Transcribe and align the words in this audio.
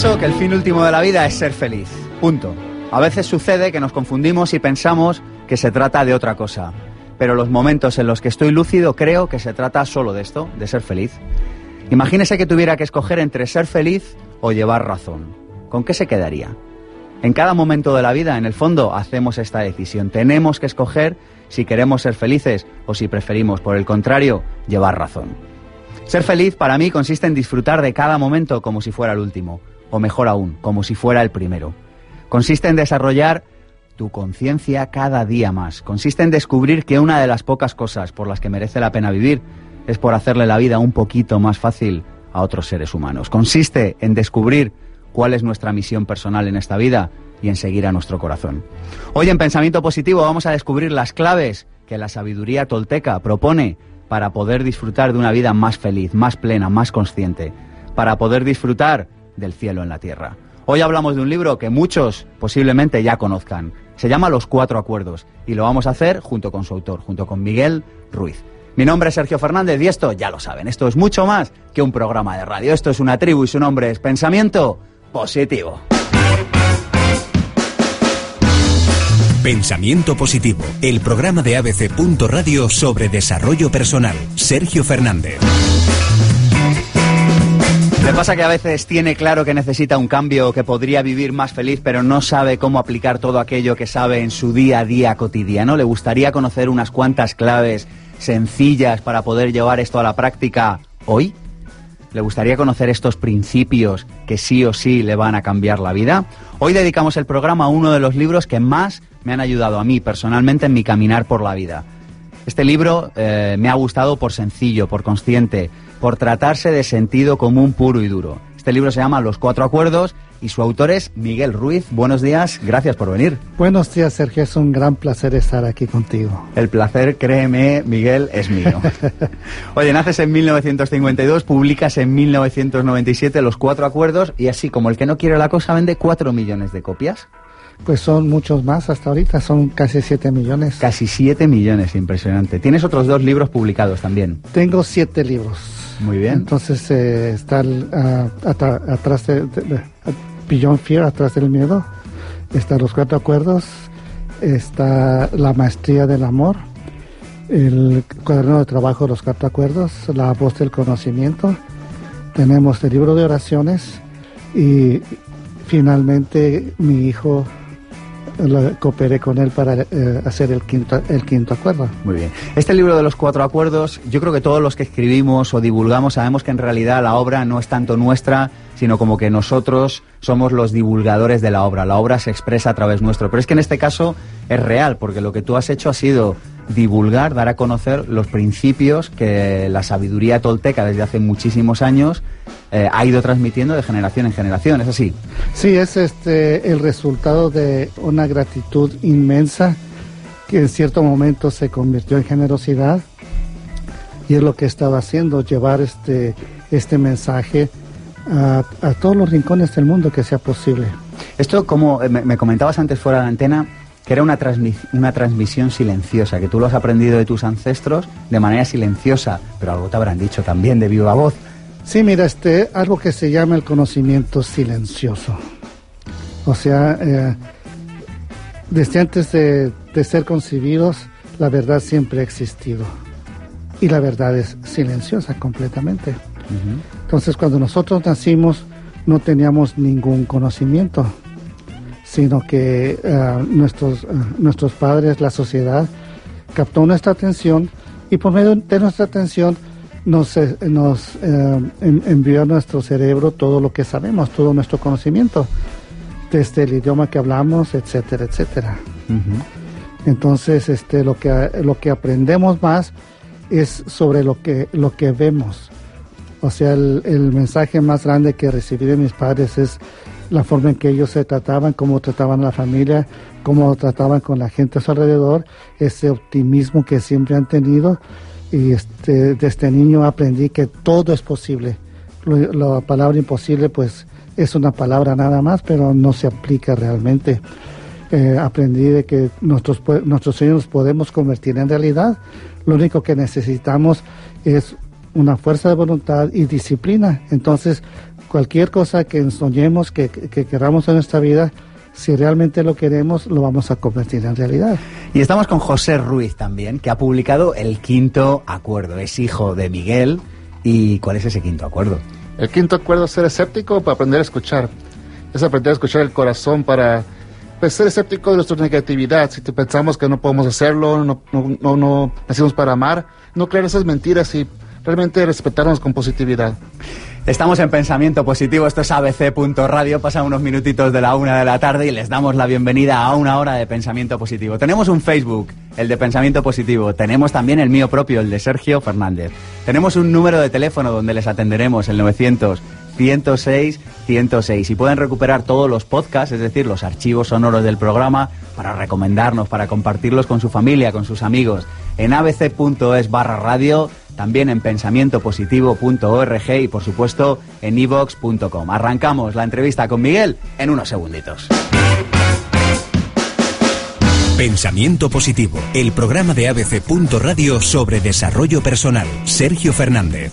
Pienso 0.00 0.16
que 0.16 0.26
el 0.26 0.34
fin 0.34 0.54
último 0.54 0.84
de 0.84 0.92
la 0.92 1.00
vida 1.00 1.26
es 1.26 1.34
ser 1.34 1.52
feliz. 1.52 1.88
Punto. 2.20 2.54
A 2.92 3.00
veces 3.00 3.26
sucede 3.26 3.72
que 3.72 3.80
nos 3.80 3.92
confundimos 3.92 4.54
y 4.54 4.60
pensamos 4.60 5.24
que 5.48 5.56
se 5.56 5.72
trata 5.72 6.04
de 6.04 6.14
otra 6.14 6.36
cosa. 6.36 6.72
Pero 7.18 7.34
los 7.34 7.50
momentos 7.50 7.98
en 7.98 8.06
los 8.06 8.20
que 8.20 8.28
estoy 8.28 8.52
lúcido 8.52 8.94
creo 8.94 9.28
que 9.28 9.40
se 9.40 9.54
trata 9.54 9.84
solo 9.86 10.12
de 10.12 10.22
esto, 10.22 10.48
de 10.56 10.68
ser 10.68 10.82
feliz. 10.82 11.18
Imagínese 11.90 12.38
que 12.38 12.46
tuviera 12.46 12.76
que 12.76 12.84
escoger 12.84 13.18
entre 13.18 13.48
ser 13.48 13.66
feliz 13.66 14.16
o 14.40 14.52
llevar 14.52 14.86
razón. 14.86 15.34
¿Con 15.68 15.82
qué 15.82 15.94
se 15.94 16.06
quedaría? 16.06 16.54
En 17.22 17.32
cada 17.32 17.52
momento 17.52 17.92
de 17.96 18.02
la 18.02 18.12
vida, 18.12 18.38
en 18.38 18.46
el 18.46 18.54
fondo, 18.54 18.94
hacemos 18.94 19.36
esta 19.36 19.58
decisión. 19.58 20.10
Tenemos 20.10 20.60
que 20.60 20.66
escoger 20.66 21.16
si 21.48 21.64
queremos 21.64 22.02
ser 22.02 22.14
felices 22.14 22.68
o 22.86 22.94
si 22.94 23.08
preferimos, 23.08 23.60
por 23.60 23.76
el 23.76 23.84
contrario, 23.84 24.44
llevar 24.68 24.96
razón. 24.96 25.30
Ser 26.04 26.22
feliz 26.22 26.54
para 26.54 26.78
mí 26.78 26.92
consiste 26.92 27.26
en 27.26 27.34
disfrutar 27.34 27.82
de 27.82 27.92
cada 27.92 28.16
momento 28.16 28.62
como 28.62 28.80
si 28.80 28.92
fuera 28.92 29.12
el 29.12 29.18
último, 29.18 29.60
o 29.90 29.98
mejor 29.98 30.28
aún, 30.28 30.56
como 30.60 30.82
si 30.82 30.94
fuera 30.94 31.22
el 31.22 31.30
primero. 31.30 31.74
Consiste 32.28 32.68
en 32.68 32.76
desarrollar 32.76 33.44
tu 33.96 34.10
conciencia 34.10 34.90
cada 34.90 35.24
día 35.24 35.50
más. 35.50 35.82
Consiste 35.82 36.22
en 36.22 36.30
descubrir 36.30 36.84
que 36.84 37.00
una 37.00 37.20
de 37.20 37.26
las 37.26 37.42
pocas 37.42 37.74
cosas 37.74 38.12
por 38.12 38.28
las 38.28 38.40
que 38.40 38.48
merece 38.48 38.80
la 38.80 38.92
pena 38.92 39.10
vivir 39.10 39.42
es 39.86 39.98
por 39.98 40.14
hacerle 40.14 40.46
la 40.46 40.58
vida 40.58 40.78
un 40.78 40.92
poquito 40.92 41.40
más 41.40 41.58
fácil 41.58 42.04
a 42.32 42.42
otros 42.42 42.68
seres 42.68 42.94
humanos. 42.94 43.30
Consiste 43.30 43.96
en 44.00 44.14
descubrir 44.14 44.72
cuál 45.12 45.34
es 45.34 45.42
nuestra 45.42 45.72
misión 45.72 46.06
personal 46.06 46.46
en 46.46 46.56
esta 46.56 46.76
vida 46.76 47.10
y 47.42 47.48
en 47.48 47.56
seguir 47.56 47.86
a 47.86 47.92
nuestro 47.92 48.18
corazón. 48.18 48.62
Hoy 49.14 49.30
en 49.30 49.38
Pensamiento 49.38 49.82
Positivo 49.82 50.22
vamos 50.22 50.46
a 50.46 50.50
descubrir 50.52 50.92
las 50.92 51.12
claves 51.12 51.66
que 51.86 51.98
la 51.98 52.08
sabiduría 52.08 52.66
tolteca 52.66 53.18
propone 53.20 53.78
para 54.08 54.32
poder 54.32 54.64
disfrutar 54.64 55.12
de 55.12 55.18
una 55.18 55.32
vida 55.32 55.54
más 55.54 55.78
feliz, 55.78 56.14
más 56.14 56.36
plena, 56.36 56.68
más 56.68 56.92
consciente, 56.92 57.52
para 57.94 58.16
poder 58.16 58.44
disfrutar 58.44 59.08
del 59.38 59.52
cielo 59.52 59.82
en 59.82 59.88
la 59.88 59.98
tierra. 59.98 60.36
Hoy 60.66 60.82
hablamos 60.82 61.16
de 61.16 61.22
un 61.22 61.30
libro 61.30 61.58
que 61.58 61.70
muchos 61.70 62.26
posiblemente 62.38 63.02
ya 63.02 63.16
conozcan. 63.16 63.72
Se 63.96 64.08
llama 64.08 64.28
Los 64.28 64.46
Cuatro 64.46 64.78
Acuerdos 64.78 65.26
y 65.46 65.54
lo 65.54 65.62
vamos 65.62 65.86
a 65.86 65.90
hacer 65.90 66.20
junto 66.20 66.52
con 66.52 66.64
su 66.64 66.74
autor, 66.74 67.00
junto 67.00 67.26
con 67.26 67.42
Miguel 67.42 67.84
Ruiz. 68.12 68.44
Mi 68.76 68.84
nombre 68.84 69.08
es 69.08 69.14
Sergio 69.14 69.38
Fernández 69.38 69.80
y 69.80 69.88
esto, 69.88 70.12
ya 70.12 70.30
lo 70.30 70.38
saben, 70.38 70.68
esto 70.68 70.86
es 70.86 70.94
mucho 70.94 71.26
más 71.26 71.52
que 71.72 71.82
un 71.82 71.90
programa 71.90 72.36
de 72.36 72.44
radio. 72.44 72.74
Esto 72.74 72.90
es 72.90 73.00
una 73.00 73.18
tribu 73.18 73.44
y 73.44 73.48
su 73.48 73.58
nombre 73.58 73.90
es 73.90 73.98
Pensamiento 73.98 74.78
Positivo. 75.10 75.80
Pensamiento 79.42 80.16
Positivo, 80.16 80.62
el 80.82 81.00
programa 81.00 81.42
de 81.42 81.56
ABC. 81.56 81.90
Radio 82.28 82.68
sobre 82.68 83.08
desarrollo 83.08 83.70
personal. 83.70 84.16
Sergio 84.36 84.84
Fernández. 84.84 85.38
Le 88.08 88.14
pasa 88.14 88.36
que 88.36 88.42
a 88.42 88.48
veces 88.48 88.86
tiene 88.86 89.14
claro 89.16 89.44
que 89.44 89.52
necesita 89.52 89.98
un 89.98 90.08
cambio, 90.08 90.54
que 90.54 90.64
podría 90.64 91.02
vivir 91.02 91.34
más 91.34 91.52
feliz, 91.52 91.82
pero 91.84 92.02
no 92.02 92.22
sabe 92.22 92.56
cómo 92.56 92.78
aplicar 92.78 93.18
todo 93.18 93.38
aquello 93.38 93.76
que 93.76 93.86
sabe 93.86 94.22
en 94.22 94.30
su 94.30 94.54
día 94.54 94.78
a 94.78 94.86
día 94.86 95.14
cotidiano. 95.16 95.76
Le 95.76 95.84
gustaría 95.84 96.32
conocer 96.32 96.70
unas 96.70 96.90
cuantas 96.90 97.34
claves 97.34 97.86
sencillas 98.18 99.02
para 99.02 99.20
poder 99.20 99.52
llevar 99.52 99.78
esto 99.78 100.00
a 100.00 100.02
la 100.02 100.16
práctica 100.16 100.80
hoy. 101.04 101.34
¿Le 102.14 102.22
gustaría 102.22 102.56
conocer 102.56 102.88
estos 102.88 103.16
principios 103.16 104.06
que 104.26 104.38
sí 104.38 104.64
o 104.64 104.72
sí 104.72 105.02
le 105.02 105.14
van 105.14 105.34
a 105.34 105.42
cambiar 105.42 105.78
la 105.78 105.92
vida? 105.92 106.24
Hoy 106.60 106.72
dedicamos 106.72 107.18
el 107.18 107.26
programa 107.26 107.66
a 107.66 107.68
uno 107.68 107.92
de 107.92 108.00
los 108.00 108.16
libros 108.16 108.46
que 108.46 108.58
más 108.58 109.02
me 109.22 109.34
han 109.34 109.40
ayudado 109.40 109.78
a 109.78 109.84
mí 109.84 110.00
personalmente 110.00 110.64
en 110.64 110.72
mi 110.72 110.82
caminar 110.82 111.26
por 111.26 111.42
la 111.42 111.54
vida. 111.54 111.84
Este 112.46 112.64
libro 112.64 113.12
eh, 113.16 113.56
me 113.58 113.68
ha 113.68 113.74
gustado 113.74 114.16
por 114.16 114.32
sencillo, 114.32 114.88
por 114.88 115.02
consciente, 115.02 115.68
por 116.00 116.16
tratarse 116.16 116.70
de 116.70 116.82
sentido 116.82 117.38
común 117.38 117.72
puro 117.72 118.02
y 118.02 118.08
duro. 118.08 118.38
Este 118.56 118.72
libro 118.72 118.90
se 118.90 119.00
llama 119.00 119.20
Los 119.20 119.38
Cuatro 119.38 119.64
Acuerdos 119.64 120.14
y 120.40 120.50
su 120.50 120.62
autor 120.62 120.90
es 120.90 121.10
Miguel 121.14 121.52
Ruiz. 121.52 121.86
Buenos 121.90 122.22
días, 122.22 122.60
gracias 122.62 122.96
por 122.96 123.10
venir. 123.10 123.38
Buenos 123.56 123.94
días, 123.94 124.12
Sergio. 124.12 124.42
Es 124.42 124.56
un 124.56 124.72
gran 124.72 124.94
placer 124.94 125.34
estar 125.34 125.64
aquí 125.64 125.86
contigo. 125.86 126.46
El 126.54 126.68
placer, 126.68 127.16
créeme, 127.16 127.82
Miguel, 127.86 128.28
es 128.32 128.50
mío. 128.50 128.80
Oye, 129.74 129.92
naces 129.92 130.18
en 130.18 130.32
1952, 130.32 131.44
publicas 131.44 131.98
en 131.98 132.14
1997 132.14 133.42
Los 133.42 133.56
Cuatro 133.56 133.86
Acuerdos 133.86 134.32
y 134.36 134.48
así 134.48 134.70
como 134.70 134.90
el 134.90 134.96
que 134.96 135.06
no 135.06 135.16
quiere 135.16 135.38
la 135.38 135.48
cosa 135.48 135.74
vende 135.74 135.96
cuatro 135.96 136.32
millones 136.32 136.72
de 136.72 136.82
copias. 136.82 137.28
Pues 137.84 138.00
son 138.00 138.28
muchos 138.28 138.64
más 138.64 138.90
hasta 138.90 139.08
ahorita, 139.10 139.40
son 139.40 139.68
casi 139.68 140.02
7 140.02 140.32
millones. 140.32 140.76
Casi 140.80 141.06
7 141.06 141.46
millones, 141.46 141.94
impresionante. 141.94 142.58
Tienes 142.58 142.84
otros 142.84 143.06
dos 143.06 143.22
libros 143.22 143.48
publicados 143.50 144.00
también. 144.00 144.42
Tengo 144.52 144.82
siete 144.82 145.24
libros. 145.24 145.87
Muy 146.00 146.18
bien. 146.18 146.34
Entonces 146.34 146.90
eh, 146.90 147.32
está 147.32 147.60
atrás 148.86 149.26
de, 149.26 149.48
Beyond 150.48 150.78
Fear, 150.78 151.04
atrás 151.04 151.34
del 151.34 151.50
miedo. 151.50 151.84
Está 152.54 152.78
Los 152.78 152.94
Cuatro 152.94 153.18
Acuerdos. 153.18 153.64
Está 154.40 155.28
La 155.36 155.52
Maestría 155.52 156.06
del 156.06 156.24
Amor. 156.24 156.56
El 157.48 158.04
cuaderno 158.24 158.58
de 158.58 158.66
trabajo 158.66 159.04
de 159.04 159.10
los 159.10 159.22
cuatro 159.22 159.48
acuerdos. 159.48 159.92
La 160.14 160.32
voz 160.32 160.58
del 160.58 160.70
conocimiento. 160.70 161.54
Tenemos 162.34 162.82
el 162.84 162.90
libro 162.90 163.14
de 163.14 163.24
oraciones. 163.24 164.00
Y 164.54 165.00
finalmente 165.66 166.72
mi 166.78 167.06
hijo 167.06 167.44
cooperé 168.78 169.20
con 169.20 169.38
él 169.38 169.50
para 169.50 169.74
eh, 169.74 170.22
hacer 170.24 170.52
el 170.52 170.62
quinto, 170.62 171.02
el 171.08 171.24
quinto 171.24 171.54
acuerdo. 171.54 171.88
Muy 172.04 172.16
bien. 172.16 172.30
Este 172.56 172.74
libro 172.74 172.96
de 172.96 173.02
los 173.02 173.16
cuatro 173.16 173.42
acuerdos, 173.42 174.00
yo 174.10 174.20
creo 174.20 174.32
que 174.32 174.40
todos 174.40 174.62
los 174.62 174.76
que 174.76 174.84
escribimos 174.84 175.54
o 175.54 175.60
divulgamos 175.60 176.14
sabemos 176.14 176.42
que 176.42 176.50
en 176.50 176.58
realidad 176.58 177.02
la 177.02 177.14
obra 177.14 177.44
no 177.44 177.58
es 177.58 177.68
tanto 177.68 177.96
nuestra, 177.96 178.50
sino 178.76 178.98
como 178.98 179.16
que 179.16 179.30
nosotros 179.30 180.02
somos 180.20 180.52
los 180.52 180.72
divulgadores 180.72 181.40
de 181.40 181.50
la 181.50 181.64
obra. 181.64 181.84
La 181.84 181.96
obra 181.96 182.18
se 182.18 182.30
expresa 182.30 182.70
a 182.70 182.74
través 182.74 183.02
nuestro. 183.02 183.30
Pero 183.30 183.40
es 183.40 183.46
que 183.46 183.54
en 183.54 183.58
este 183.58 183.78
caso 183.78 184.14
es 184.48 184.60
real, 184.60 184.96
porque 184.96 185.20
lo 185.20 185.32
que 185.32 185.42
tú 185.42 185.56
has 185.56 185.70
hecho 185.70 185.90
ha 185.90 185.94
sido 185.94 186.36
divulgar, 186.68 187.34
dar 187.34 187.48
a 187.48 187.56
conocer 187.56 188.08
los 188.08 188.26
principios 188.26 189.10
que 189.10 189.68
la 189.68 189.82
sabiduría 189.82 190.40
tolteca 190.40 190.84
desde 190.84 191.02
hace 191.02 191.18
muchísimos 191.18 191.82
años 191.82 192.22
eh, 192.70 192.88
ha 192.92 193.04
ido 193.04 193.22
transmitiendo 193.22 193.74
de 193.74 193.82
generación 193.82 194.26
en 194.26 194.32
generación, 194.32 194.80
¿es 194.80 194.88
así? 194.88 195.14
Sí, 195.54 195.76
es 195.76 195.96
este 195.96 196.70
el 196.70 196.80
resultado 196.80 197.50
de 197.50 197.90
una 197.96 198.26
gratitud 198.26 198.92
inmensa 199.02 199.76
que 200.46 200.58
en 200.58 200.68
cierto 200.68 201.02
momento 201.02 201.50
se 201.50 201.68
convirtió 201.70 202.16
en 202.16 202.24
generosidad 202.24 203.00
y 204.28 204.34
es 204.34 204.42
lo 204.42 204.54
que 204.54 204.66
estaba 204.66 204.98
haciendo, 204.98 205.42
llevar 205.42 205.80
este, 205.80 206.34
este 206.70 206.98
mensaje 206.98 207.70
a, 208.30 208.62
todos 209.00 209.16
los 209.16 209.30
rincones 209.30 209.74
del 209.74 209.86
mundo 209.86 210.12
que 210.12 210.22
sea 210.22 210.36
posible. 210.36 210.86
Esto, 211.38 211.66
como 211.66 212.02
eh, 212.02 212.08
me 212.10 212.36
comentabas 212.36 212.78
antes 212.78 212.98
fuera 212.98 213.18
de 213.18 213.24
la 213.24 213.28
antena, 213.28 213.66
que 214.08 214.14
era 214.14 214.22
una, 214.22 214.38
una 214.94 215.12
transmisión 215.12 215.70
silenciosa, 215.70 216.40
que 216.40 216.48
tú 216.48 216.58
lo 216.58 216.64
has 216.64 216.72
aprendido 216.72 217.18
de 217.18 217.26
tus 217.26 217.44
ancestros 217.44 218.08
de 218.30 218.40
manera 218.40 218.64
silenciosa, 218.64 219.38
pero 219.60 219.72
algo 219.72 219.88
te 219.88 219.98
habrán 219.98 220.18
dicho 220.18 220.42
también 220.42 220.80
de 220.80 220.88
viva 220.88 221.12
voz. 221.12 221.34
Sí, 221.84 222.02
mira, 222.02 222.24
este, 222.24 222.70
algo 222.72 222.96
que 222.96 223.12
se 223.12 223.30
llama 223.30 223.54
el 223.54 223.64
conocimiento 223.64 224.42
silencioso. 224.42 225.36
O 226.46 226.54
sea, 226.54 226.98
eh, 227.02 227.36
desde 228.70 229.00
antes 229.00 229.30
de, 229.32 229.72
ser 230.02 230.24
concebidos, 230.24 230.96
la 231.38 231.50
verdad 231.50 231.80
siempre 231.80 232.20
ha 232.20 232.22
existido. 232.22 232.86
Y 233.82 233.90
la 233.90 234.00
verdad 234.00 234.38
es 234.38 234.56
silenciosa 234.64 235.34
completamente. 235.34 236.14
Entonces, 237.04 237.36
cuando 237.36 237.58
nosotros 237.58 238.02
nacimos, 238.06 238.64
no 239.04 239.18
teníamos 239.18 239.76
ningún 239.76 240.24
conocimiento 240.24 241.04
sino 242.08 242.40
que 242.40 242.98
eh, 243.02 243.44
nuestros, 243.48 244.04
eh, 244.04 244.06
nuestros 244.38 244.72
padres, 244.72 245.20
la 245.20 245.30
sociedad, 245.30 245.86
captó 246.54 246.86
nuestra 246.86 247.12
atención 247.12 247.68
y 248.10 248.16
por 248.16 248.32
medio 248.32 248.56
de 248.56 248.80
nuestra 248.80 249.04
atención 249.04 249.56
nos, 250.06 250.36
eh, 250.38 250.56
nos 250.62 251.18
envió 251.82 252.42
a 252.42 252.44
nuestro 252.46 252.80
cerebro 252.80 253.32
todo 253.32 253.60
lo 253.60 253.72
que 253.72 253.84
sabemos, 253.84 254.30
todo 254.30 254.54
nuestro 254.54 254.78
conocimiento, 254.78 255.46
desde 256.32 256.62
el 256.62 256.72
idioma 256.72 257.10
que 257.10 257.18
hablamos, 257.18 257.74
etcétera, 257.74 258.24
etcétera. 258.24 258.78
Entonces, 260.06 260.70
este, 260.70 261.04
lo, 261.04 261.18
que, 261.18 261.50
lo 261.62 261.78
que 261.78 261.90
aprendemos 261.90 262.62
más 262.62 262.94
es 263.50 263.84
sobre 263.86 264.24
lo 264.24 264.40
que, 264.40 264.68
lo 264.72 264.96
que 264.96 265.12
vemos. 265.12 265.70
O 266.40 266.50
sea, 266.50 266.72
el, 266.72 267.02
el 267.04 267.32
mensaje 267.32 267.82
más 267.82 268.04
grande 268.04 268.32
que 268.32 268.50
recibí 268.50 268.86
de 268.86 268.96
mis 268.96 269.12
padres 269.12 269.58
es 269.58 269.78
la 270.30 270.44
forma 270.44 270.70
en 270.70 270.76
que 270.76 270.90
ellos 270.90 271.10
se 271.10 271.24
trataban, 271.24 271.72
cómo 271.72 272.00
trataban 272.00 272.40
a 272.40 272.44
la 272.44 272.52
familia, 272.52 273.06
cómo 273.42 273.74
trataban 273.76 274.20
con 274.20 274.38
la 274.38 274.48
gente 274.48 274.78
a 274.78 274.82
su 274.82 274.90
alrededor, 274.90 275.44
ese 275.78 276.10
optimismo 276.10 276.84
que 276.84 277.00
siempre 277.00 277.36
han 277.36 277.46
tenido. 277.46 277.98
Y 278.52 278.72
este, 278.72 279.34
desde 279.34 279.46
este 279.46 279.70
niño 279.70 280.04
aprendí 280.04 280.48
que 280.50 280.66
todo 280.66 281.12
es 281.12 281.22
posible. 281.22 281.76
la 282.24 282.80
palabra 282.80 283.18
imposible, 283.18 283.68
pues, 283.68 284.06
es 284.36 284.54
una 284.54 284.70
palabra 284.70 285.16
nada 285.16 285.42
más, 285.42 285.62
pero 285.62 285.92
no 285.92 286.12
se 286.12 286.26
aplica 286.26 286.74
realmente. 286.74 287.40
Eh, 288.10 288.38
aprendí 288.38 288.84
de 288.84 289.04
que 289.04 289.30
nuestros, 289.40 289.82
nuestros 290.04 290.36
sueños 290.36 290.66
podemos 290.66 291.12
convertir 291.12 291.58
en 291.58 291.68
realidad. 291.68 292.18
Lo 292.64 292.76
único 292.76 293.02
que 293.02 293.16
necesitamos 293.16 294.02
es 294.44 294.76
una 295.14 295.36
fuerza 295.36 295.68
de 295.68 295.74
voluntad 295.74 296.30
y 296.32 296.44
disciplina. 296.44 297.22
Entonces, 297.30 297.82
cualquier 298.28 298.70
cosa 298.70 299.04
que 299.04 299.30
soñemos, 299.30 299.90
que, 299.90 300.08
que 300.08 300.44
queramos 300.46 300.86
en 300.88 300.94
nuestra 300.94 301.20
vida, 301.20 301.50
si 301.98 302.14
realmente 302.14 302.62
lo 302.62 302.76
queremos, 302.76 303.26
lo 303.26 303.42
vamos 303.42 303.72
a 303.72 303.76
convertir 303.76 304.24
en 304.24 304.36
realidad. 304.36 304.78
Y 305.12 305.20
estamos 305.20 305.48
con 305.48 305.58
José 305.58 305.98
Ruiz 305.98 306.36
también, 306.36 306.78
que 306.78 306.90
ha 306.90 306.98
publicado 306.98 307.54
el 307.54 307.80
quinto 307.80 308.44
acuerdo. 308.46 308.98
Es 308.98 309.18
hijo 309.18 309.56
de 309.56 309.68
Miguel. 309.68 310.20
¿Y 310.62 311.00
cuál 311.00 311.16
es 311.16 311.24
ese 311.24 311.40
quinto 311.40 311.66
acuerdo? 311.66 311.98
El 312.38 312.48
quinto 312.50 312.76
acuerdo 312.76 313.06
es 313.06 313.10
ser 313.10 313.24
escéptico 313.24 313.80
para 313.80 313.94
aprender 313.94 314.18
a 314.18 314.22
escuchar. 314.22 314.68
Es 315.34 315.42
aprender 315.42 315.70
a 315.70 315.72
escuchar 315.72 316.02
el 316.02 316.12
corazón 316.12 316.62
para 316.62 317.02
pues, 317.58 317.74
ser 317.74 317.88
escéptico 317.88 318.30
de 318.30 318.36
nuestra 318.36 318.56
negatividad. 318.56 319.28
Si 319.30 319.40
pensamos 319.40 319.98
que 319.98 320.08
no 320.08 320.20
podemos 320.20 320.46
hacerlo, 320.46 321.04
no, 321.04 321.22
no, 321.32 321.76
no 321.76 322.12
nacimos 322.28 322.52
para 322.52 322.72
amar, 322.72 323.06
no 323.34 323.48
creer 323.48 323.64
esas 323.64 323.84
mentiras 323.84 324.32
y 324.36 324.46
realmente 324.84 325.26
respetarnos 325.26 325.80
con 325.80 325.92
positividad. 325.92 326.54
Estamos 327.28 327.58
en 327.58 327.68
Pensamiento 327.68 328.24
Positivo, 328.24 328.66
esto 328.66 328.80
es 328.80 328.90
abc.radio, 328.90 330.00
pasan 330.00 330.24
unos 330.24 330.40
minutitos 330.40 330.94
de 330.94 331.02
la 331.02 331.14
una 331.14 331.38
de 331.38 331.44
la 331.44 331.58
tarde 331.58 331.86
y 331.86 331.90
les 331.90 332.08
damos 332.08 332.34
la 332.34 332.46
bienvenida 332.46 333.04
a 333.04 333.14
una 333.16 333.38
hora 333.38 333.52
de 333.52 333.66
Pensamiento 333.66 334.18
Positivo. 334.18 334.56
Tenemos 334.58 334.88
un 334.88 335.02
Facebook, 335.02 335.48
el 335.76 335.88
de 335.88 335.98
Pensamiento 335.98 336.42
Positivo, 336.42 336.94
tenemos 336.94 337.30
también 337.30 337.60
el 337.60 337.68
mío 337.68 337.88
propio, 337.88 338.20
el 338.20 338.30
de 338.30 338.38
Sergio 338.38 338.80
Fernández. 338.80 339.30
Tenemos 339.66 339.96
un 339.96 340.10
número 340.10 340.40
de 340.40 340.48
teléfono 340.48 340.90
donde 340.90 341.12
les 341.12 341.26
atenderemos, 341.26 341.90
el 341.90 341.98
900 341.98 342.62
106 342.96 343.78
106 344.06 344.70
y 344.70 344.74
pueden 344.74 344.96
recuperar 344.96 345.42
todos 345.42 345.68
los 345.68 345.84
podcasts, 345.84 346.32
es 346.32 346.40
decir, 346.40 346.64
los 346.64 346.82
archivos 346.82 347.28
sonoros 347.28 347.62
del 347.62 347.76
programa 347.76 348.30
para 348.56 348.72
recomendarnos, 348.72 349.50
para 349.50 349.66
compartirlos 349.66 350.26
con 350.26 350.40
su 350.40 350.48
familia, 350.48 350.92
con 350.92 351.04
sus 351.04 351.22
amigos 351.22 351.66
en 351.98 352.12
abc.es 352.12 353.10
barra 353.10 353.36
radio 353.36 353.90
también 354.18 354.50
en 354.50 354.60
pensamientopositivo.org 354.60 356.50
y 356.60 356.66
por 356.66 356.82
supuesto 356.82 357.38
en 357.62 357.78
evox.com. 357.78 358.68
Arrancamos 358.68 359.36
la 359.36 359.44
entrevista 359.44 359.86
con 359.86 360.02
Miguel 360.02 360.36
en 360.58 360.70
unos 360.70 360.88
segunditos. 360.88 361.46
Pensamiento 364.36 365.08
Positivo, 365.08 365.60
el 365.72 365.92
programa 365.92 366.34
de 366.34 366.48
ABC. 366.48 366.82
Radio 367.20 367.60
sobre 367.60 368.00
desarrollo 368.00 368.60
personal. 368.60 369.06
Sergio 369.24 369.72
Fernández. 369.72 370.32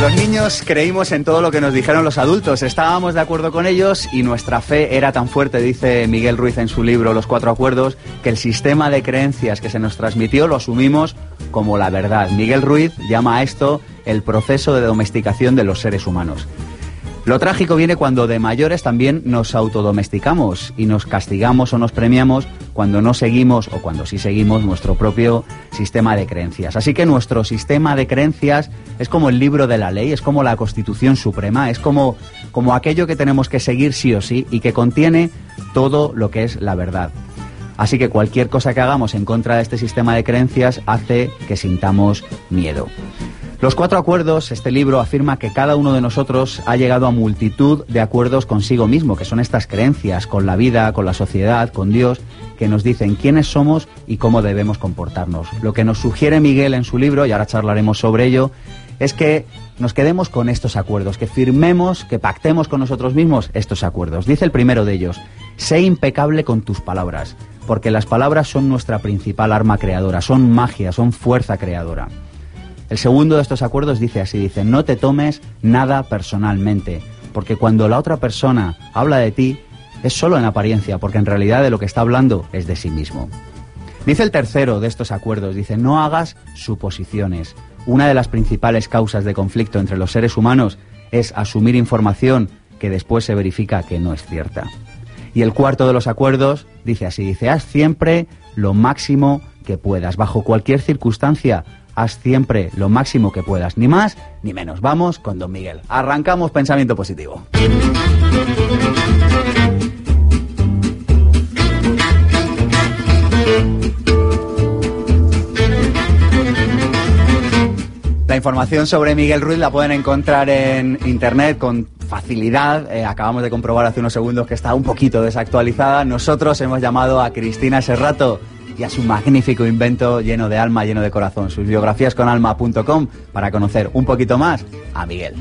Los 0.00 0.14
niños 0.14 0.62
creímos 0.64 1.10
en 1.10 1.24
todo 1.24 1.40
lo 1.40 1.50
que 1.50 1.60
nos 1.60 1.72
dijeron 1.72 2.04
los 2.04 2.18
adultos, 2.18 2.62
estábamos 2.62 3.14
de 3.14 3.20
acuerdo 3.20 3.50
con 3.50 3.66
ellos 3.66 4.06
y 4.12 4.22
nuestra 4.22 4.60
fe 4.60 4.96
era 4.96 5.10
tan 5.10 5.26
fuerte, 5.26 5.58
dice 5.58 6.06
Miguel 6.06 6.36
Ruiz 6.36 6.58
en 6.58 6.68
su 6.68 6.82
libro 6.82 7.14
Los 7.14 7.26
Cuatro 7.26 7.50
Acuerdos, 7.50 7.96
que 8.22 8.28
el 8.28 8.36
sistema 8.36 8.90
de 8.90 9.02
creencias 9.02 9.60
que 9.60 9.70
se 9.70 9.78
nos 9.78 9.96
transmitió 9.96 10.48
lo 10.48 10.56
asumimos 10.56 11.16
como 11.50 11.78
la 11.78 11.88
verdad. 11.88 12.30
Miguel 12.30 12.62
Ruiz 12.62 12.92
llama 13.08 13.38
a 13.38 13.42
esto 13.42 13.80
el 14.04 14.22
proceso 14.22 14.74
de 14.74 14.82
domesticación 14.82 15.56
de 15.56 15.64
los 15.64 15.80
seres 15.80 16.06
humanos. 16.06 16.46
Lo 17.26 17.40
trágico 17.40 17.74
viene 17.74 17.96
cuando 17.96 18.28
de 18.28 18.38
mayores 18.38 18.84
también 18.84 19.22
nos 19.24 19.56
autodomesticamos 19.56 20.72
y 20.76 20.86
nos 20.86 21.06
castigamos 21.06 21.72
o 21.72 21.78
nos 21.78 21.90
premiamos 21.90 22.46
cuando 22.72 23.02
no 23.02 23.14
seguimos 23.14 23.66
o 23.72 23.82
cuando 23.82 24.06
sí 24.06 24.16
seguimos 24.16 24.62
nuestro 24.64 24.94
propio 24.94 25.42
sistema 25.72 26.14
de 26.14 26.24
creencias. 26.24 26.76
Así 26.76 26.94
que 26.94 27.04
nuestro 27.04 27.42
sistema 27.42 27.96
de 27.96 28.06
creencias 28.06 28.70
es 29.00 29.08
como 29.08 29.28
el 29.28 29.40
libro 29.40 29.66
de 29.66 29.76
la 29.76 29.90
ley, 29.90 30.12
es 30.12 30.22
como 30.22 30.44
la 30.44 30.56
Constitución 30.56 31.16
Suprema, 31.16 31.68
es 31.68 31.80
como, 31.80 32.14
como 32.52 32.76
aquello 32.76 33.08
que 33.08 33.16
tenemos 33.16 33.48
que 33.48 33.58
seguir 33.58 33.92
sí 33.92 34.14
o 34.14 34.20
sí 34.20 34.46
y 34.52 34.60
que 34.60 34.72
contiene 34.72 35.30
todo 35.74 36.12
lo 36.14 36.30
que 36.30 36.44
es 36.44 36.62
la 36.62 36.76
verdad. 36.76 37.10
Así 37.76 37.98
que 37.98 38.08
cualquier 38.08 38.48
cosa 38.48 38.72
que 38.72 38.82
hagamos 38.82 39.16
en 39.16 39.24
contra 39.24 39.56
de 39.56 39.62
este 39.62 39.78
sistema 39.78 40.14
de 40.14 40.22
creencias 40.22 40.80
hace 40.86 41.32
que 41.48 41.56
sintamos 41.56 42.22
miedo. 42.50 42.86
Los 43.58 43.74
cuatro 43.74 43.98
acuerdos, 43.98 44.52
este 44.52 44.70
libro 44.70 45.00
afirma 45.00 45.38
que 45.38 45.50
cada 45.50 45.76
uno 45.76 45.94
de 45.94 46.02
nosotros 46.02 46.60
ha 46.66 46.76
llegado 46.76 47.06
a 47.06 47.10
multitud 47.10 47.86
de 47.86 48.00
acuerdos 48.00 48.44
consigo 48.44 48.86
mismo, 48.86 49.16
que 49.16 49.24
son 49.24 49.40
estas 49.40 49.66
creencias 49.66 50.26
con 50.26 50.44
la 50.44 50.56
vida, 50.56 50.92
con 50.92 51.06
la 51.06 51.14
sociedad, 51.14 51.72
con 51.72 51.90
Dios, 51.90 52.20
que 52.58 52.68
nos 52.68 52.84
dicen 52.84 53.14
quiénes 53.14 53.46
somos 53.46 53.88
y 54.06 54.18
cómo 54.18 54.42
debemos 54.42 54.76
comportarnos. 54.76 55.48
Lo 55.62 55.72
que 55.72 55.84
nos 55.84 55.98
sugiere 55.98 56.38
Miguel 56.38 56.74
en 56.74 56.84
su 56.84 56.98
libro, 56.98 57.24
y 57.24 57.32
ahora 57.32 57.46
charlaremos 57.46 57.98
sobre 57.98 58.26
ello, 58.26 58.50
es 58.98 59.14
que 59.14 59.46
nos 59.78 59.94
quedemos 59.94 60.28
con 60.28 60.50
estos 60.50 60.76
acuerdos, 60.76 61.16
que 61.16 61.26
firmemos, 61.26 62.04
que 62.04 62.18
pactemos 62.18 62.68
con 62.68 62.80
nosotros 62.80 63.14
mismos 63.14 63.50
estos 63.54 63.84
acuerdos. 63.84 64.26
Dice 64.26 64.44
el 64.44 64.50
primero 64.50 64.84
de 64.84 64.92
ellos, 64.92 65.18
sé 65.56 65.80
impecable 65.80 66.44
con 66.44 66.60
tus 66.60 66.82
palabras, 66.82 67.36
porque 67.66 67.90
las 67.90 68.04
palabras 68.04 68.48
son 68.48 68.68
nuestra 68.68 68.98
principal 68.98 69.50
arma 69.50 69.78
creadora, 69.78 70.20
son 70.20 70.52
magia, 70.52 70.92
son 70.92 71.12
fuerza 71.12 71.56
creadora. 71.56 72.08
El 72.88 72.98
segundo 72.98 73.36
de 73.36 73.42
estos 73.42 73.62
acuerdos 73.62 73.98
dice 73.98 74.20
así, 74.20 74.38
dice, 74.38 74.64
no 74.64 74.84
te 74.84 74.96
tomes 74.96 75.42
nada 75.60 76.04
personalmente, 76.04 77.02
porque 77.32 77.56
cuando 77.56 77.88
la 77.88 77.98
otra 77.98 78.18
persona 78.18 78.76
habla 78.94 79.18
de 79.18 79.32
ti, 79.32 79.58
es 80.02 80.12
solo 80.12 80.38
en 80.38 80.44
apariencia, 80.44 80.98
porque 80.98 81.18
en 81.18 81.26
realidad 81.26 81.62
de 81.62 81.70
lo 81.70 81.78
que 81.78 81.86
está 81.86 82.02
hablando 82.02 82.46
es 82.52 82.66
de 82.66 82.76
sí 82.76 82.90
mismo. 82.90 83.28
Dice 84.04 84.22
el 84.22 84.30
tercero 84.30 84.78
de 84.78 84.86
estos 84.86 85.10
acuerdos, 85.10 85.56
dice, 85.56 85.76
no 85.76 86.00
hagas 86.00 86.36
suposiciones. 86.54 87.56
Una 87.86 88.06
de 88.06 88.14
las 88.14 88.28
principales 88.28 88.88
causas 88.88 89.24
de 89.24 89.34
conflicto 89.34 89.80
entre 89.80 89.96
los 89.96 90.12
seres 90.12 90.36
humanos 90.36 90.78
es 91.10 91.32
asumir 91.36 91.74
información 91.74 92.48
que 92.78 92.88
después 92.88 93.24
se 93.24 93.34
verifica 93.34 93.82
que 93.82 93.98
no 93.98 94.12
es 94.12 94.24
cierta. 94.24 94.70
Y 95.34 95.42
el 95.42 95.52
cuarto 95.52 95.88
de 95.88 95.92
los 95.92 96.06
acuerdos 96.06 96.66
dice 96.84 97.06
así, 97.06 97.24
dice, 97.24 97.50
haz 97.50 97.64
siempre 97.64 98.28
lo 98.54 98.74
máximo 98.74 99.40
que 99.64 99.76
puedas, 99.76 100.16
bajo 100.16 100.42
cualquier 100.42 100.80
circunstancia, 100.80 101.64
haz 101.96 102.20
siempre 102.22 102.70
lo 102.76 102.88
máximo 102.88 103.32
que 103.32 103.42
puedas, 103.42 103.76
ni 103.76 103.88
más 103.88 104.16
ni 104.42 104.54
menos. 104.54 104.80
Vamos 104.80 105.18
con 105.18 105.40
Don 105.40 105.50
Miguel. 105.50 105.80
Arrancamos 105.88 106.52
pensamiento 106.52 106.94
positivo. 106.94 107.42
La 118.28 118.36
información 118.36 118.86
sobre 118.86 119.14
Miguel 119.14 119.40
Ruiz 119.40 119.58
la 119.58 119.70
pueden 119.70 119.92
encontrar 119.92 120.50
en 120.50 120.98
internet 121.06 121.58
con 121.58 121.88
facilidad. 122.06 122.92
Eh, 122.92 123.04
acabamos 123.04 123.42
de 123.42 123.50
comprobar 123.50 123.86
hace 123.86 124.00
unos 124.00 124.12
segundos 124.12 124.46
que 124.46 124.54
está 124.54 124.74
un 124.74 124.82
poquito 124.82 125.22
desactualizada. 125.22 126.04
Nosotros 126.04 126.60
hemos 126.60 126.80
llamado 126.80 127.20
a 127.20 127.30
Cristina 127.30 127.80
Serrato 127.80 128.40
y 128.78 128.84
a 128.84 128.90
su 128.90 129.02
magnífico 129.02 129.66
invento 129.66 130.20
lleno 130.20 130.48
de 130.48 130.58
alma, 130.58 130.84
lleno 130.84 131.00
de 131.00 131.10
corazón, 131.10 131.50
sus 131.50 131.66
biografías 131.66 132.14
con 132.14 132.28
alma.com, 132.28 133.08
para 133.32 133.50
conocer 133.50 133.90
un 133.92 134.04
poquito 134.04 134.38
más 134.38 134.64
a 134.94 135.06
Miguel. 135.06 135.34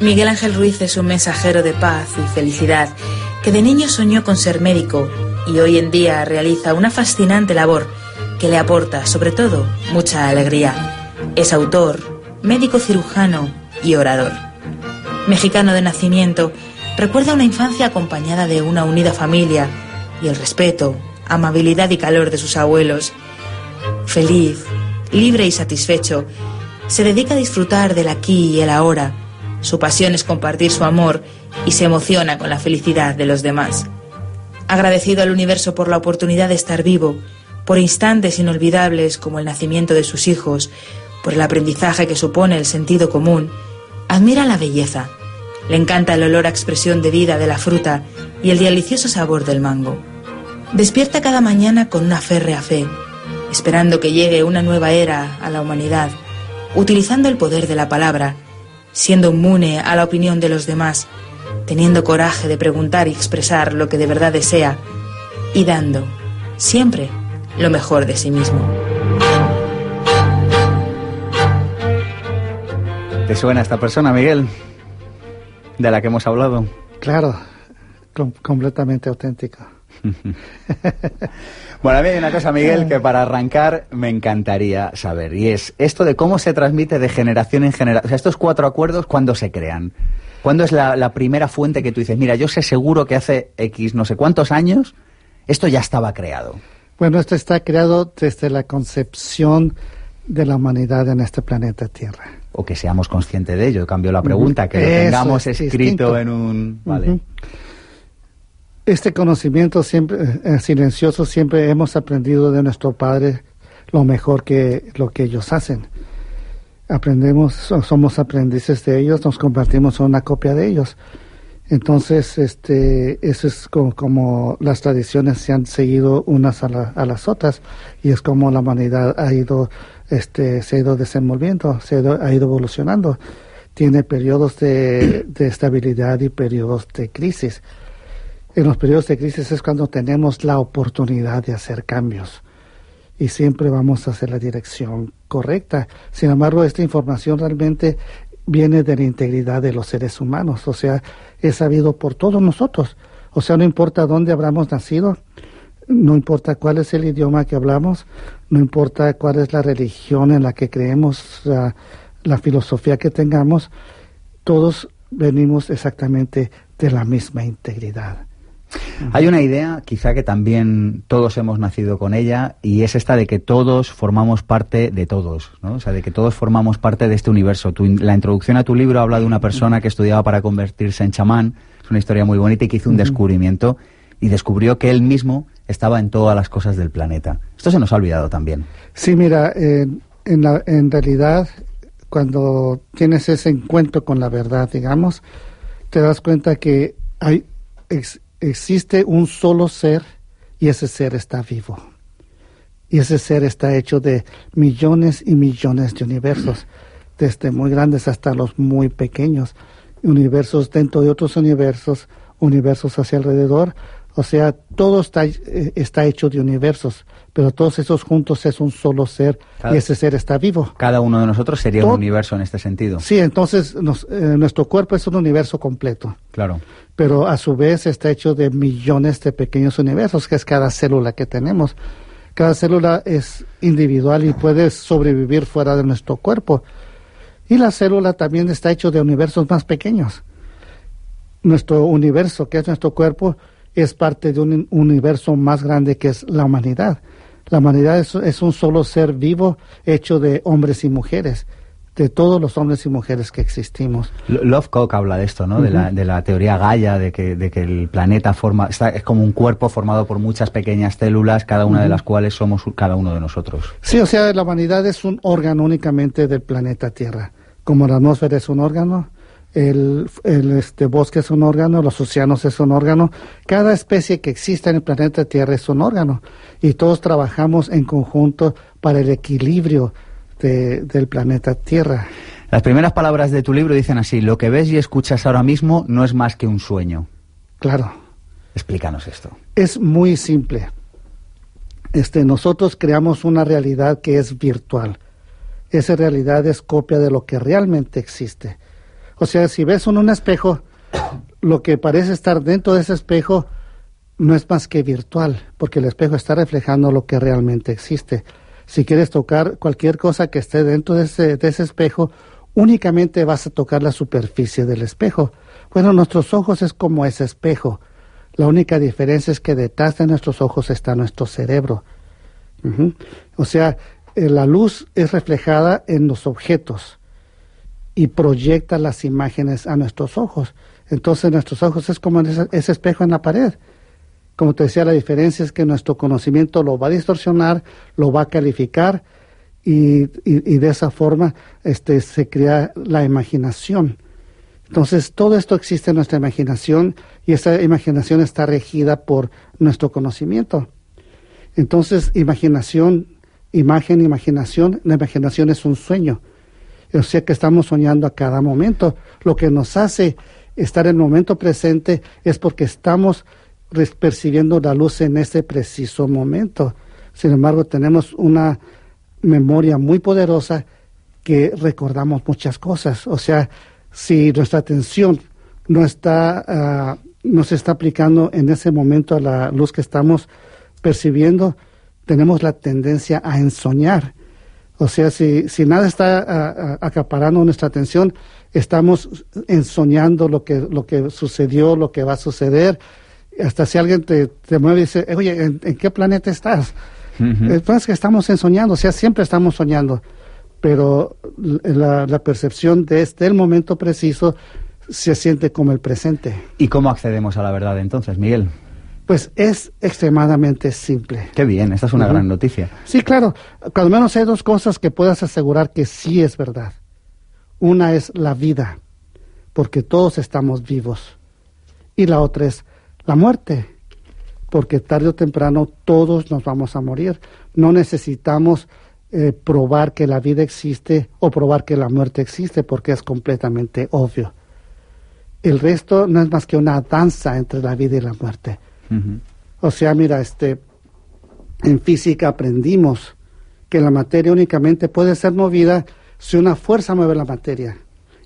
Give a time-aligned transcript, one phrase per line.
[0.00, 2.88] Miguel Ángel Ruiz es un mensajero de paz y felicidad
[3.42, 5.08] que de niño soñó con ser médico
[5.46, 7.86] y hoy en día realiza una fascinante labor
[8.38, 11.12] que le aporta, sobre todo, mucha alegría.
[11.36, 13.48] Es autor, médico cirujano
[13.82, 14.32] y orador.
[15.26, 16.52] Mexicano de nacimiento,
[16.96, 19.68] recuerda una infancia acompañada de una unida familia
[20.22, 23.12] y el respeto, amabilidad y calor de sus abuelos.
[24.06, 24.64] Feliz,
[25.12, 26.24] libre y satisfecho,
[26.86, 29.14] se dedica a disfrutar del aquí y el ahora.
[29.60, 31.22] Su pasión es compartir su amor
[31.66, 33.86] y se emociona con la felicidad de los demás.
[34.68, 37.16] Agradecido al universo por la oportunidad de estar vivo,
[37.64, 40.70] por instantes inolvidables como el nacimiento de sus hijos,
[41.22, 43.50] por el aprendizaje que supone el sentido común,
[44.08, 45.08] admira la belleza,
[45.68, 48.02] le encanta el olor a expresión de vida de la fruta
[48.42, 49.98] y el delicioso sabor del mango.
[50.72, 52.86] Despierta cada mañana con una férrea fe,
[53.50, 56.10] esperando que llegue una nueva era a la humanidad,
[56.74, 58.36] utilizando el poder de la palabra,
[58.92, 61.06] siendo inmune a la opinión de los demás,
[61.66, 64.78] teniendo coraje de preguntar y expresar lo que de verdad desea
[65.54, 66.04] y dando,
[66.56, 67.08] siempre,
[67.58, 68.60] lo mejor de sí mismo.
[73.26, 74.46] ¿Te suena esta persona, Miguel?
[75.78, 76.66] De la que hemos hablado.
[77.00, 77.34] Claro,
[78.42, 79.68] completamente auténtica.
[81.82, 85.74] bueno, a mí hay una cosa, Miguel, que para arrancar me encantaría saber, y es
[85.78, 88.06] esto de cómo se transmite de generación en generación.
[88.06, 89.92] O sea, estos cuatro acuerdos, ¿cuándo se crean?
[90.42, 93.50] ¿Cuándo es la, la primera fuente que tú dices, mira, yo sé seguro que hace
[93.56, 94.94] X no sé cuántos años
[95.46, 96.56] esto ya estaba creado?
[96.98, 99.74] Bueno, esto está creado desde la concepción
[100.26, 102.24] de la humanidad en este planeta Tierra.
[102.58, 103.86] O que seamos conscientes de ello.
[103.86, 106.80] Cambio la pregunta, que lo tengamos escrito en un...
[106.84, 107.20] Vale.
[108.86, 113.42] Este conocimiento siempre eh, eh, silencioso siempre hemos aprendido de nuestro Padre
[113.90, 115.88] lo mejor que lo que ellos hacen.
[116.88, 120.96] Aprendemos, somos aprendices de ellos, nos convertimos en una copia de ellos.
[121.68, 127.60] Entonces, este, eso es como, las tradiciones se han seguido unas a, las otras
[128.04, 129.68] y es como la humanidad ha ido,
[130.08, 133.18] este, se ha ido desenvolviendo, se ha ido, evolucionando.
[133.74, 137.62] Tiene periodos de, de, estabilidad y periodos de crisis.
[138.54, 142.42] En los periodos de crisis es cuando tenemos la oportunidad de hacer cambios
[143.18, 145.88] y siempre vamos hacia la dirección correcta.
[146.10, 147.96] Sin embargo, esta información realmente
[148.46, 151.02] viene de la integridad de los seres humanos, o sea,
[151.40, 152.96] es sabido por todos nosotros.
[153.32, 155.18] O sea, no importa dónde habramos nacido,
[155.88, 158.06] no importa cuál es el idioma que hablamos,
[158.50, 163.70] no importa cuál es la religión en la que creemos, la filosofía que tengamos,
[164.44, 168.26] todos venimos exactamente de la misma integridad.
[169.12, 173.26] Hay una idea, quizá que también todos hemos nacido con ella, y es esta de
[173.26, 175.74] que todos formamos parte de todos, ¿no?
[175.74, 177.72] O sea, de que todos formamos parte de este universo.
[177.78, 181.54] la introducción a tu libro habla de una persona que estudiaba para convertirse en chamán,
[181.82, 183.76] es una historia muy bonita y que hizo un descubrimiento
[184.20, 187.40] y descubrió que él mismo estaba en todas las cosas del planeta.
[187.56, 188.64] Esto se nos ha olvidado también.
[188.94, 191.48] Sí, mira, en, realidad,
[192.08, 195.22] cuando tienes ese encuentro con la verdad, digamos,
[195.90, 197.44] te das cuenta que hay
[198.40, 200.02] existe un solo ser
[200.58, 201.78] y ese ser está vivo.
[202.88, 206.66] Y ese ser está hecho de millones y millones de universos,
[207.18, 209.54] desde muy grandes hasta los muy pequeños,
[210.02, 212.08] universos dentro de otros universos,
[212.38, 213.74] universos hacia alrededor,
[214.18, 217.04] o sea, todo está, eh, está hecho de universos,
[217.34, 219.38] pero todos esos juntos es un solo ser
[219.70, 220.72] y ese ser está vivo.
[220.78, 222.98] Cada uno de nosotros sería un universo en este sentido.
[222.98, 226.16] Sí, entonces eh, nuestro cuerpo es un universo completo.
[226.30, 226.62] Claro.
[226.96, 231.12] Pero a su vez está hecho de millones de pequeños universos, que es cada célula
[231.12, 231.76] que tenemos.
[232.32, 236.62] Cada célula es individual y puede sobrevivir fuera de nuestro cuerpo.
[237.50, 240.22] Y la célula también está hecho de universos más pequeños.
[241.42, 243.36] Nuestro universo, que es nuestro cuerpo,
[243.76, 246.98] es parte de un universo más grande que es la humanidad.
[247.48, 251.46] La humanidad es, un solo ser vivo hecho de hombres y mujeres,
[251.94, 254.10] de todos los hombres y mujeres que existimos.
[254.26, 255.62] Lovecock habla de esto, ¿no?
[255.62, 259.04] de, la, de, la, teoría Gaia, de que, de que el planeta forma, está, es
[259.04, 262.96] como un cuerpo formado por muchas pequeñas células, cada una de las cuales somos cada
[262.96, 263.64] uno de nosotros.
[263.80, 267.32] Sí, o sea, la humanidad es un órgano únicamente del planeta Tierra.
[267.62, 269.10] Como la atmósfera es un órgano,
[269.56, 270.10] el,
[270.58, 273.10] este, bosque es un órgano, los océanos es un órgano,
[273.46, 276.20] cada especie que existe en el planeta Tierra es un órgano
[276.60, 279.94] y todos trabajamos en conjunto para el equilibrio
[280.38, 282.06] del planeta Tierra.
[282.50, 285.86] Las primeras palabras de tu libro dicen así, lo que ves y escuchas ahora mismo
[285.88, 287.06] no es más que un sueño.
[287.58, 287.92] Claro.
[288.54, 289.30] Explícanos esto.
[289.54, 290.68] Es muy simple.
[291.94, 294.98] Este, nosotros creamos una realidad que es virtual.
[295.70, 298.58] Esa realidad es copia de lo que realmente existe.
[299.18, 300.62] O sea, si ves en un espejo,
[301.40, 303.46] lo que parece estar dentro de ese espejo
[304.18, 308.24] no es más que virtual, porque el espejo está reflejando lo que realmente existe.
[308.66, 312.10] Si quieres tocar cualquier cosa que esté dentro de ese, espejo,
[312.54, 315.32] únicamente vas a tocar la superficie del espejo.
[315.72, 317.80] Bueno, nuestros ojos es como ese espejo.
[318.34, 321.84] La única diferencia es que detrás de nuestros ojos está nuestro cerebro.
[323.36, 323.76] O sea,
[324.16, 326.95] eh, la luz es reflejada en los objetos
[327.96, 330.54] y proyecta las imágenes a nuestros ojos.
[330.88, 333.54] Entonces nuestros ojos es como ese, espejo en la pared.
[334.36, 337.64] Como te decía, la diferencia es que nuestro conocimiento lo va a distorsionar,
[337.96, 339.02] lo va a calificar
[339.64, 341.34] y, de esa forma
[341.64, 343.96] este, se crea la imaginación.
[344.68, 350.68] Entonces todo esto existe en nuestra imaginación y esa imaginación está regida por nuestro conocimiento.
[351.54, 353.06] Entonces imaginación,
[353.52, 356.20] imagen, imaginación, la imaginación es un sueño.
[356.92, 358.96] O sea que estamos soñando a cada momento.
[359.22, 360.16] Lo que nos hace
[360.54, 363.24] estar en el momento presente es porque estamos
[363.98, 366.74] percibiendo la luz en ese preciso momento.
[367.12, 368.58] Sin embargo, tenemos una
[369.22, 370.64] memoria muy poderosa
[371.22, 373.06] que recordamos muchas cosas.
[373.06, 373.50] O sea,
[373.90, 375.20] si nuestra atención
[375.68, 380.28] no está, ah, no se está aplicando en ese momento a la luz que estamos
[380.80, 381.56] percibiendo,
[382.04, 384.14] tenemos la tendencia a ensoñar.
[384.78, 388.12] O sea, si, si nada está acaparando nuestra atención,
[388.52, 392.78] estamos ensoñando lo que, lo que sucedió, lo que va a suceder.
[393.42, 396.74] Hasta si alguien te, te mueve y dice, oye, ¿en, qué planeta estás?
[397.18, 400.02] Entonces que estamos ensoñando, o sea, siempre estamos soñando,
[400.60, 404.36] pero la, la percepción de este, el momento preciso
[404.88, 406.34] se siente como el presente.
[406.58, 408.50] ¿Y cómo accedemos a la verdad entonces, Miguel?
[409.06, 411.30] Pues es extremadamente simple.
[411.32, 412.68] Qué bien, esta es una gran noticia.
[412.84, 413.34] Sí, claro.
[413.72, 416.72] Cuando menos hay dos cosas que puedas asegurar que sí es verdad.
[417.60, 418.80] Una es la vida,
[419.52, 421.18] porque todos estamos vivos.
[421.94, 422.64] Y la otra es
[423.06, 423.76] la muerte,
[424.50, 427.20] porque tarde o temprano todos nos vamos a morir.
[427.54, 428.66] No necesitamos
[429.12, 433.86] eh, probar que la vida existe o probar que la muerte existe, porque es completamente
[433.92, 434.34] obvio.
[435.44, 438.58] El resto no es más que una danza entre la vida y la muerte.
[439.60, 440.58] O sea, mira, este,
[441.62, 443.16] en física aprendimos
[443.68, 445.84] que la materia únicamente puede ser movida
[446.18, 447.78] si una fuerza mueve la materia.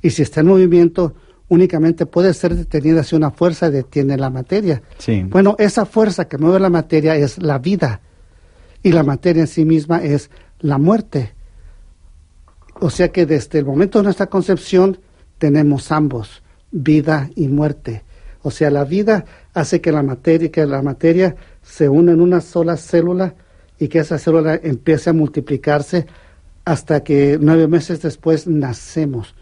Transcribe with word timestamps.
Y 0.03 0.11
si 0.11 0.23
está 0.23 0.41
en 0.41 0.47
movimiento, 0.47 1.15
únicamente 1.49 2.07
puede 2.07 2.35
ser 2.35 2.55
detenida 2.55 3.03
si 3.03 3.17
una 3.17 3.31
fuerza 3.31 3.71
detiene 3.71 4.17
la 4.17 4.31
materia. 4.31 4.83
Bueno, 5.29 5.57
esa 5.59 5.87
fuerza 5.87 6.27
que 6.27 6.39
mueve 6.39 6.61
la 6.61 6.71
materia 6.71 7.17
es 7.17 7.39
la 7.39 7.59
vida. 7.59 8.01
Y 8.83 8.93
la 8.93 9.03
materia 9.03 9.43
en 9.43 9.49
sí 9.49 9.65
misma 9.65 10.03
es 10.03 10.31
la 10.61 10.79
muerte. 10.79 11.35
O 12.81 12.89
sea 12.89 13.11
que 13.13 13.27
desde 13.27 13.59
el 13.59 13.67
momento 13.67 13.99
de 13.99 14.05
nuestra 14.05 14.27
concepción 14.27 14.99
tenemos 15.39 15.93
ambos 15.93 16.43
vida 16.71 17.31
y 17.35 17.49
muerte. 17.49 18.05
O 18.43 18.51
sea, 18.51 18.71
la 18.71 18.85
vida 18.85 19.25
hace 19.53 19.81
que 19.81 19.93
la 19.93 20.03
materia, 20.03 20.51
que 20.51 20.65
la 20.67 20.83
materia 20.83 21.37
se 21.63 21.89
una 21.89 22.13
en 22.13 22.21
una 22.21 22.41
sola 22.41 22.77
célula 22.77 23.35
y 23.79 23.89
que 23.89 23.99
esa 23.99 24.19
célula 24.19 24.59
empiece 24.63 25.11
a 25.11 25.15
multiplicarse 25.15 26.07
hasta 26.65 27.03
que 27.03 27.39
nueve 27.41 27.69
meses 27.69 28.03
después 28.03 28.47
nacemos. 28.47 29.35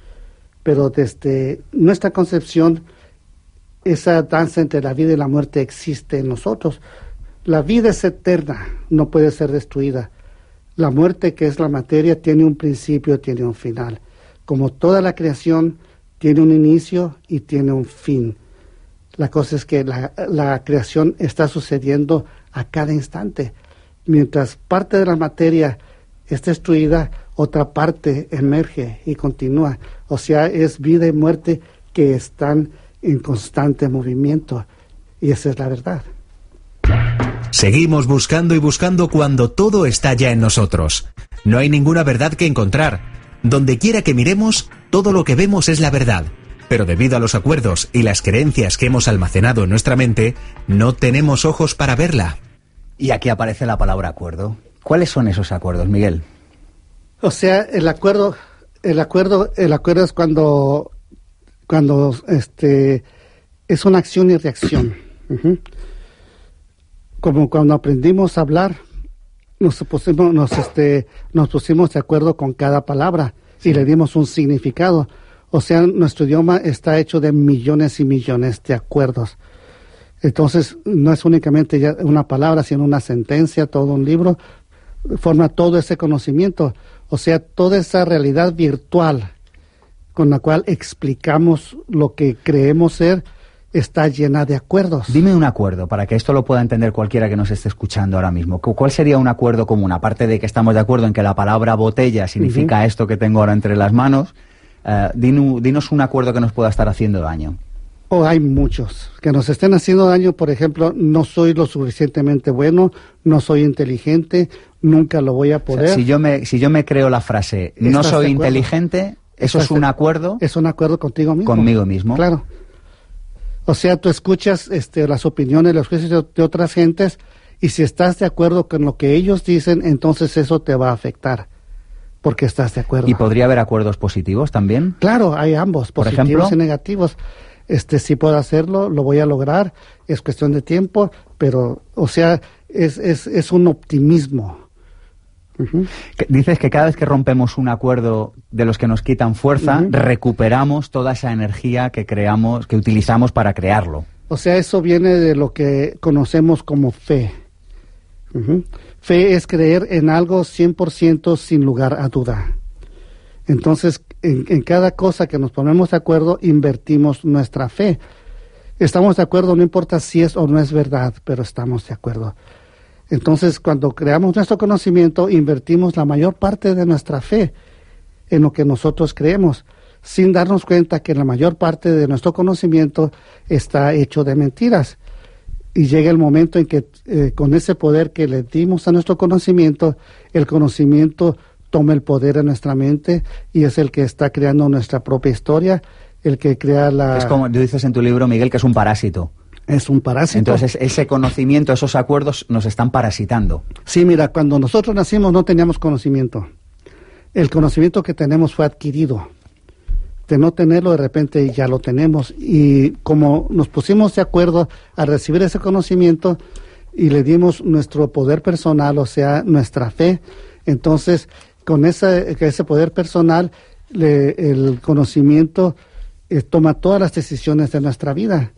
Pero 0.62 0.90
desde 0.90 1.60
nuestra 1.72 2.10
concepción, 2.10 2.84
esa 3.84 4.22
danza 4.22 4.60
entre 4.60 4.82
la 4.82 4.94
vida 4.94 5.12
y 5.12 5.16
la 5.16 5.28
muerte 5.28 5.60
existe 5.60 6.18
en 6.18 6.28
nosotros. 6.28 6.80
La 7.44 7.62
vida 7.62 7.90
es 7.90 8.04
eterna, 8.04 8.66
no 8.90 9.08
puede 9.08 9.30
ser 9.30 9.50
destruida. 9.52 10.10
La 10.76 10.90
muerte, 10.90 11.34
que 11.34 11.46
es 11.46 11.58
la 11.58 11.68
materia, 11.68 12.20
tiene 12.20 12.44
un 12.44 12.56
principio, 12.56 13.20
tiene 13.20 13.44
un 13.44 13.54
final. 13.54 14.00
Como 14.44 14.70
toda 14.70 15.00
la 15.00 15.14
creación, 15.14 15.78
tiene 16.18 16.40
un 16.40 16.52
inicio 16.52 17.16
y 17.26 17.40
tiene 17.40 17.72
un 17.72 17.84
fin. 17.84 18.36
La 19.18 19.30
cosa 19.30 19.56
es 19.56 19.66
que 19.66 19.84
la, 19.84 20.62
creación 20.64 21.16
está 21.18 21.48
sucediendo 21.48 22.24
a 22.52 22.62
cada 22.64 22.92
instante. 22.92 23.52
Mientras 24.06 24.56
parte 24.56 24.96
de 24.96 25.06
la 25.06 25.16
materia 25.16 25.76
es 26.28 26.40
destruida, 26.42 27.10
otra 27.34 27.72
parte 27.72 28.28
emerge 28.30 29.00
y 29.04 29.16
continúa. 29.16 29.76
O 30.06 30.18
sea, 30.18 30.46
es 30.46 30.78
vida 30.78 31.08
y 31.08 31.12
muerte 31.12 31.60
que 31.92 32.14
están 32.14 32.70
en 33.02 33.18
constante 33.18 33.88
movimiento. 33.88 34.64
Y 35.20 35.32
esa 35.32 35.50
es 35.50 35.58
la 35.58 35.68
verdad. 35.68 36.02
Seguimos 37.50 38.06
buscando 38.06 38.54
y 38.54 38.58
buscando 38.58 39.08
cuando 39.08 39.50
todo 39.50 39.84
está 39.84 40.14
ya 40.14 40.30
en 40.30 40.38
nosotros. 40.38 41.08
No 41.44 41.58
hay 41.58 41.68
ninguna 41.68 42.04
verdad 42.04 42.34
que 42.34 42.46
encontrar. 42.46 43.00
Donde 43.42 43.78
quiera 43.78 44.02
que 44.02 44.14
miremos, 44.14 44.70
todo 44.90 45.10
lo 45.10 45.24
que 45.24 45.34
vemos 45.34 45.68
es 45.68 45.80
la 45.80 45.90
verdad, 45.90 46.26
pero 46.68 46.84
debido 46.84 47.16
a 47.16 47.20
los 47.20 47.34
acuerdos 47.34 47.88
y 47.92 48.02
las 48.02 48.22
creencias 48.22 48.76
que 48.76 48.86
hemos 48.86 49.08
almacenado 49.08 49.64
en 49.64 49.70
nuestra 49.70 49.96
mente, 49.96 50.34
no 50.66 50.94
tenemos 50.94 51.44
ojos 51.44 51.74
para 51.74 51.96
verla. 51.96 52.38
Y 52.98 53.10
aquí 53.10 53.28
aparece 53.28 53.66
la 53.66 53.78
palabra 53.78 54.08
acuerdo. 54.08 54.56
¿Cuáles 54.82 55.10
son 55.10 55.28
esos 55.28 55.52
acuerdos, 55.52 55.88
Miguel? 55.88 56.22
O 57.20 57.30
sea, 57.30 57.62
el 57.62 57.88
acuerdo, 57.88 58.36
el 58.82 59.00
acuerdo, 59.00 59.52
el 59.56 59.72
acuerdo 59.72 60.04
es 60.04 60.12
cuando, 60.12 60.92
cuando 61.66 62.14
este, 62.28 63.02
es 63.66 63.84
una 63.84 63.98
acción 63.98 64.30
y 64.30 64.36
reacción. 64.36 64.96
Como 67.20 67.50
cuando 67.50 67.74
aprendimos 67.74 68.38
a 68.38 68.42
hablar, 68.42 68.76
nos 69.58 69.78
pusimos, 69.78 70.32
nos, 70.32 70.52
este, 70.52 71.06
nos 71.32 71.48
pusimos 71.48 71.90
de 71.90 71.98
acuerdo 71.98 72.36
con 72.36 72.52
cada 72.52 72.86
palabra 72.86 73.34
y 73.62 73.72
le 73.72 73.84
dimos 73.84 74.14
un 74.16 74.26
significado. 74.26 75.08
O 75.50 75.60
sea, 75.60 75.82
nuestro 75.82 76.26
idioma 76.26 76.58
está 76.58 76.98
hecho 76.98 77.20
de 77.20 77.32
millones 77.32 78.00
y 78.00 78.04
millones 78.04 78.62
de 78.62 78.74
acuerdos. 78.74 79.38
Entonces, 80.20 80.76
no 80.84 81.12
es 81.12 81.24
únicamente 81.24 81.78
ya 81.78 81.96
una 82.00 82.26
palabra, 82.26 82.62
sino 82.62 82.84
una 82.84 83.00
sentencia, 83.00 83.66
todo 83.66 83.92
un 83.92 84.04
libro, 84.04 84.36
forma 85.16 85.48
todo 85.48 85.78
ese 85.78 85.96
conocimiento. 85.96 86.74
O 87.08 87.16
sea, 87.16 87.38
toda 87.38 87.78
esa 87.78 88.04
realidad 88.04 88.52
virtual 88.52 89.32
con 90.12 90.30
la 90.30 90.40
cual 90.40 90.64
explicamos 90.66 91.76
lo 91.88 92.14
que 92.14 92.34
creemos 92.34 92.94
ser, 92.94 93.22
está 93.72 94.08
llena 94.08 94.44
de 94.44 94.56
acuerdos. 94.56 95.12
Dime 95.12 95.32
un 95.32 95.44
acuerdo 95.44 95.86
para 95.86 96.06
que 96.06 96.16
esto 96.16 96.32
lo 96.32 96.44
pueda 96.44 96.60
entender 96.60 96.92
cualquiera 96.92 97.28
que 97.28 97.36
nos 97.36 97.52
esté 97.52 97.68
escuchando 97.68 98.16
ahora 98.16 98.32
mismo. 98.32 98.58
¿Cuál 98.58 98.90
sería 98.90 99.16
un 99.16 99.28
acuerdo 99.28 99.64
común? 99.66 99.92
Aparte 99.92 100.26
de 100.26 100.40
que 100.40 100.46
estamos 100.46 100.74
de 100.74 100.80
acuerdo 100.80 101.06
en 101.06 101.12
que 101.12 101.22
la 101.22 101.36
palabra 101.36 101.76
botella 101.76 102.26
significa 102.26 102.84
esto 102.84 103.06
que 103.06 103.16
tengo 103.16 103.38
ahora 103.38 103.52
entre 103.52 103.76
las 103.76 103.92
manos, 103.92 104.34
uh, 104.84 105.10
dinos 105.14 105.92
un 105.92 106.00
acuerdo 106.00 106.32
que 106.32 106.40
nos 106.40 106.52
pueda 106.52 106.70
estar 106.70 106.88
haciendo 106.88 107.20
daño. 107.20 107.56
Oh, 108.10 108.24
hay 108.24 108.40
muchos 108.40 109.10
que 109.20 109.32
nos 109.32 109.50
estén 109.50 109.74
haciendo 109.74 110.06
daño. 110.06 110.32
Por 110.32 110.48
ejemplo, 110.50 110.94
no 110.96 111.24
soy 111.24 111.52
lo 111.52 111.66
suficientemente 111.66 112.50
bueno, 112.50 112.90
no 113.22 113.40
soy 113.40 113.62
inteligente, 113.62 114.48
nunca 114.80 115.20
lo 115.20 115.34
voy 115.34 115.52
a 115.52 115.64
poder. 115.64 115.90
si 115.90 116.06
yo 116.06 116.18
me 116.18 116.46
si 116.46 116.58
yo 116.58 116.70
me 116.70 116.86
creo 116.86 117.10
la 117.10 117.20
frase 117.20 117.74
no 117.78 118.02
soy 118.02 118.28
inteligente, 118.28 119.16
eso 119.36 119.58
es 119.58 119.70
un 119.70 119.84
acuerdo. 119.84 120.38
Es 120.40 120.56
un 120.56 120.66
acuerdo 120.66 120.98
contigo 120.98 121.34
mismo. 121.34 121.50
Conmigo 121.50 121.84
mismo. 121.84 122.16
Claro. 122.16 122.44
O 123.66 123.74
sea, 123.74 123.98
tú 123.98 124.08
escuchas 124.08 124.68
este, 124.68 125.06
las 125.06 125.26
opiniones, 125.26 125.74
los 125.74 125.88
juicios 125.88 126.24
de, 126.34 126.42
otras 126.42 126.72
gentes 126.72 127.18
y 127.60 127.68
si 127.68 127.82
estás 127.82 128.18
de 128.18 128.24
acuerdo 128.24 128.68
con 128.68 128.82
lo 128.82 128.96
que 128.96 129.14
ellos 129.14 129.44
dicen, 129.44 129.82
entonces 129.84 130.38
eso 130.38 130.62
te 130.62 130.74
va 130.74 130.88
a 130.88 130.94
afectar 130.94 131.48
porque 132.20 132.46
estás 132.46 132.74
de 132.74 132.82
acuerdo. 132.82 133.08
¿Y 133.08 133.14
podría 133.14 133.44
haber 133.44 133.58
acuerdos 133.58 133.96
positivos 133.96 134.50
también? 134.50 134.96
Claro, 134.98 135.36
hay 135.36 135.54
ambos, 135.54 135.92
Por 135.92 136.10
positivos 136.10 136.52
y 136.52 136.56
negativos. 136.56 137.16
Este, 137.68 137.98
si 137.98 138.16
puedo 138.16 138.36
hacerlo, 138.36 138.88
lo 138.88 139.02
voy 139.02 139.18
a 139.18 139.26
lograr, 139.26 139.74
es 140.06 140.22
cuestión 140.22 140.52
de 140.52 140.62
tiempo, 140.62 141.12
pero, 141.36 141.82
o 141.94 142.08
sea, 142.08 142.40
es, 142.68 142.96
es, 142.98 143.26
es 143.26 143.52
un 143.52 143.66
optimismo. 143.66 144.68
Dices 146.28 146.58
que 146.58 146.70
cada 146.70 146.86
vez 146.86 146.96
que 146.96 147.04
rompemos 147.04 147.58
un 147.58 147.68
acuerdo 147.68 148.32
de 148.50 148.64
los 148.64 148.78
que 148.78 148.86
nos 148.86 149.02
quitan 149.02 149.34
fuerza, 149.34 149.84
recuperamos 149.90 150.90
toda 150.90 151.12
esa 151.12 151.32
energía 151.32 151.90
que 151.90 152.06
creamos, 152.06 152.66
que 152.66 152.76
utilizamos 152.76 153.32
para 153.32 153.54
crearlo. 153.54 154.04
O 154.28 154.36
sea, 154.36 154.56
eso 154.56 154.80
viene 154.80 155.14
de 155.14 155.34
lo 155.34 155.52
que 155.52 155.96
conocemos 156.00 156.62
como 156.62 156.92
fe. 156.92 157.32
Fe 159.00 159.34
es 159.34 159.46
creer 159.46 159.86
en 159.90 160.10
algo 160.10 160.40
100% 160.40 161.36
sin 161.36 161.64
lugar 161.64 161.94
a 161.94 162.08
duda. 162.08 162.56
Entonces, 163.46 164.02
en, 164.22 164.44
en, 164.48 164.62
cada 164.62 164.90
cosa 164.90 165.26
que 165.26 165.38
nos 165.38 165.50
ponemos 165.52 165.90
de 165.90 165.96
acuerdo, 165.96 166.38
invertimos 166.42 167.24
nuestra 167.24 167.68
fe. 167.68 167.98
Estamos 168.78 169.16
de 169.16 169.22
acuerdo, 169.22 169.56
no 169.56 169.62
importa 169.62 170.00
si 170.00 170.22
es 170.22 170.36
o 170.36 170.46
no 170.46 170.60
es 170.60 170.72
verdad, 170.72 171.14
pero 171.24 171.42
estamos 171.42 171.86
de 171.88 171.94
acuerdo. 171.94 172.34
Entonces, 173.10 173.58
cuando 173.58 173.92
creamos 173.92 174.36
nuestro 174.36 174.58
conocimiento, 174.58 175.30
invertimos 175.30 175.96
la 175.96 176.04
mayor 176.04 176.34
parte 176.34 176.74
de 176.74 176.84
nuestra 176.84 177.20
fe 177.20 177.54
en 178.28 178.42
lo 178.42 178.52
que 178.52 178.64
nosotros 178.64 179.14
creemos, 179.14 179.64
sin 180.02 180.32
darnos 180.32 180.64
cuenta 180.64 181.00
que 181.00 181.14
la 181.14 181.24
mayor 181.24 181.56
parte 181.56 181.90
de 181.90 182.06
nuestro 182.06 182.32
conocimiento 182.32 183.10
está 183.48 183.94
hecho 183.94 184.24
de 184.24 184.34
mentiras. 184.34 184.98
Y 185.78 185.86
llega 185.86 186.10
el 186.10 186.18
momento 186.18 186.58
en 186.58 186.66
que 186.66 186.88
eh, 187.06 187.30
con 187.36 187.54
ese 187.54 187.76
poder 187.76 188.10
que 188.10 188.26
le 188.26 188.42
dimos 188.42 188.88
a 188.88 188.92
nuestro 188.92 189.16
conocimiento, 189.16 189.96
el 190.32 190.44
conocimiento 190.44 191.36
toma 191.70 191.92
el 191.92 192.02
poder 192.02 192.38
en 192.38 192.46
nuestra 192.46 192.74
mente 192.74 193.22
y 193.52 193.62
es 193.62 193.78
el 193.78 193.92
que 193.92 194.02
está 194.02 194.30
creando 194.30 194.68
nuestra 194.68 195.04
propia 195.04 195.30
historia, 195.30 195.80
el 196.24 196.36
que 196.36 196.58
crea 196.58 196.90
la... 196.90 197.18
Es 197.18 197.26
como 197.26 197.48
dices 197.48 197.84
en 197.84 197.92
tu 197.92 198.02
libro, 198.02 198.26
Miguel, 198.26 198.50
que 198.50 198.56
es 198.56 198.64
un 198.64 198.74
parásito 198.74 199.30
Es 199.68 199.88
un 199.88 200.00
parásito. 200.00 200.40
Entonces 200.40 200.76
ese 200.80 201.06
conocimiento, 201.06 201.72
esos 201.72 201.94
acuerdos 201.94 202.44
nos 202.48 202.66
están 202.66 202.90
parasitando. 202.90 203.62
Sí, 203.84 204.04
mira, 204.04 204.32
cuando 204.32 204.58
nosotros 204.58 204.96
nacimos 204.96 205.32
no 205.32 205.44
teníamos 205.44 205.78
conocimiento. 205.78 206.48
El 207.34 207.50
conocimiento 207.50 208.02
que 208.02 208.14
tenemos 208.14 208.52
fue 208.52 208.66
adquirido. 208.66 209.28
De 210.28 210.36
no 210.38 210.52
tenerlo, 210.52 210.90
de 210.90 210.98
repente 210.98 211.50
ya 211.50 211.66
lo 211.68 211.78
tenemos. 211.78 212.34
Y 212.38 212.90
como 213.02 213.46
nos 213.50 213.68
pusimos 213.68 214.14
de 214.14 214.22
acuerdo 214.22 214.68
a 214.94 215.06
recibir 215.06 215.42
ese 215.42 215.58
conocimiento 215.58 216.36
y 216.94 217.10
le 217.10 217.22
dimos 217.22 217.62
nuestro 217.64 218.12
poder 218.12 218.42
personal, 218.42 218.98
o 218.98 219.06
sea, 219.06 219.42
nuestra 219.44 219.90
fe, 219.90 220.20
entonces 220.66 221.28
con 221.64 221.84
ese, 221.84 222.36
ese 222.38 222.64
poder 222.64 222.92
personal, 222.92 223.50
le- 223.90 224.30
el 224.50 224.80
conocimiento 224.82 225.76
eh, 226.28 226.42
toma 226.42 226.74
todas 226.74 227.00
las 227.00 227.14
decisiones 227.14 227.72
de 227.72 227.80
nuestra 227.80 228.12
vida 228.12 228.52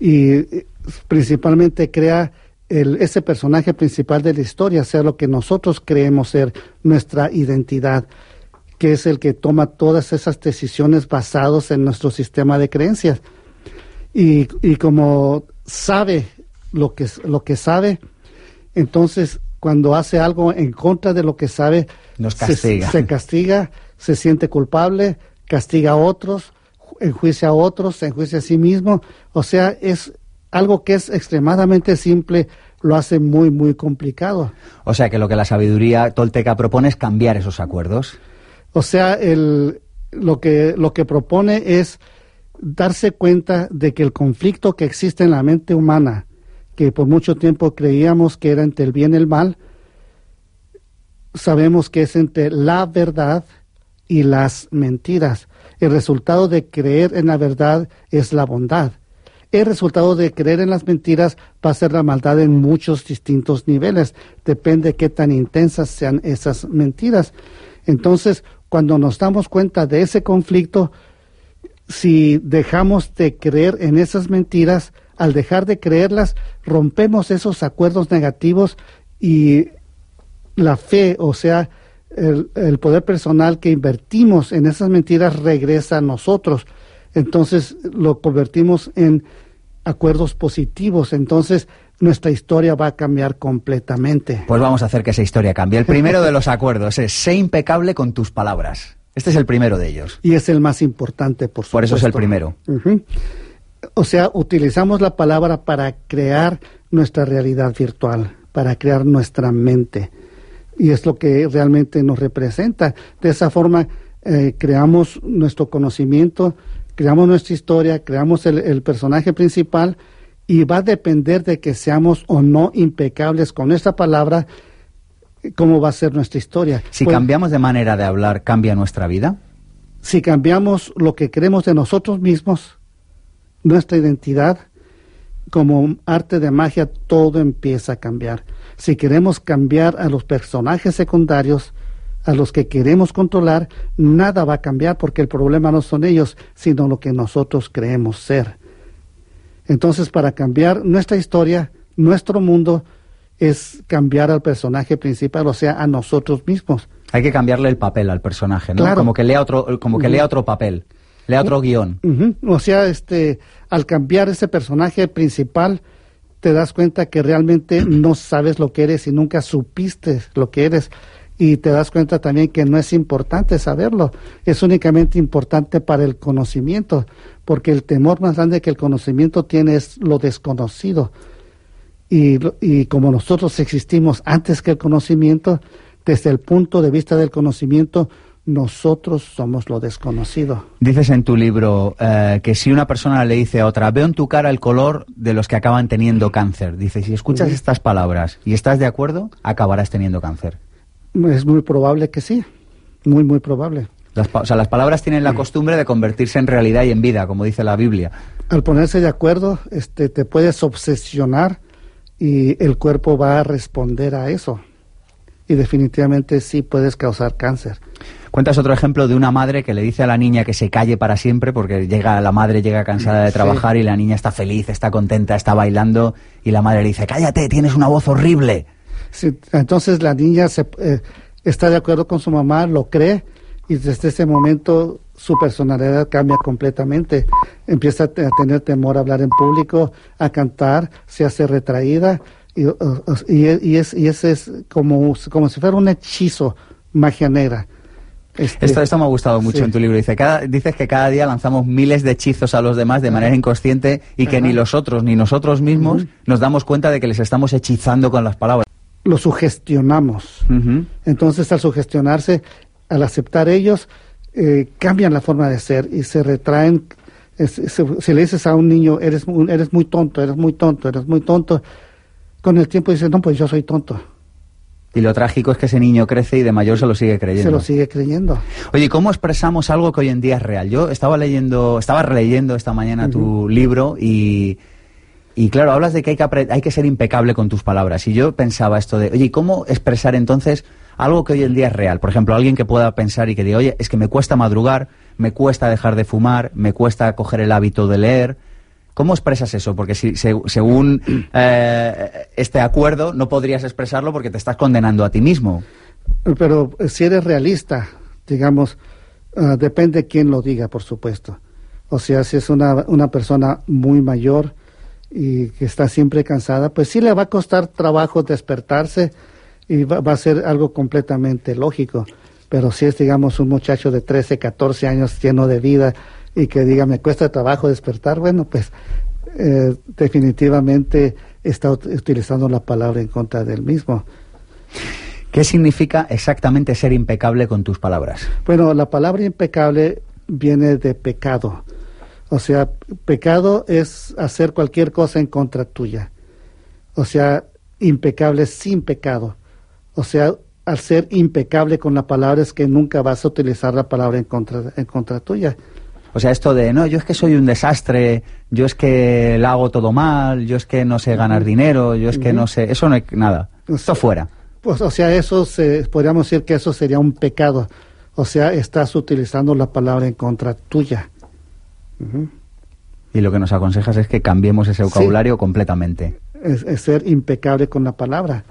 y 0.00 0.30
eh, 0.32 0.66
principalmente 1.06 1.90
crea 1.90 2.32
el, 2.68 2.96
ese 2.96 3.20
personaje 3.22 3.74
principal 3.74 4.22
de 4.22 4.34
la 4.34 4.40
historia, 4.40 4.82
sea 4.84 5.02
lo 5.02 5.16
que 5.16 5.28
nosotros 5.28 5.80
creemos 5.84 6.30
ser 6.30 6.52
nuestra 6.82 7.30
identidad, 7.30 8.06
que 8.80 8.92
es 8.92 9.04
el 9.06 9.18
que 9.18 9.34
toma 9.34 9.66
todas 9.66 10.14
esas 10.14 10.40
decisiones 10.40 11.06
basadas 11.06 11.70
en 11.70 11.84
nuestro 11.84 12.10
sistema 12.10 12.56
de 12.58 12.70
creencias. 12.70 13.20
Y, 14.14 14.48
y 14.66 14.76
como 14.76 15.44
sabe 15.66 16.26
lo 16.72 16.94
que, 16.94 17.06
lo 17.24 17.44
que 17.44 17.56
sabe, 17.56 18.00
entonces 18.74 19.38
cuando 19.60 19.94
hace 19.94 20.18
algo 20.18 20.52
en 20.54 20.72
contra 20.72 21.12
de 21.12 21.22
lo 21.22 21.36
que 21.36 21.46
sabe, 21.46 21.86
Nos 22.16 22.32
se- 22.34 22.46
castiga. 22.46 22.90
se 22.90 23.04
castiga, 23.14 23.70
se 23.98 24.16
siente 24.16 24.48
culpable, 24.48 25.18
castiga 25.46 25.90
a 25.90 25.96
otros, 25.96 26.54
ju- 26.78 26.96
enjuicia 27.00 27.48
a 27.48 27.52
otros, 27.52 27.96
se 27.96 28.06
enjuicia 28.06 28.38
a 28.38 28.40
sí 28.40 28.56
mismo. 28.56 29.02
O 29.34 29.42
sea, 29.42 29.76
es 29.82 30.12
algo 30.50 30.84
que 30.84 30.94
es 30.94 31.10
extremadamente 31.10 31.96
simple, 31.96 32.48
lo 32.80 32.96
hace 32.96 33.18
muy, 33.18 33.50
muy 33.50 33.74
complicado. 33.74 34.52
O 34.84 34.94
sea 34.94 35.10
que 35.10 35.18
lo 35.18 35.28
que 35.28 35.36
la 35.36 35.44
sabiduría 35.44 36.12
tolteca 36.12 36.56
propone 36.56 36.88
es 36.88 36.96
cambiar 36.96 37.36
esos 37.36 37.60
acuerdos. 37.60 38.18
O 38.72 38.82
sea, 38.82 39.14
el, 39.14 39.82
lo, 40.12 40.40
que, 40.40 40.74
lo 40.76 40.92
que 40.92 41.04
propone 41.04 41.78
es 41.78 41.98
darse 42.58 43.12
cuenta 43.12 43.68
de 43.70 43.94
que 43.94 44.02
el 44.02 44.12
conflicto 44.12 44.74
que 44.74 44.84
existe 44.84 45.24
en 45.24 45.30
la 45.30 45.42
mente 45.42 45.74
humana, 45.74 46.26
que 46.76 46.92
por 46.92 47.06
mucho 47.06 47.36
tiempo 47.36 47.74
creíamos 47.74 48.36
que 48.36 48.50
era 48.50 48.62
entre 48.62 48.84
el 48.84 48.92
bien 48.92 49.14
y 49.14 49.16
el 49.16 49.26
mal, 49.26 49.56
sabemos 51.34 51.90
que 51.90 52.02
es 52.02 52.16
entre 52.16 52.50
la 52.50 52.86
verdad 52.86 53.44
y 54.08 54.22
las 54.22 54.68
mentiras. 54.70 55.48
El 55.78 55.90
resultado 55.92 56.48
de 56.48 56.66
creer 56.66 57.16
en 57.16 57.26
la 57.26 57.36
verdad 57.36 57.88
es 58.10 58.32
la 58.32 58.44
bondad. 58.44 58.92
El 59.52 59.66
resultado 59.66 60.14
de 60.14 60.32
creer 60.32 60.60
en 60.60 60.70
las 60.70 60.86
mentiras 60.86 61.36
va 61.64 61.70
a 61.70 61.74
ser 61.74 61.92
la 61.92 62.04
maldad 62.04 62.40
en 62.40 62.60
muchos 62.60 63.04
distintos 63.04 63.66
niveles. 63.66 64.14
Depende 64.44 64.94
qué 64.94 65.08
tan 65.08 65.32
intensas 65.32 65.90
sean 65.90 66.20
esas 66.22 66.68
mentiras. 66.68 67.32
Entonces, 67.86 68.44
cuando 68.70 68.96
nos 68.96 69.18
damos 69.18 69.50
cuenta 69.50 69.86
de 69.86 70.00
ese 70.00 70.22
conflicto, 70.22 70.92
si 71.88 72.38
dejamos 72.38 73.14
de 73.14 73.36
creer 73.36 73.76
en 73.80 73.98
esas 73.98 74.30
mentiras, 74.30 74.94
al 75.18 75.34
dejar 75.34 75.66
de 75.66 75.78
creerlas, 75.78 76.36
rompemos 76.64 77.30
esos 77.30 77.62
acuerdos 77.62 78.10
negativos 78.10 78.78
y 79.18 79.66
la 80.56 80.76
fe, 80.76 81.16
o 81.18 81.34
sea, 81.34 81.68
el, 82.16 82.78
poder 82.78 83.04
personal 83.04 83.58
que 83.58 83.70
invertimos 83.70 84.52
en 84.52 84.66
esas 84.66 84.88
mentiras 84.88 85.38
regresa 85.40 85.98
a 85.98 86.00
nosotros. 86.00 86.64
Entonces 87.12 87.76
lo 87.92 88.20
convertimos 88.20 88.92
en 88.94 89.24
acuerdos 89.84 90.34
positivos. 90.34 91.12
Entonces 91.12 91.68
nuestra 92.00 92.30
historia 92.30 92.74
va 92.74 92.88
a 92.88 92.96
cambiar 92.96 93.36
completamente. 93.36 94.44
Pues 94.48 94.60
vamos 94.60 94.82
a 94.82 94.86
hacer 94.86 95.02
que 95.02 95.10
esa 95.10 95.22
historia 95.22 95.54
cambie. 95.54 95.78
El 95.78 95.84
primero 95.84 96.22
de 96.22 96.32
los 96.32 96.48
acuerdos 96.48 96.98
es 96.98 97.12
sé 97.12 97.34
impecable 97.34 97.94
con 97.94 98.12
tus 98.12 98.30
palabras. 98.30 98.96
Este 99.14 99.30
es 99.30 99.36
el 99.36 99.46
primero 99.46 99.76
de 99.78 99.88
ellos. 99.88 100.18
Y 100.22 100.34
es 100.34 100.48
el 100.48 100.60
más 100.60 100.82
importante, 100.82 101.48
por 101.48 101.66
supuesto. 101.66 101.72
Por 101.72 101.84
eso 101.84 101.96
es 101.96 102.04
el 102.04 102.12
primero. 102.12 102.56
O 103.94 104.04
sea, 104.04 104.30
utilizamos 104.32 105.00
la 105.00 105.14
palabra 105.14 105.62
para 105.62 105.96
crear 106.06 106.58
nuestra 106.90 107.24
realidad 107.24 107.74
virtual, 107.78 108.36
para 108.52 108.76
crear 108.76 109.04
nuestra 109.04 109.52
mente. 109.52 110.10
Y 110.78 110.90
es 110.90 111.04
lo 111.04 111.16
que 111.16 111.46
realmente 111.48 112.02
nos 112.02 112.18
representa. 112.18 112.94
De 113.20 113.28
esa 113.28 113.50
forma, 113.50 113.88
eh, 114.22 114.54
creamos 114.56 115.20
nuestro 115.22 115.68
conocimiento, 115.68 116.54
creamos 116.94 117.28
nuestra 117.28 117.54
historia, 117.54 118.04
creamos 118.04 118.46
el, 118.46 118.58
el 118.58 118.82
personaje 118.82 119.34
principal 119.34 119.98
y 120.50 120.64
va 120.64 120.78
a 120.78 120.82
depender 120.82 121.44
de 121.44 121.60
que 121.60 121.74
seamos 121.74 122.24
o 122.26 122.42
no 122.42 122.72
impecables 122.74 123.52
con 123.52 123.70
esta 123.70 123.94
palabra, 123.94 124.48
cómo 125.54 125.80
va 125.80 125.90
a 125.90 125.92
ser 125.92 126.12
nuestra 126.12 126.38
historia. 126.38 126.82
Si 126.90 127.04
Pues- 127.04 127.14
cambiamos 127.14 127.52
de 127.52 127.60
manera 127.60 127.96
de 127.96 128.02
hablar, 128.02 128.42
¿cambia 128.42 128.74
nuestra 128.74 129.06
vida? 129.06 129.38
si 130.02 130.22
cambiamos 130.22 130.92
lo 130.96 131.14
que 131.14 131.30
creemos 131.30 131.66
de 131.66 131.74
nosotros 131.74 132.20
mismos, 132.20 132.78
nuestra 133.62 133.96
identidad, 133.98 134.58
como 135.50 135.96
arte 136.04 136.40
de 136.40 136.50
magia, 136.50 136.86
todo 137.06 137.38
empieza 137.38 137.92
a 137.92 137.96
cambiar. 137.96 138.42
Si 138.76 138.96
queremos 138.96 139.38
cambiar 139.38 139.96
a 140.00 140.08
los 140.08 140.24
personajes 140.24 140.96
secundarios, 140.96 141.74
a 142.24 142.32
los 142.32 142.50
que 142.50 142.66
queremos 142.66 143.12
controlar, 143.12 143.68
nada 143.96 144.44
va 144.44 144.54
a 144.54 144.60
cambiar 144.62 144.98
porque 144.98 145.22
el 145.22 145.28
problema 145.28 145.70
no 145.70 145.80
son 145.80 146.02
ellos, 146.02 146.36
sino 146.54 146.88
lo 146.88 146.98
que 146.98 147.12
nosotros 147.12 147.68
creemos 147.70 148.18
ser. 148.18 148.58
Entonces, 149.66 150.10
para 150.10 150.32
cambiar 150.32 150.84
nuestra 150.84 151.16
historia, 151.16 151.70
nuestro 151.96 152.40
mundo, 152.40 152.84
es 153.38 153.82
cambiar 153.86 154.30
al 154.30 154.42
personaje 154.42 154.96
principal, 154.96 155.46
o 155.46 155.54
sea, 155.54 155.80
a 155.80 155.86
nosotros 155.86 156.42
mismos. 156.46 156.88
Hay 157.10 157.22
que 157.22 157.32
cambiarle 157.32 157.70
el 157.70 157.78
papel 157.78 158.10
al 158.10 158.20
personaje, 158.20 158.74
¿no? 158.74 158.82
Claro. 158.82 158.96
Como 158.96 159.14
que 159.14 159.24
lea 159.24 159.40
otro, 159.40 159.80
como 159.80 159.98
que 159.98 160.08
lea 160.08 160.24
otro 160.24 160.44
papel, 160.44 160.84
lea 161.26 161.40
otro 161.40 161.60
guion. 161.60 162.00
O 162.46 162.58
sea, 162.58 162.86
este, 162.86 163.38
al 163.70 163.86
cambiar 163.86 164.28
ese 164.28 164.46
personaje 164.46 165.08
principal, 165.08 165.80
te 166.40 166.52
das 166.52 166.72
cuenta 166.72 167.06
que 167.06 167.22
realmente 167.22 167.84
no 167.84 168.14
sabes 168.14 168.58
lo 168.58 168.72
que 168.72 168.82
eres 168.84 169.06
y 169.06 169.12
nunca 169.12 169.42
supiste 169.42 170.20
lo 170.34 170.50
que 170.50 170.66
eres. 170.66 170.90
Y 171.40 171.56
te 171.56 171.70
das 171.70 171.90
cuenta 171.90 172.18
también 172.18 172.48
que 172.48 172.66
no 172.66 172.76
es 172.76 172.92
importante 172.92 173.58
saberlo, 173.58 174.12
es 174.44 174.62
únicamente 174.62 175.18
importante 175.18 175.80
para 175.80 176.04
el 176.04 176.16
conocimiento, 176.16 177.06
porque 177.46 177.72
el 177.72 177.82
temor 177.82 178.20
más 178.20 178.36
grande 178.36 178.60
que 178.60 178.68
el 178.68 178.76
conocimiento 178.76 179.46
tiene 179.46 179.74
es 179.74 179.96
lo 179.96 180.18
desconocido. 180.18 181.12
Y, 182.10 182.38
y 182.60 182.84
como 182.84 183.10
nosotros 183.10 183.58
existimos 183.58 184.20
antes 184.26 184.60
que 184.60 184.72
el 184.72 184.76
conocimiento, 184.76 185.62
desde 186.04 186.28
el 186.28 186.40
punto 186.40 186.82
de 186.82 186.90
vista 186.90 187.16
del 187.16 187.30
conocimiento, 187.30 188.10
nosotros 188.44 189.22
somos 189.22 189.70
lo 189.70 189.80
desconocido. 189.80 190.66
Dices 190.78 191.08
en 191.08 191.24
tu 191.24 191.38
libro 191.38 191.96
eh, 191.98 192.40
que 192.42 192.54
si 192.54 192.70
una 192.70 192.86
persona 192.86 193.24
le 193.24 193.36
dice 193.36 193.60
a 193.60 193.66
otra, 193.66 193.90
veo 193.90 194.04
en 194.04 194.12
tu 194.12 194.28
cara 194.28 194.50
el 194.50 194.60
color 194.60 195.06
de 195.08 195.32
los 195.32 195.48
que 195.48 195.56
acaban 195.56 195.88
teniendo 195.88 196.30
cáncer. 196.32 196.76
Dice, 196.76 197.02
si 197.02 197.14
escuchas 197.14 197.50
estas 197.50 197.80
palabras 197.80 198.40
y 198.44 198.52
estás 198.52 198.78
de 198.78 198.84
acuerdo, 198.84 199.30
acabarás 199.42 199.88
teniendo 199.88 200.20
cáncer. 200.20 200.58
Es 201.14 201.44
muy 201.46 201.62
probable 201.62 202.10
que 202.10 202.20
sí, 202.20 202.44
muy, 203.04 203.24
muy 203.24 203.40
probable. 203.40 203.88
Las, 204.14 204.28
o 204.32 204.44
sea, 204.44 204.56
las 204.56 204.68
palabras 204.68 205.02
tienen 205.02 205.22
la 205.24 205.34
costumbre 205.34 205.76
de 205.76 205.84
convertirse 205.84 206.38
en 206.38 206.46
realidad 206.46 206.82
y 206.84 206.90
en 206.90 207.00
vida, 207.00 207.26
como 207.26 207.44
dice 207.44 207.62
la 207.64 207.76
Biblia. 207.76 208.10
Al 208.48 208.62
ponerse 208.62 209.00
de 209.00 209.08
acuerdo, 209.08 209.58
este, 209.70 210.08
te 210.08 210.24
puedes 210.24 210.62
obsesionar 210.62 211.60
y 212.18 212.62
el 212.62 212.76
cuerpo 212.76 213.16
va 213.16 213.40
a 213.40 213.44
responder 213.44 214.14
a 214.14 214.30
eso. 214.30 214.60
Y 215.48 215.54
definitivamente 215.54 216.40
sí 216.40 216.62
puedes 216.62 216.96
causar 216.96 217.36
cáncer. 217.36 217.78
Cuentas 218.30 218.58
otro 218.58 218.72
ejemplo 218.72 219.08
de 219.08 219.16
una 219.16 219.32
madre 219.32 219.64
que 219.64 219.74
le 219.74 219.82
dice 219.82 220.04
a 220.04 220.06
la 220.06 220.16
niña 220.16 220.44
que 220.44 220.54
se 220.54 220.70
calle 220.70 220.96
para 220.96 221.16
siempre 221.16 221.52
porque 221.52 221.88
llega 221.88 222.20
la 222.20 222.30
madre 222.30 222.62
llega 222.62 222.84
cansada 222.84 223.22
de 223.24 223.28
Sí. 223.30 223.34
trabajar 223.34 223.76
y 223.76 223.82
la 223.82 223.96
niña 223.96 224.14
está 224.14 224.30
feliz, 224.30 224.68
está 224.68 224.92
contenta, 224.92 225.34
está 225.34 225.54
bailando 225.54 226.14
y 226.44 226.52
la 226.52 226.62
madre 226.62 226.82
le 226.82 226.88
dice, 226.88 227.06
cállate, 227.06 227.48
tienes 227.48 227.74
una 227.74 227.88
voz 227.88 228.06
horrible. 228.06 228.66
Sí, 229.10 229.36
entonces 229.52 230.02
la 230.02 230.14
niña 230.14 230.48
se, 230.48 230.66
eh, 230.78 231.00
está 231.44 231.68
de 231.70 231.76
acuerdo 231.76 232.06
con 232.06 232.20
su 232.20 232.30
mamá, 232.30 232.66
lo 232.66 232.88
cree 232.90 233.24
y 233.68 233.76
desde 233.76 234.08
ese 234.08 234.26
momento 234.26 235.00
su 235.16 235.34
personalidad 235.38 236.08
cambia 236.08 236.36
completamente. 236.42 237.26
Empieza 237.66 238.04
a, 238.04 238.08
te- 238.08 238.24
a 238.26 238.30
tener 238.38 238.60
temor 238.60 238.96
a 238.96 239.00
hablar 239.00 239.20
en 239.20 239.28
público, 239.30 239.92
a 240.18 240.30
cantar, 240.30 240.90
se 241.06 241.24
hace 241.24 241.46
retraída 241.46 242.20
y, 242.54 242.64
y, 243.28 243.46
y 243.62 243.76
es, 243.76 243.94
y 243.94 244.08
ese 244.08 244.32
es 244.32 244.50
como, 244.72 245.14
como 245.30 245.48
si 245.48 245.60
fuera 245.60 245.76
un 245.76 245.88
hechizo, 245.88 246.56
magia 246.92 247.28
negra. 247.28 247.66
Este, 248.36 248.64
Esto, 248.64 248.80
esto 248.80 248.96
me 248.96 249.04
ha 249.04 249.08
gustado 249.08 249.42
mucho 249.42 249.58
sí. 249.58 249.64
en 249.64 249.72
tu 249.72 249.78
libro. 249.80 249.96
Dice, 249.96 250.16
cada, 250.16 250.40
dices 250.46 250.74
que 250.74 250.88
cada 250.88 251.10
día 251.10 251.26
lanzamos 251.26 251.66
miles 251.66 252.02
de 252.02 252.12
hechizos 252.12 252.54
a 252.54 252.62
los 252.62 252.76
demás 252.76 253.02
de 253.02 253.10
manera 253.10 253.34
inconsciente 253.34 254.02
y 254.16 254.26
que 254.28 254.38
Ajá. 254.38 254.46
ni 254.46 254.52
los 254.52 254.72
otros 254.72 255.02
ni 255.04 255.16
nosotros 255.16 255.60
mismos 255.60 256.06
nos 256.26 256.40
damos 256.40 256.64
cuenta 256.64 256.90
de 256.90 257.00
que 257.00 257.08
les 257.08 257.18
estamos 257.18 257.52
hechizando 257.52 258.10
con 258.10 258.24
las 258.24 258.36
palabras. 258.36 258.64
Lo 259.04 259.16
sugestionamos. 259.16 260.44
Entonces, 261.04 261.50
al 261.52 261.60
sugestionarse, 261.60 262.42
al 262.88 263.02
aceptar 263.02 263.48
ellos, 263.48 263.88
eh, 264.32 264.68
cambian 264.78 265.12
la 265.12 265.20
forma 265.20 265.48
de 265.48 265.58
ser 265.58 265.88
y 265.90 266.02
se 266.02 266.22
retraen 266.22 266.84
si, 267.46 268.14
le 268.14 268.20
dices 268.20 268.46
a 268.46 268.54
un 268.54 268.68
niño, 268.68 269.00
eres, 269.00 269.26
eres 269.48 269.72
muy 269.72 269.84
tonto, 269.84 270.22
eres 270.22 270.36
muy 270.36 270.52
tonto, 270.52 270.88
eres 270.88 271.06
muy 271.06 271.20
tonto, 271.20 271.62
con 272.42 272.58
el 272.58 272.68
tiempo 272.68 272.92
dice, 272.92 273.08
no, 273.08 273.20
pues 273.20 273.38
yo 273.38 273.48
soy 273.48 273.62
tonto. 273.62 274.00
Y 274.92 275.00
lo 275.00 275.14
trágico 275.14 275.52
es 275.52 275.58
que 275.58 275.66
ese 275.66 275.78
niño 275.78 276.06
crece 276.06 276.38
y 276.38 276.42
de 276.42 276.50
mayor 276.50 276.76
se 276.76 276.84
lo 276.84 276.94
sigue 276.96 277.18
creyendo. 277.18 277.48
Se 277.48 277.52
lo 277.52 277.60
sigue 277.60 277.88
creyendo. 277.88 278.38
Oye, 278.72 278.88
¿cómo 278.88 279.10
expresamos 279.10 279.70
algo 279.70 279.92
que 279.92 280.00
hoy 280.00 280.08
en 280.08 280.20
día 280.20 280.36
es 280.36 280.42
real? 280.42 280.68
Yo 280.68 280.90
estaba 280.90 281.16
leyendo, 281.16 281.78
estaba 281.78 282.02
releyendo 282.02 282.56
esta 282.56 282.72
mañana 282.72 283.08
tu 283.08 283.48
libro 283.48 283.96
y, 283.98 284.58
y 285.40 285.48
claro, 285.48 285.72
hablas 285.72 285.94
de 285.94 286.02
que 286.02 286.10
hay 286.10 286.16
que, 286.16 286.48
hay 286.50 286.60
que 286.60 286.70
ser 286.70 286.84
impecable 286.84 287.32
con 287.32 287.48
tus 287.48 287.62
palabras. 287.62 288.06
Y 288.06 288.12
yo 288.12 288.32
pensaba 288.32 288.76
esto 288.76 288.98
de, 288.98 289.10
oye, 289.10 289.30
¿cómo 289.30 289.64
expresar 289.68 290.14
entonces 290.14 290.66
algo 290.98 291.24
que 291.24 291.32
hoy 291.32 291.44
en 291.44 291.54
día 291.54 291.68
es 291.68 291.72
real? 291.72 291.98
Por 291.98 292.10
ejemplo, 292.10 292.34
alguien 292.34 292.56
que 292.56 292.66
pueda 292.66 292.94
pensar 292.94 293.30
y 293.30 293.34
que 293.34 293.42
diga, 293.42 293.56
oye, 293.56 293.74
es 293.78 293.88
que 293.88 293.96
me 293.96 294.08
cuesta 294.08 294.36
madrugar, 294.36 294.88
me 295.16 295.32
cuesta 295.32 295.70
dejar 295.70 295.96
de 295.96 296.04
fumar, 296.04 296.50
me 296.52 296.74
cuesta 296.74 297.16
coger 297.16 297.40
el 297.40 297.52
hábito 297.52 297.88
de 297.88 297.96
leer, 297.96 298.36
¿Cómo 298.92 299.14
expresas 299.14 299.54
eso? 299.54 299.74
Porque 299.74 299.94
si, 299.94 300.14
según 300.14 301.00
eh, 301.32 302.28
este 302.36 302.60
acuerdo 302.60 303.14
no 303.14 303.30
podrías 303.30 303.64
expresarlo 303.64 304.12
porque 304.12 304.28
te 304.28 304.36
estás 304.36 304.56
condenando 304.56 305.06
a 305.06 305.10
ti 305.10 305.22
mismo. 305.22 305.62
Pero 306.36 306.72
si 306.86 307.04
eres 307.04 307.24
realista, 307.24 307.88
digamos, 308.26 308.76
uh, 309.36 309.56
depende 309.56 310.06
quién 310.06 310.30
lo 310.30 310.42
diga, 310.42 310.68
por 310.68 310.82
supuesto. 310.82 311.38
O 311.88 311.98
sea, 311.98 312.24
si 312.24 312.36
es 312.36 312.50
una, 312.50 312.74
una 312.88 313.10
persona 313.10 313.60
muy 313.66 314.02
mayor 314.02 314.54
y 315.10 315.48
que 315.50 315.64
está 315.64 315.88
siempre 315.88 316.24
cansada, 316.24 316.70
pues 316.70 316.88
sí 316.88 317.00
le 317.00 317.12
va 317.12 317.22
a 317.22 317.26
costar 317.26 317.66
trabajo 317.66 318.22
despertarse 318.22 319.12
y 319.68 319.84
va, 319.84 320.00
va, 320.00 320.12
a 320.12 320.16
ser 320.16 320.44
algo 320.46 320.72
completamente 320.72 321.54
lógico. 321.54 322.06
Pero 322.48 322.72
si 322.72 322.86
es, 322.86 322.98
digamos, 322.98 323.38
un 323.40 323.48
muchacho 323.48 323.90
de 323.90 324.00
13, 324.00 324.38
14 324.38 324.88
años 324.88 325.20
lleno 325.22 325.46
de 325.46 325.60
vida, 325.60 325.94
y 326.34 326.46
que 326.46 326.64
diga 326.64 326.86
me 326.86 327.00
cuesta 327.00 327.30
trabajo 327.30 327.68
despertar, 327.68 328.20
bueno, 328.20 328.44
pues 328.44 328.72
eh, 329.38 329.74
definitivamente 329.86 331.14
está 331.42 331.70
utilizando 331.70 332.48
la 332.48 332.60
palabra 332.60 333.00
en 333.00 333.08
contra 333.08 333.44
del 333.44 333.62
mismo. 333.62 334.04
¿Qué 335.30 335.44
significa 335.44 336.06
exactamente 336.10 336.74
ser 336.74 336.92
impecable 336.92 337.46
con 337.46 337.62
tus 337.62 337.78
palabras? 337.78 338.28
Bueno, 338.44 338.74
la 338.74 338.90
palabra 338.90 339.24
impecable 339.24 340.02
viene 340.26 340.76
de 340.76 340.94
pecado. 340.94 341.64
O 342.30 342.38
sea, 342.38 342.70
pecado 343.04 343.64
es 343.68 344.14
hacer 344.16 344.52
cualquier 344.54 344.92
cosa 344.92 345.18
en 345.18 345.26
contra 345.26 345.64
tuya. 345.64 346.12
O 346.94 347.04
sea, 347.04 347.44
impecable 347.80 348.46
sin 348.46 348.82
pecado. 348.82 349.36
O 349.94 350.04
sea, 350.04 350.34
al 350.64 350.78
ser 350.78 351.08
impecable 351.10 351.78
con 351.78 351.94
la 351.94 352.06
palabra 352.06 352.42
es 352.42 352.52
que 352.52 352.68
nunca 352.68 353.02
vas 353.02 353.24
a 353.24 353.28
utilizar 353.28 353.74
la 353.74 353.88
palabra 353.88 354.18
en 354.18 354.24
contra, 354.24 354.72
en 354.76 354.84
contra 354.84 355.18
tuya. 355.18 355.56
O 356.12 356.20
sea, 356.20 356.30
esto 356.30 356.54
de, 356.54 356.72
no, 356.72 356.86
yo 356.86 356.98
es 356.98 357.04
que 357.04 357.14
soy 357.14 357.34
un 357.34 357.46
desastre, 357.46 358.22
yo 358.50 358.66
es 358.66 358.74
que 358.74 359.36
la 359.38 359.52
hago 359.52 359.70
todo 359.70 359.92
mal, 359.92 360.46
yo 360.46 360.56
es 360.56 360.66
que 360.66 360.84
no 360.84 360.98
sé 360.98 361.16
ganar 361.16 361.44
dinero, 361.44 361.94
yo 361.94 362.10
es 362.10 362.18
que 362.18 362.32
no 362.32 362.46
sé, 362.46 362.70
eso 362.70 362.88
no 362.88 362.96
es 362.96 363.04
nada, 363.12 363.48
esto 363.68 363.94
fuera. 363.94 364.28
Pues, 364.60 364.80
o 364.80 364.90
sea, 364.90 365.14
eso 365.14 365.44
se, 365.44 365.84
podríamos 365.84 366.26
decir 366.26 366.44
que 366.44 366.54
eso 366.54 366.72
sería 366.72 366.98
un 366.98 367.12
pecado. 367.12 367.68
O 368.14 368.24
sea, 368.24 368.52
estás 368.52 368.94
utilizando 368.94 369.54
la 369.54 369.72
palabra 369.72 370.06
en 370.06 370.14
contra 370.14 370.54
tuya. 370.54 371.09
Y 373.12 373.20
lo 373.20 373.32
que 373.32 373.38
nos 373.38 373.52
aconsejas 373.52 373.96
es 373.96 374.08
que 374.08 374.22
cambiemos 374.22 374.68
ese 374.68 374.82
vocabulario 374.82 375.36
completamente. 375.38 376.18
es 376.42 376.80
ser 376.80 377.06
impecable 377.06 377.68
con 377.68 377.84
la 377.84 377.92
palabra. 377.92 378.44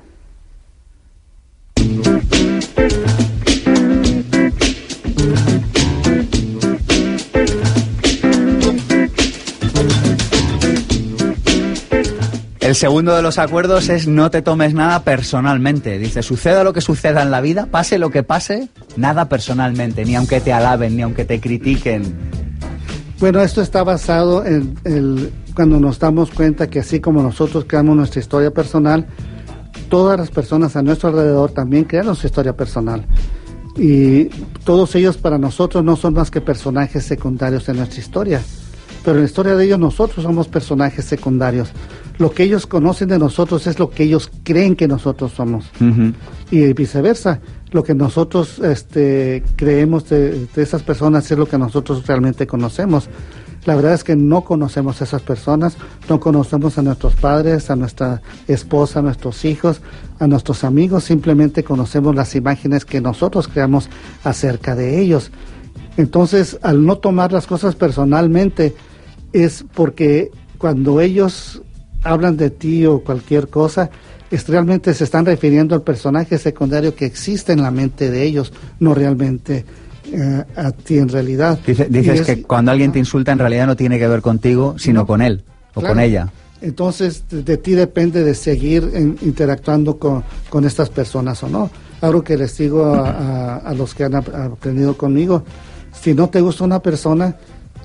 El 12.69 12.75
segundo 12.75 13.15
de 13.15 13.23
los 13.23 13.39
acuerdos 13.39 13.89
es 13.89 14.07
no 14.07 14.29
te 14.29 14.43
tomes 14.43 14.75
nada 14.75 15.03
personalmente. 15.03 15.97
Dice, 15.97 16.21
suceda 16.21 16.63
lo 16.63 16.71
que 16.71 16.81
suceda 16.81 17.23
en 17.23 17.31
la 17.31 17.41
vida, 17.41 17.65
pase 17.65 17.97
lo 17.97 18.11
que 18.11 18.21
pase, 18.21 18.69
nada 18.95 19.27
personalmente, 19.27 20.05
ni 20.05 20.15
aunque 20.15 20.39
te 20.39 20.53
alaben, 20.53 20.95
ni 20.95 21.01
aunque 21.01 21.25
te 21.25 21.39
critiquen. 21.39 22.13
Bueno, 23.19 23.41
esto 23.41 23.61
está 23.61 23.83
basado 23.83 24.45
en 24.45 24.75
el, 24.85 25.31
cuando 25.53 25.77
nos 25.77 25.99
damos 25.99 26.31
cuenta 26.31 26.69
que 26.69 26.79
así 26.79 27.01
como 27.01 27.21
nosotros 27.21 27.65
creamos 27.67 27.97
nuestra 27.97 28.21
historia 28.21 28.51
personal, 28.51 29.07
todas 29.89 30.17
las 30.17 30.31
personas 30.31 30.77
a 30.77 30.81
nuestro 30.81 31.09
alrededor 31.09 31.51
también 31.51 31.83
crean 31.83 32.15
su 32.15 32.27
historia 32.27 32.55
personal. 32.55 33.05
Y 33.75 34.25
todos 34.63 34.95
ellos 34.95 35.17
para 35.17 35.37
nosotros 35.37 35.83
no 35.83 35.97
son 35.97 36.13
más 36.13 36.31
que 36.31 36.39
personajes 36.39 37.03
secundarios 37.03 37.67
en 37.67 37.77
nuestra 37.77 37.99
historia. 37.99 38.41
Pero 39.03 39.17
en 39.17 39.23
la 39.23 39.27
historia 39.27 39.55
de 39.55 39.65
ellos 39.65 39.79
nosotros 39.79 40.23
somos 40.23 40.47
personajes 40.47 41.03
secundarios 41.03 41.73
lo 42.19 42.31
que 42.31 42.43
ellos 42.43 42.67
conocen 42.67 43.07
de 43.07 43.17
nosotros 43.17 43.65
es 43.65 43.79
lo 43.79 43.89
que 43.89 44.03
ellos 44.03 44.29
creen 44.43 44.75
que 44.75 44.89
nosotros 44.89 45.31
somos. 45.31 45.65
Y 46.51 46.73
viceversa, 46.73 47.39
lo 47.71 47.83
que 47.83 47.93
nosotros 47.93 48.59
este, 48.59 49.43
creemos 49.55 50.09
de, 50.09 50.47
esas 50.55 50.83
personas 50.83 51.29
es 51.29 51.37
lo 51.37 51.47
que 51.47 51.57
nosotros 51.57 52.05
realmente 52.07 52.47
conocemos. 52.47 53.09
La 53.65 53.75
verdad 53.75 53.93
es 53.93 54.03
que 54.03 54.15
no 54.15 54.43
conocemos 54.43 55.01
a 55.01 55.03
esas 55.03 55.21
personas, 55.21 55.77
no 56.07 56.19
conocemos 56.19 56.77
a 56.77 56.81
nuestros 56.81 57.15
padres, 57.15 57.69
a 57.69 57.75
nuestra 57.75 58.21
esposa, 58.47 58.99
a 58.99 59.01
nuestros 59.01 59.43
hijos, 59.45 59.81
a 60.17 60.27
nuestros 60.27 60.63
amigos, 60.63 61.03
simplemente 61.03 61.63
conocemos 61.63 62.15
las 62.15 62.35
imágenes 62.35 62.85
que 62.85 63.01
nosotros 63.01 63.47
creamos 63.47 63.89
acerca 64.23 64.75
de 64.75 64.99
ellos. 64.99 65.31
Entonces, 65.97 66.57
al 66.61 66.85
no 66.85 66.97
tomar 66.97 67.33
las 67.33 67.47
cosas 67.47 67.75
personalmente, 67.75 68.73
es 69.33 69.65
porque 69.75 70.31
cuando 70.57 71.01
ellos 71.01 71.61
hablan 72.03 72.37
de 72.37 72.49
ti 72.49 72.85
o 72.85 73.03
cualquier 73.03 73.49
cosa, 73.49 73.89
es, 74.31 74.47
realmente 74.47 74.93
se 74.93 75.03
están 75.03 75.25
refiriendo 75.25 75.75
al 75.75 75.81
personaje 75.81 76.37
secundario 76.37 76.95
que 76.95 77.05
existe 77.05 77.53
en 77.53 77.61
la 77.61 77.71
mente 77.71 78.11
de 78.11 78.23
ellos, 78.23 78.53
no 78.79 78.93
realmente 78.93 79.65
eh, 80.11 80.43
a 80.55 80.71
ti 80.71 80.97
en 80.97 81.09
realidad. 81.09 81.59
dices 81.65 82.21
que 82.21 82.43
cuando 82.43 82.71
alguien 82.71 82.91
te 82.91 82.99
insulta 82.99 83.31
en 83.31 83.39
realidad 83.39 83.67
no 83.67 83.75
tiene 83.75 83.99
que 83.99 84.07
ver 84.07 84.21
contigo, 84.21 84.75
sino 84.77 85.05
con 85.05 85.21
él 85.21 85.43
o 85.73 85.81
con 85.81 85.99
ella. 85.99 86.31
Entonces, 86.61 87.23
de, 87.29 87.57
ti 87.57 87.71
depende 87.71 88.23
de 88.23 88.35
seguir 88.35 89.17
interactuando 89.21 89.97
con, 89.97 90.23
con, 90.49 90.65
estas 90.65 90.89
personas 90.89 91.41
o 91.43 91.47
no. 91.47 91.69
Algo 92.01 92.21
que 92.21 92.35
les 92.35 92.57
digo 92.57 92.83
a, 92.83 93.57
a, 93.57 93.73
los 93.73 93.95
que 93.95 94.03
han 94.03 94.15
aprendido 94.15 94.97
conmigo, 94.97 95.45
si 95.93 96.13
no 96.13 96.27
te 96.27 96.41
gusta 96.41 96.65
una 96.65 96.81
persona, 96.81 97.37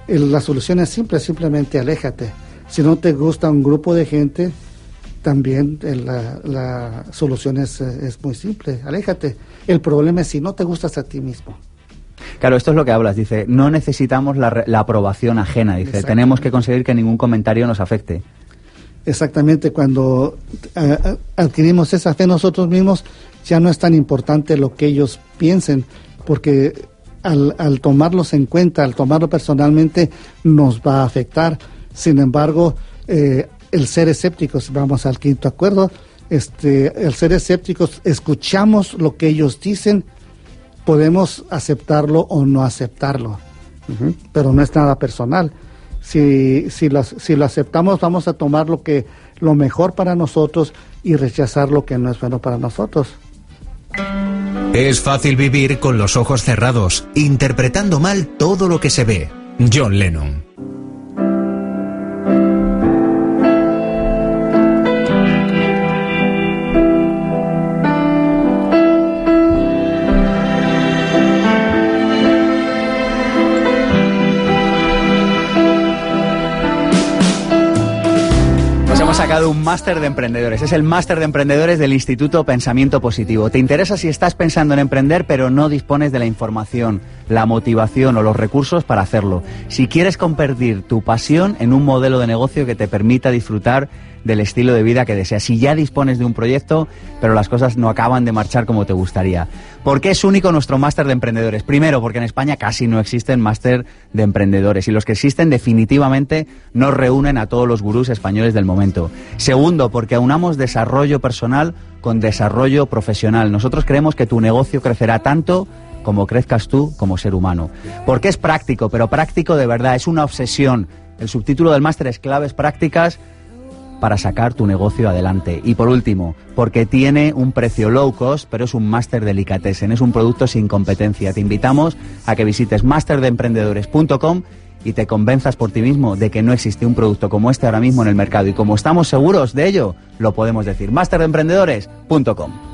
la 0.09 0.41
solución 0.41 0.81
es 0.81 0.89
simple, 0.89 1.21
simplemente 1.21 1.79
aléjate 1.79 2.33
si 2.69 2.83
no 2.83 2.97
te 2.97 3.13
gusta 3.13 3.51
un 3.51 3.63
grupo 3.63 3.95
de 3.95 4.07
gente, 4.07 4.51
también 5.25 5.81
eh, 5.83 5.97
la, 5.97 7.05
solución 7.11 7.57
es, 7.57 7.83
muy 8.23 8.37
simple, 8.37 8.81
aléjate. 8.85 9.37
El 9.67 9.81
problema 9.81 10.21
es 10.21 10.29
si 10.29 10.41
no 10.41 10.55
te 10.55 10.63
gustas 10.63 10.97
a 10.99 11.03
ti 11.03 11.21
mismo. 11.21 11.59
Claro, 12.39 12.57
esto 12.57 12.71
es 12.71 12.77
lo 12.77 12.85
que 12.85 12.93
hablas, 12.93 13.17
dice, 13.17 13.45
no 13.49 13.71
necesitamos 13.71 14.37
la, 14.37 14.79
aprobación 14.79 15.39
ajena, 15.39 15.77
dice, 15.77 16.03
tenemos 16.05 16.41
que 16.41 16.53
conseguir 16.53 16.85
que 16.85 16.95
ningún 16.95 17.19
comentario 17.19 17.67
nos 17.67 17.81
afecte. 17.81 18.23
Exactamente, 19.05 19.73
cuando 19.73 20.39
eh, 20.77 20.97
eh, 21.05 21.17
adquirimos 21.35 21.93
esa 21.93 22.15
fe 22.15 22.27
nosotros 22.27 22.69
mismos, 22.69 23.05
ya 23.45 23.59
no 23.59 23.69
es 23.69 23.79
tan 23.79 23.95
importante 23.95 24.57
lo 24.57 24.75
que 24.75 24.87
ellos 24.87 25.19
piensen, 25.37 25.85
porque 26.25 26.87
al, 27.23 27.57
al 27.59 27.81
tomarlos 27.81 28.33
en 28.33 28.47
cuenta, 28.47 28.85
al 28.85 28.95
tomarlo 28.95 29.29
personalmente, 29.29 30.11
nos 30.45 30.81
va 30.81 31.03
a 31.03 31.05
afectar 31.05 31.59
sin 31.95 32.19
embargo, 32.19 32.75
eh, 33.07 33.47
el 33.75 33.89
ser 33.89 34.09
escépticos, 34.09 34.73
vamos 34.73 35.05
al 35.05 35.19
quinto 35.19 35.49
acuerdo, 35.49 35.91
este, 36.31 37.05
el 37.05 37.13
ser 37.15 37.33
escépticos, 37.33 38.01
escuchamos 38.05 38.95
lo 38.95 39.17
que 39.17 39.27
ellos 39.27 39.61
dicen, 39.61 40.05
podemos 40.85 41.45
aceptarlo 41.51 42.21
o 42.21 42.47
no 42.47 42.63
aceptarlo, 42.63 43.39
pero 44.33 44.53
no 44.53 44.63
es 44.63 44.75
nada 44.75 44.97
personal. 44.99 45.53
Si, 46.01 46.71
si, 46.71 46.89
si 47.19 47.35
lo 47.35 47.45
aceptamos, 47.45 47.99
vamos 47.99 48.29
a 48.29 48.35
tomar 48.35 48.69
lo, 48.69 48.83
que, 48.83 49.07
lo 49.41 49.55
mejor 49.55 49.95
para 49.95 50.15
nosotros 50.15 50.73
y 51.03 51.17
rechazar 51.17 51.71
lo 51.71 51.85
que 51.85 51.99
no 51.99 52.11
es 52.11 52.21
bueno 52.21 52.39
para 52.39 52.59
nosotros. 52.59 53.09
Es 54.73 55.01
fácil 55.01 55.37
vivir 55.37 55.81
con 55.81 55.99
los 55.99 56.17
ojos 56.17 56.43
cerrados, 56.43 57.09
interpretando 57.15 58.01
mal 58.01 58.27
todo 58.37 58.69
lo 58.69 58.81
que 58.81 58.91
se 58.91 59.05
ve. 59.05 59.31
John 59.73 59.99
Lennon. 59.99 60.45
Hemos 79.15 79.29
sacado 79.29 79.49
un 79.49 79.63
máster 79.63 80.01
de 80.01 80.09
emprendedores. 80.09 80.61
Es 80.61 80.73
el 80.73 80.83
máster 80.83 81.21
de 81.21 81.25
emprendedores 81.25 81.79
del 81.79 81.93
Instituto 81.93 82.43
Pensamiento 82.43 83.01
Positivo. 83.01 83.49
¿Te 83.49 83.61
interesa 83.61 83.97
si 83.97 84.09
estás 84.09 84.35
pensando 84.35 84.75
en 84.75 84.81
emprender 84.81 85.25
pero 85.25 85.51
no 85.51 85.69
dispones 85.69 86.11
de 86.11 86.19
la 86.19 86.27
información, 86.27 87.01
la 87.29 87.47
motivación 87.47 88.17
o 88.17 88.23
los 88.23 88.35
recursos 88.35 88.83
para 88.83 89.03
hacerlo? 89.03 89.45
Si 89.69 89.87
quieres 89.87 90.17
convertir 90.17 90.83
tu 90.83 91.01
pasión 91.01 91.57
en 91.61 91.73
un 91.73 91.85
modelo 91.85 92.19
de 92.19 92.27
negocio 92.27 92.67
que 92.67 92.75
te 92.75 92.89
permita 92.89 93.31
disfrutar 93.31 93.89
del 94.25 94.41
estilo 94.41 94.73
de 94.73 94.83
vida 94.83 95.05
que 95.05 95.15
deseas. 95.15 95.43
Si 95.43 95.59
ya 95.59 95.75
dispones 95.75 96.19
de 96.19 96.25
un 96.25 96.35
proyecto, 96.35 96.89
pero 97.21 97.35
las 97.35 97.49
cosas 97.49 97.77
no 97.77 97.89
acaban 97.89 98.25
de 98.25 98.33
marchar 98.33 98.67
como 98.67 98.87
te 98.87 98.93
gustaría. 98.93 99.49
¿Por 99.85 100.01
qué 100.01 100.11
es 100.11 100.25
único 100.25 100.51
nuestro 100.51 100.79
máster 100.79 101.07
de 101.07 101.13
emprendedores? 101.13 101.63
Primero, 101.63 102.01
porque 102.01 102.19
en 102.19 102.25
España 102.25 102.57
casi 102.57 102.87
no 102.87 103.01
existen 103.01 103.41
máster 103.41 103.85
de 104.13 104.23
emprendedores 104.23 104.89
y 104.89 104.93
los 104.93 105.05
que 105.05 105.13
existen 105.13 105.51
definitivamente 105.51 106.47
no 106.73 106.91
reúnen 106.91 107.39
a 107.39 107.47
todos 107.47 107.69
los 107.69 107.83
gurús 107.83 108.09
españoles 108.09 108.55
del 108.55 108.65
momento. 108.65 109.11
Segundo, 109.37 109.91
porque 109.91 110.15
aunamos 110.15 110.57
desarrollo 110.57 111.21
personal 111.21 111.75
con 112.01 112.21
desarrollo 112.21 112.87
profesional. 112.87 113.53
Nosotros 113.53 113.85
creemos 113.85 114.15
que 114.15 114.27
tu 114.27 114.41
negocio 114.41 114.83
crecerá 114.83 115.21
tanto 115.21 115.69
como 116.03 116.27
crezcas 116.27 116.69
tú 116.69 116.95
como 116.97 117.19
ser 117.19 117.35
humano. 117.35 117.71
Porque 118.07 118.29
es 118.29 118.37
práctico, 118.37 118.89
pero 118.91 119.09
práctico 119.09 119.57
de 119.57 119.67
verdad, 119.67 119.97
es 119.97 120.07
una 120.07 120.25
obsesión. 120.25 120.87
El 121.19 121.29
subtítulo 121.29 121.73
del 121.73 121.83
máster 121.83 122.07
es 122.07 122.19
Claves 122.19 122.55
Prácticas 122.55 123.19
para 124.05 124.19
sacar 124.19 124.53
tu 124.53 124.67
negocio 124.67 125.09
adelante. 125.09 125.63
Y 125.65 125.77
por 125.77 125.89
último, 125.89 126.37
porque 126.55 126.85
tiene 126.85 127.33
un 127.33 127.53
precio 127.53 127.89
low 127.89 128.15
cost, 128.15 128.47
pero 128.51 128.67
es 128.67 128.75
un 128.75 128.87
máster 128.87 129.25
delicatessen, 129.25 129.93
es 129.93 130.03
un 130.03 130.13
producto 130.13 130.47
sin 130.47 130.69
competencia. 130.69 131.33
Te 131.33 131.41
invitamos 131.41 131.97
a 132.27 132.37
que 132.37 132.45
visites 132.45 132.85
masterdeemprendedores.com 132.85 134.43
y 134.85 134.93
te 134.93 135.07
convenzas 135.07 135.57
por 135.57 135.71
ti 135.71 135.81
mismo 135.81 136.17
de 136.17 136.31
que 136.31 136.43
no 136.43 136.53
existe 136.53 136.85
un 136.85 136.95
producto 136.95 137.31
como 137.31 137.51
este 137.51 137.65
ahora 137.65 137.81
mismo 137.81 138.03
en 138.03 138.09
el 138.09 138.15
mercado. 138.15 138.47
Y 138.47 138.53
como 138.53 138.75
estamos 138.75 139.09
seguros 139.09 139.55
de 139.55 139.69
ello, 139.69 139.95
lo 140.19 140.35
podemos 140.35 140.67
decir. 140.67 140.93
Masterdeemprendedores.com. 140.93 142.74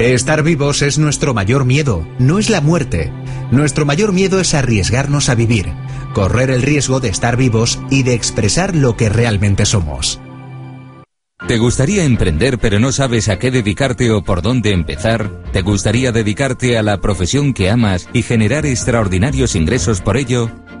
Estar 0.00 0.42
vivos 0.42 0.82
es 0.82 0.98
nuestro 0.98 1.34
mayor 1.34 1.64
miedo, 1.64 2.04
no 2.18 2.40
es 2.40 2.50
la 2.50 2.60
muerte. 2.60 3.12
Nuestro 3.52 3.86
mayor 3.86 4.12
miedo 4.12 4.40
es 4.40 4.54
arriesgarnos 4.54 5.28
a 5.28 5.36
vivir, 5.36 5.72
correr 6.14 6.50
el 6.50 6.62
riesgo 6.62 6.98
de 6.98 7.10
estar 7.10 7.36
vivos 7.36 7.78
y 7.90 8.02
de 8.02 8.14
expresar 8.14 8.74
lo 8.74 8.96
que 8.96 9.08
realmente 9.08 9.66
somos. 9.66 10.20
¿Te 11.46 11.58
gustaría 11.58 12.02
emprender 12.02 12.58
pero 12.58 12.80
no 12.80 12.90
sabes 12.90 13.28
a 13.28 13.38
qué 13.38 13.52
dedicarte 13.52 14.10
o 14.10 14.24
por 14.24 14.42
dónde 14.42 14.72
empezar? 14.72 15.30
¿Te 15.52 15.62
gustaría 15.62 16.10
dedicarte 16.10 16.76
a 16.76 16.82
la 16.82 17.00
profesión 17.00 17.54
que 17.54 17.70
amas 17.70 18.08
y 18.12 18.22
generar 18.22 18.66
extraordinarios 18.66 19.54
ingresos 19.54 20.00
por 20.00 20.16
ello? 20.16 20.50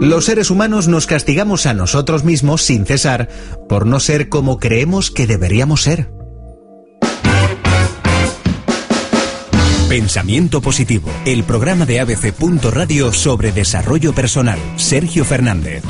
Los 0.00 0.24
seres 0.24 0.50
humanos 0.50 0.88
nos 0.88 1.06
castigamos 1.06 1.66
a 1.66 1.74
nosotros 1.74 2.24
mismos 2.24 2.62
sin 2.62 2.86
cesar 2.86 3.28
por 3.68 3.84
no 3.84 4.00
ser 4.00 4.30
como 4.30 4.58
creemos 4.58 5.10
que 5.10 5.26
deberíamos 5.26 5.82
ser. 5.82 6.10
Pensamiento 9.90 10.62
Positivo, 10.62 11.10
el 11.26 11.44
programa 11.44 11.84
de 11.84 12.00
ABC. 12.00 12.32
Radio 12.72 13.12
sobre 13.12 13.52
desarrollo 13.52 14.14
personal. 14.14 14.58
Sergio 14.76 15.26
Fernández. 15.26 15.82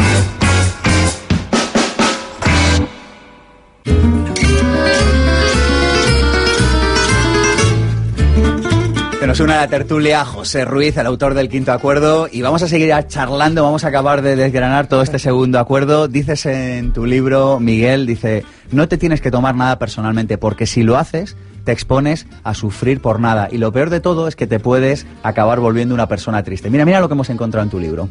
Nos 9.27 9.41
une 9.41 9.53
a 9.53 9.57
la 9.57 9.69
tertulia 9.69 10.25
José 10.25 10.65
Ruiz, 10.65 10.97
el 10.97 11.07
autor 11.07 11.35
del 11.35 11.49
quinto 11.49 11.73
acuerdo, 11.73 12.27
y 12.31 12.41
vamos 12.41 12.63
a 12.63 12.69
seguir 12.69 12.93
charlando, 13.07 13.63
vamos 13.63 13.85
a 13.85 13.89
acabar 13.89 14.23
de 14.23 14.35
desgranar 14.35 14.87
todo 14.87 15.03
este 15.03 15.19
segundo 15.19 15.59
acuerdo. 15.59 16.09
Dices 16.09 16.47
en 16.47 16.93
tu 16.93 17.05
libro, 17.05 17.61
Miguel, 17.61 18.07
dice, 18.07 18.45
no 18.73 18.89
te 18.89 18.97
tienes 18.97 19.21
que 19.21 19.31
tomar 19.31 19.55
nada 19.55 19.79
personalmente, 19.79 20.39
porque 20.39 20.67
si 20.67 20.83
lo 20.83 20.97
haces, 20.97 21.37
te 21.65 21.73
expones 21.73 22.27
a 22.45 22.55
sufrir 22.55 23.01
por 23.01 23.21
nada. 23.21 23.49
Y 23.51 23.59
lo 23.59 23.73
peor 23.73 23.91
de 23.91 24.01
todo 24.01 24.27
es 24.27 24.37
que 24.37 24.47
te 24.47 24.59
puedes 24.59 25.07
acabar 25.23 25.61
volviendo 25.61 25.95
una 25.95 26.09
persona 26.09 26.43
triste. 26.43 26.71
Mira, 26.71 26.87
mira 26.87 27.01
lo 27.01 27.09
que 27.09 27.15
hemos 27.15 27.31
encontrado 27.31 27.65
en 27.65 27.71
tu 27.71 27.79
libro. 27.79 28.09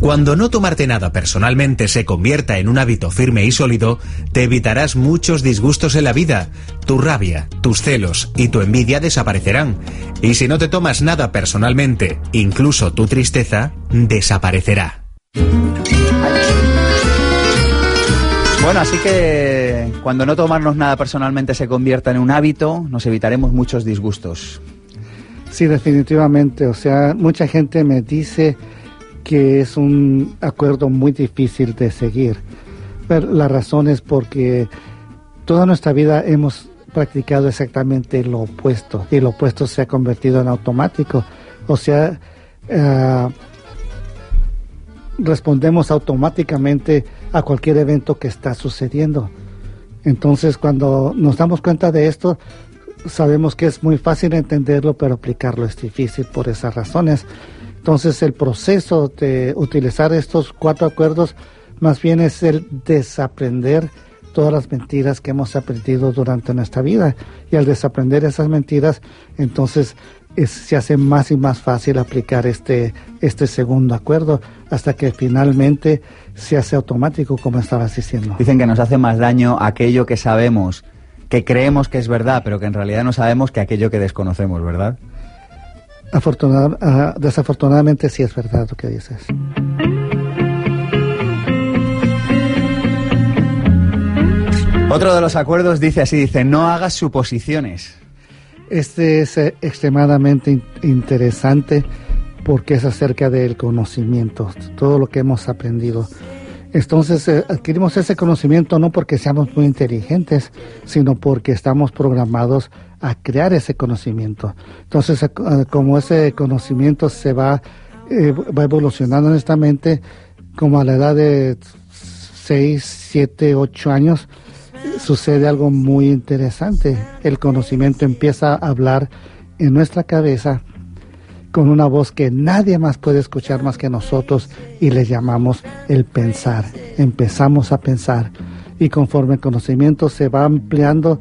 Cuando 0.00 0.36
no 0.36 0.48
tomarte 0.48 0.86
nada 0.86 1.10
personalmente 1.12 1.88
se 1.88 2.04
convierta 2.04 2.58
en 2.58 2.68
un 2.68 2.78
hábito 2.78 3.10
firme 3.10 3.44
y 3.44 3.50
sólido, 3.50 3.98
te 4.32 4.44
evitarás 4.44 4.94
muchos 4.94 5.42
disgustos 5.42 5.96
en 5.96 6.04
la 6.04 6.12
vida. 6.12 6.50
Tu 6.86 6.98
rabia, 6.98 7.48
tus 7.62 7.82
celos 7.82 8.30
y 8.36 8.48
tu 8.48 8.60
envidia 8.60 9.00
desaparecerán. 9.00 9.76
Y 10.22 10.34
si 10.34 10.46
no 10.46 10.58
te 10.58 10.68
tomas 10.68 11.02
nada 11.02 11.32
personalmente, 11.32 12.20
incluso 12.30 12.92
tu 12.92 13.06
tristeza, 13.08 13.72
desaparecerá. 13.90 15.04
Bueno, 18.62 18.80
así 18.80 18.96
que 18.98 19.92
cuando 20.02 20.24
no 20.24 20.36
tomarnos 20.36 20.76
nada 20.76 20.96
personalmente 20.96 21.54
se 21.54 21.66
convierta 21.66 22.12
en 22.12 22.18
un 22.18 22.30
hábito, 22.30 22.86
nos 22.88 23.04
evitaremos 23.06 23.52
muchos 23.52 23.84
disgustos. 23.84 24.60
Sí, 25.50 25.66
definitivamente. 25.66 26.66
O 26.66 26.74
sea, 26.74 27.14
mucha 27.16 27.48
gente 27.48 27.82
me 27.82 28.02
dice 28.02 28.56
que 29.28 29.60
es 29.60 29.76
un 29.76 30.38
acuerdo 30.40 30.88
muy 30.88 31.12
difícil 31.12 31.74
de 31.74 31.90
seguir. 31.90 32.38
La 33.10 33.46
razón 33.46 33.86
es 33.86 34.00
porque 34.00 34.68
toda 35.44 35.66
nuestra 35.66 35.92
vida 35.92 36.24
hemos 36.24 36.70
practicado 36.94 37.46
exactamente 37.46 38.24
lo 38.24 38.38
opuesto 38.40 39.06
y 39.10 39.20
lo 39.20 39.28
opuesto 39.28 39.66
se 39.66 39.82
ha 39.82 39.86
convertido 39.86 40.40
en 40.40 40.48
automático. 40.48 41.26
O 41.66 41.76
sea, 41.76 42.18
uh, 42.70 43.30
respondemos 45.18 45.90
automáticamente 45.90 47.04
a 47.30 47.42
cualquier 47.42 47.76
evento 47.76 48.18
que 48.18 48.28
está 48.28 48.54
sucediendo. 48.54 49.28
Entonces, 50.04 50.56
cuando 50.56 51.12
nos 51.14 51.36
damos 51.36 51.60
cuenta 51.60 51.92
de 51.92 52.06
esto, 52.06 52.38
sabemos 53.04 53.54
que 53.54 53.66
es 53.66 53.82
muy 53.82 53.98
fácil 53.98 54.32
entenderlo, 54.32 54.94
pero 54.94 55.16
aplicarlo 55.16 55.66
es 55.66 55.76
difícil 55.76 56.24
por 56.24 56.48
esas 56.48 56.74
razones. 56.74 57.26
Entonces 57.88 58.22
el 58.22 58.34
proceso 58.34 59.08
de 59.08 59.54
utilizar 59.56 60.12
estos 60.12 60.52
cuatro 60.52 60.86
acuerdos 60.86 61.34
más 61.80 62.02
bien 62.02 62.20
es 62.20 62.42
el 62.42 62.66
desaprender 62.84 63.88
todas 64.34 64.52
las 64.52 64.70
mentiras 64.70 65.22
que 65.22 65.30
hemos 65.30 65.56
aprendido 65.56 66.12
durante 66.12 66.52
nuestra 66.52 66.82
vida. 66.82 67.16
Y 67.50 67.56
al 67.56 67.64
desaprender 67.64 68.26
esas 68.26 68.46
mentiras, 68.50 69.00
entonces 69.38 69.96
se 70.36 70.76
hace 70.76 70.98
más 70.98 71.30
y 71.30 71.38
más 71.38 71.60
fácil 71.60 71.96
aplicar 71.96 72.46
este, 72.46 72.92
este 73.22 73.46
segundo 73.46 73.94
acuerdo 73.94 74.42
hasta 74.68 74.92
que 74.92 75.10
finalmente 75.10 76.02
se 76.34 76.58
hace 76.58 76.76
automático, 76.76 77.38
como 77.38 77.58
estabas 77.58 77.96
diciendo. 77.96 78.36
Dicen 78.38 78.58
que 78.58 78.66
nos 78.66 78.80
hace 78.80 78.98
más 78.98 79.16
daño 79.16 79.56
aquello 79.58 80.04
que 80.04 80.18
sabemos, 80.18 80.84
que 81.30 81.42
creemos 81.42 81.88
que 81.88 81.96
es 81.96 82.08
verdad, 82.08 82.42
pero 82.44 82.60
que 82.60 82.66
en 82.66 82.74
realidad 82.74 83.02
no 83.02 83.14
sabemos 83.14 83.50
que 83.50 83.60
aquello 83.60 83.90
que 83.90 83.98
desconocemos, 83.98 84.62
¿verdad? 84.62 84.98
Afortunada, 86.12 87.14
desafortunadamente 87.18 88.08
sí 88.08 88.22
es 88.22 88.34
verdad 88.34 88.66
lo 88.70 88.76
que 88.76 88.88
dices. 88.88 89.26
Otro 94.90 95.14
de 95.14 95.20
los 95.20 95.36
acuerdos 95.36 95.80
dice 95.80 96.00
así, 96.00 96.16
dice, 96.16 96.44
no 96.44 96.68
hagas 96.68 96.94
suposiciones. 96.94 97.94
Este 98.70 99.20
es 99.20 99.36
eh, 99.36 99.54
extremadamente 99.60 100.62
interesante 100.82 101.84
porque 102.42 102.74
es 102.74 102.86
acerca 102.86 103.28
del 103.28 103.58
conocimiento, 103.58 104.50
todo 104.76 104.98
lo 104.98 105.06
que 105.06 105.18
hemos 105.18 105.48
aprendido. 105.50 106.08
Entonces 106.72 107.26
eh, 107.28 107.44
adquirimos 107.48 107.96
ese 107.96 108.14
conocimiento 108.14 108.78
no 108.78 108.90
porque 108.90 109.18
seamos 109.18 109.54
muy 109.56 109.64
inteligentes, 109.64 110.52
sino 110.84 111.14
porque 111.14 111.52
estamos 111.52 111.92
programados 111.92 112.70
a 113.00 113.14
crear 113.14 113.52
ese 113.52 113.74
conocimiento. 113.74 114.54
Entonces, 114.82 115.22
eh, 115.22 115.30
como 115.70 115.98
ese 115.98 116.32
conocimiento 116.32 117.08
se 117.08 117.32
va, 117.32 117.62
eh, 118.10 118.32
va 118.32 118.64
evolucionando 118.64 119.30
en 119.30 119.36
esta 119.36 119.56
mente, 119.56 120.02
como 120.56 120.80
a 120.80 120.84
la 120.84 120.94
edad 120.94 121.14
de 121.14 121.56
6, 121.90 122.84
7, 122.84 123.54
8 123.54 123.90
años, 123.90 124.28
sucede 124.98 125.46
algo 125.48 125.70
muy 125.70 126.08
interesante. 126.08 126.98
El 127.22 127.38
conocimiento 127.38 128.04
empieza 128.04 128.54
a 128.54 128.68
hablar 128.68 129.08
en 129.58 129.72
nuestra 129.72 130.02
cabeza 130.02 130.62
con 131.52 131.68
una 131.68 131.86
voz 131.86 132.12
que 132.12 132.30
nadie 132.30 132.78
más 132.78 132.98
puede 132.98 133.20
escuchar 133.20 133.62
más 133.62 133.78
que 133.78 133.90
nosotros 133.90 134.50
y 134.80 134.90
le 134.90 135.04
llamamos 135.04 135.64
el 135.88 136.04
pensar. 136.04 136.64
Empezamos 136.96 137.72
a 137.72 137.80
pensar 137.80 138.30
y 138.78 138.88
conforme 138.88 139.34
el 139.34 139.40
conocimiento 139.40 140.08
se 140.08 140.28
va 140.28 140.44
ampliando, 140.44 141.20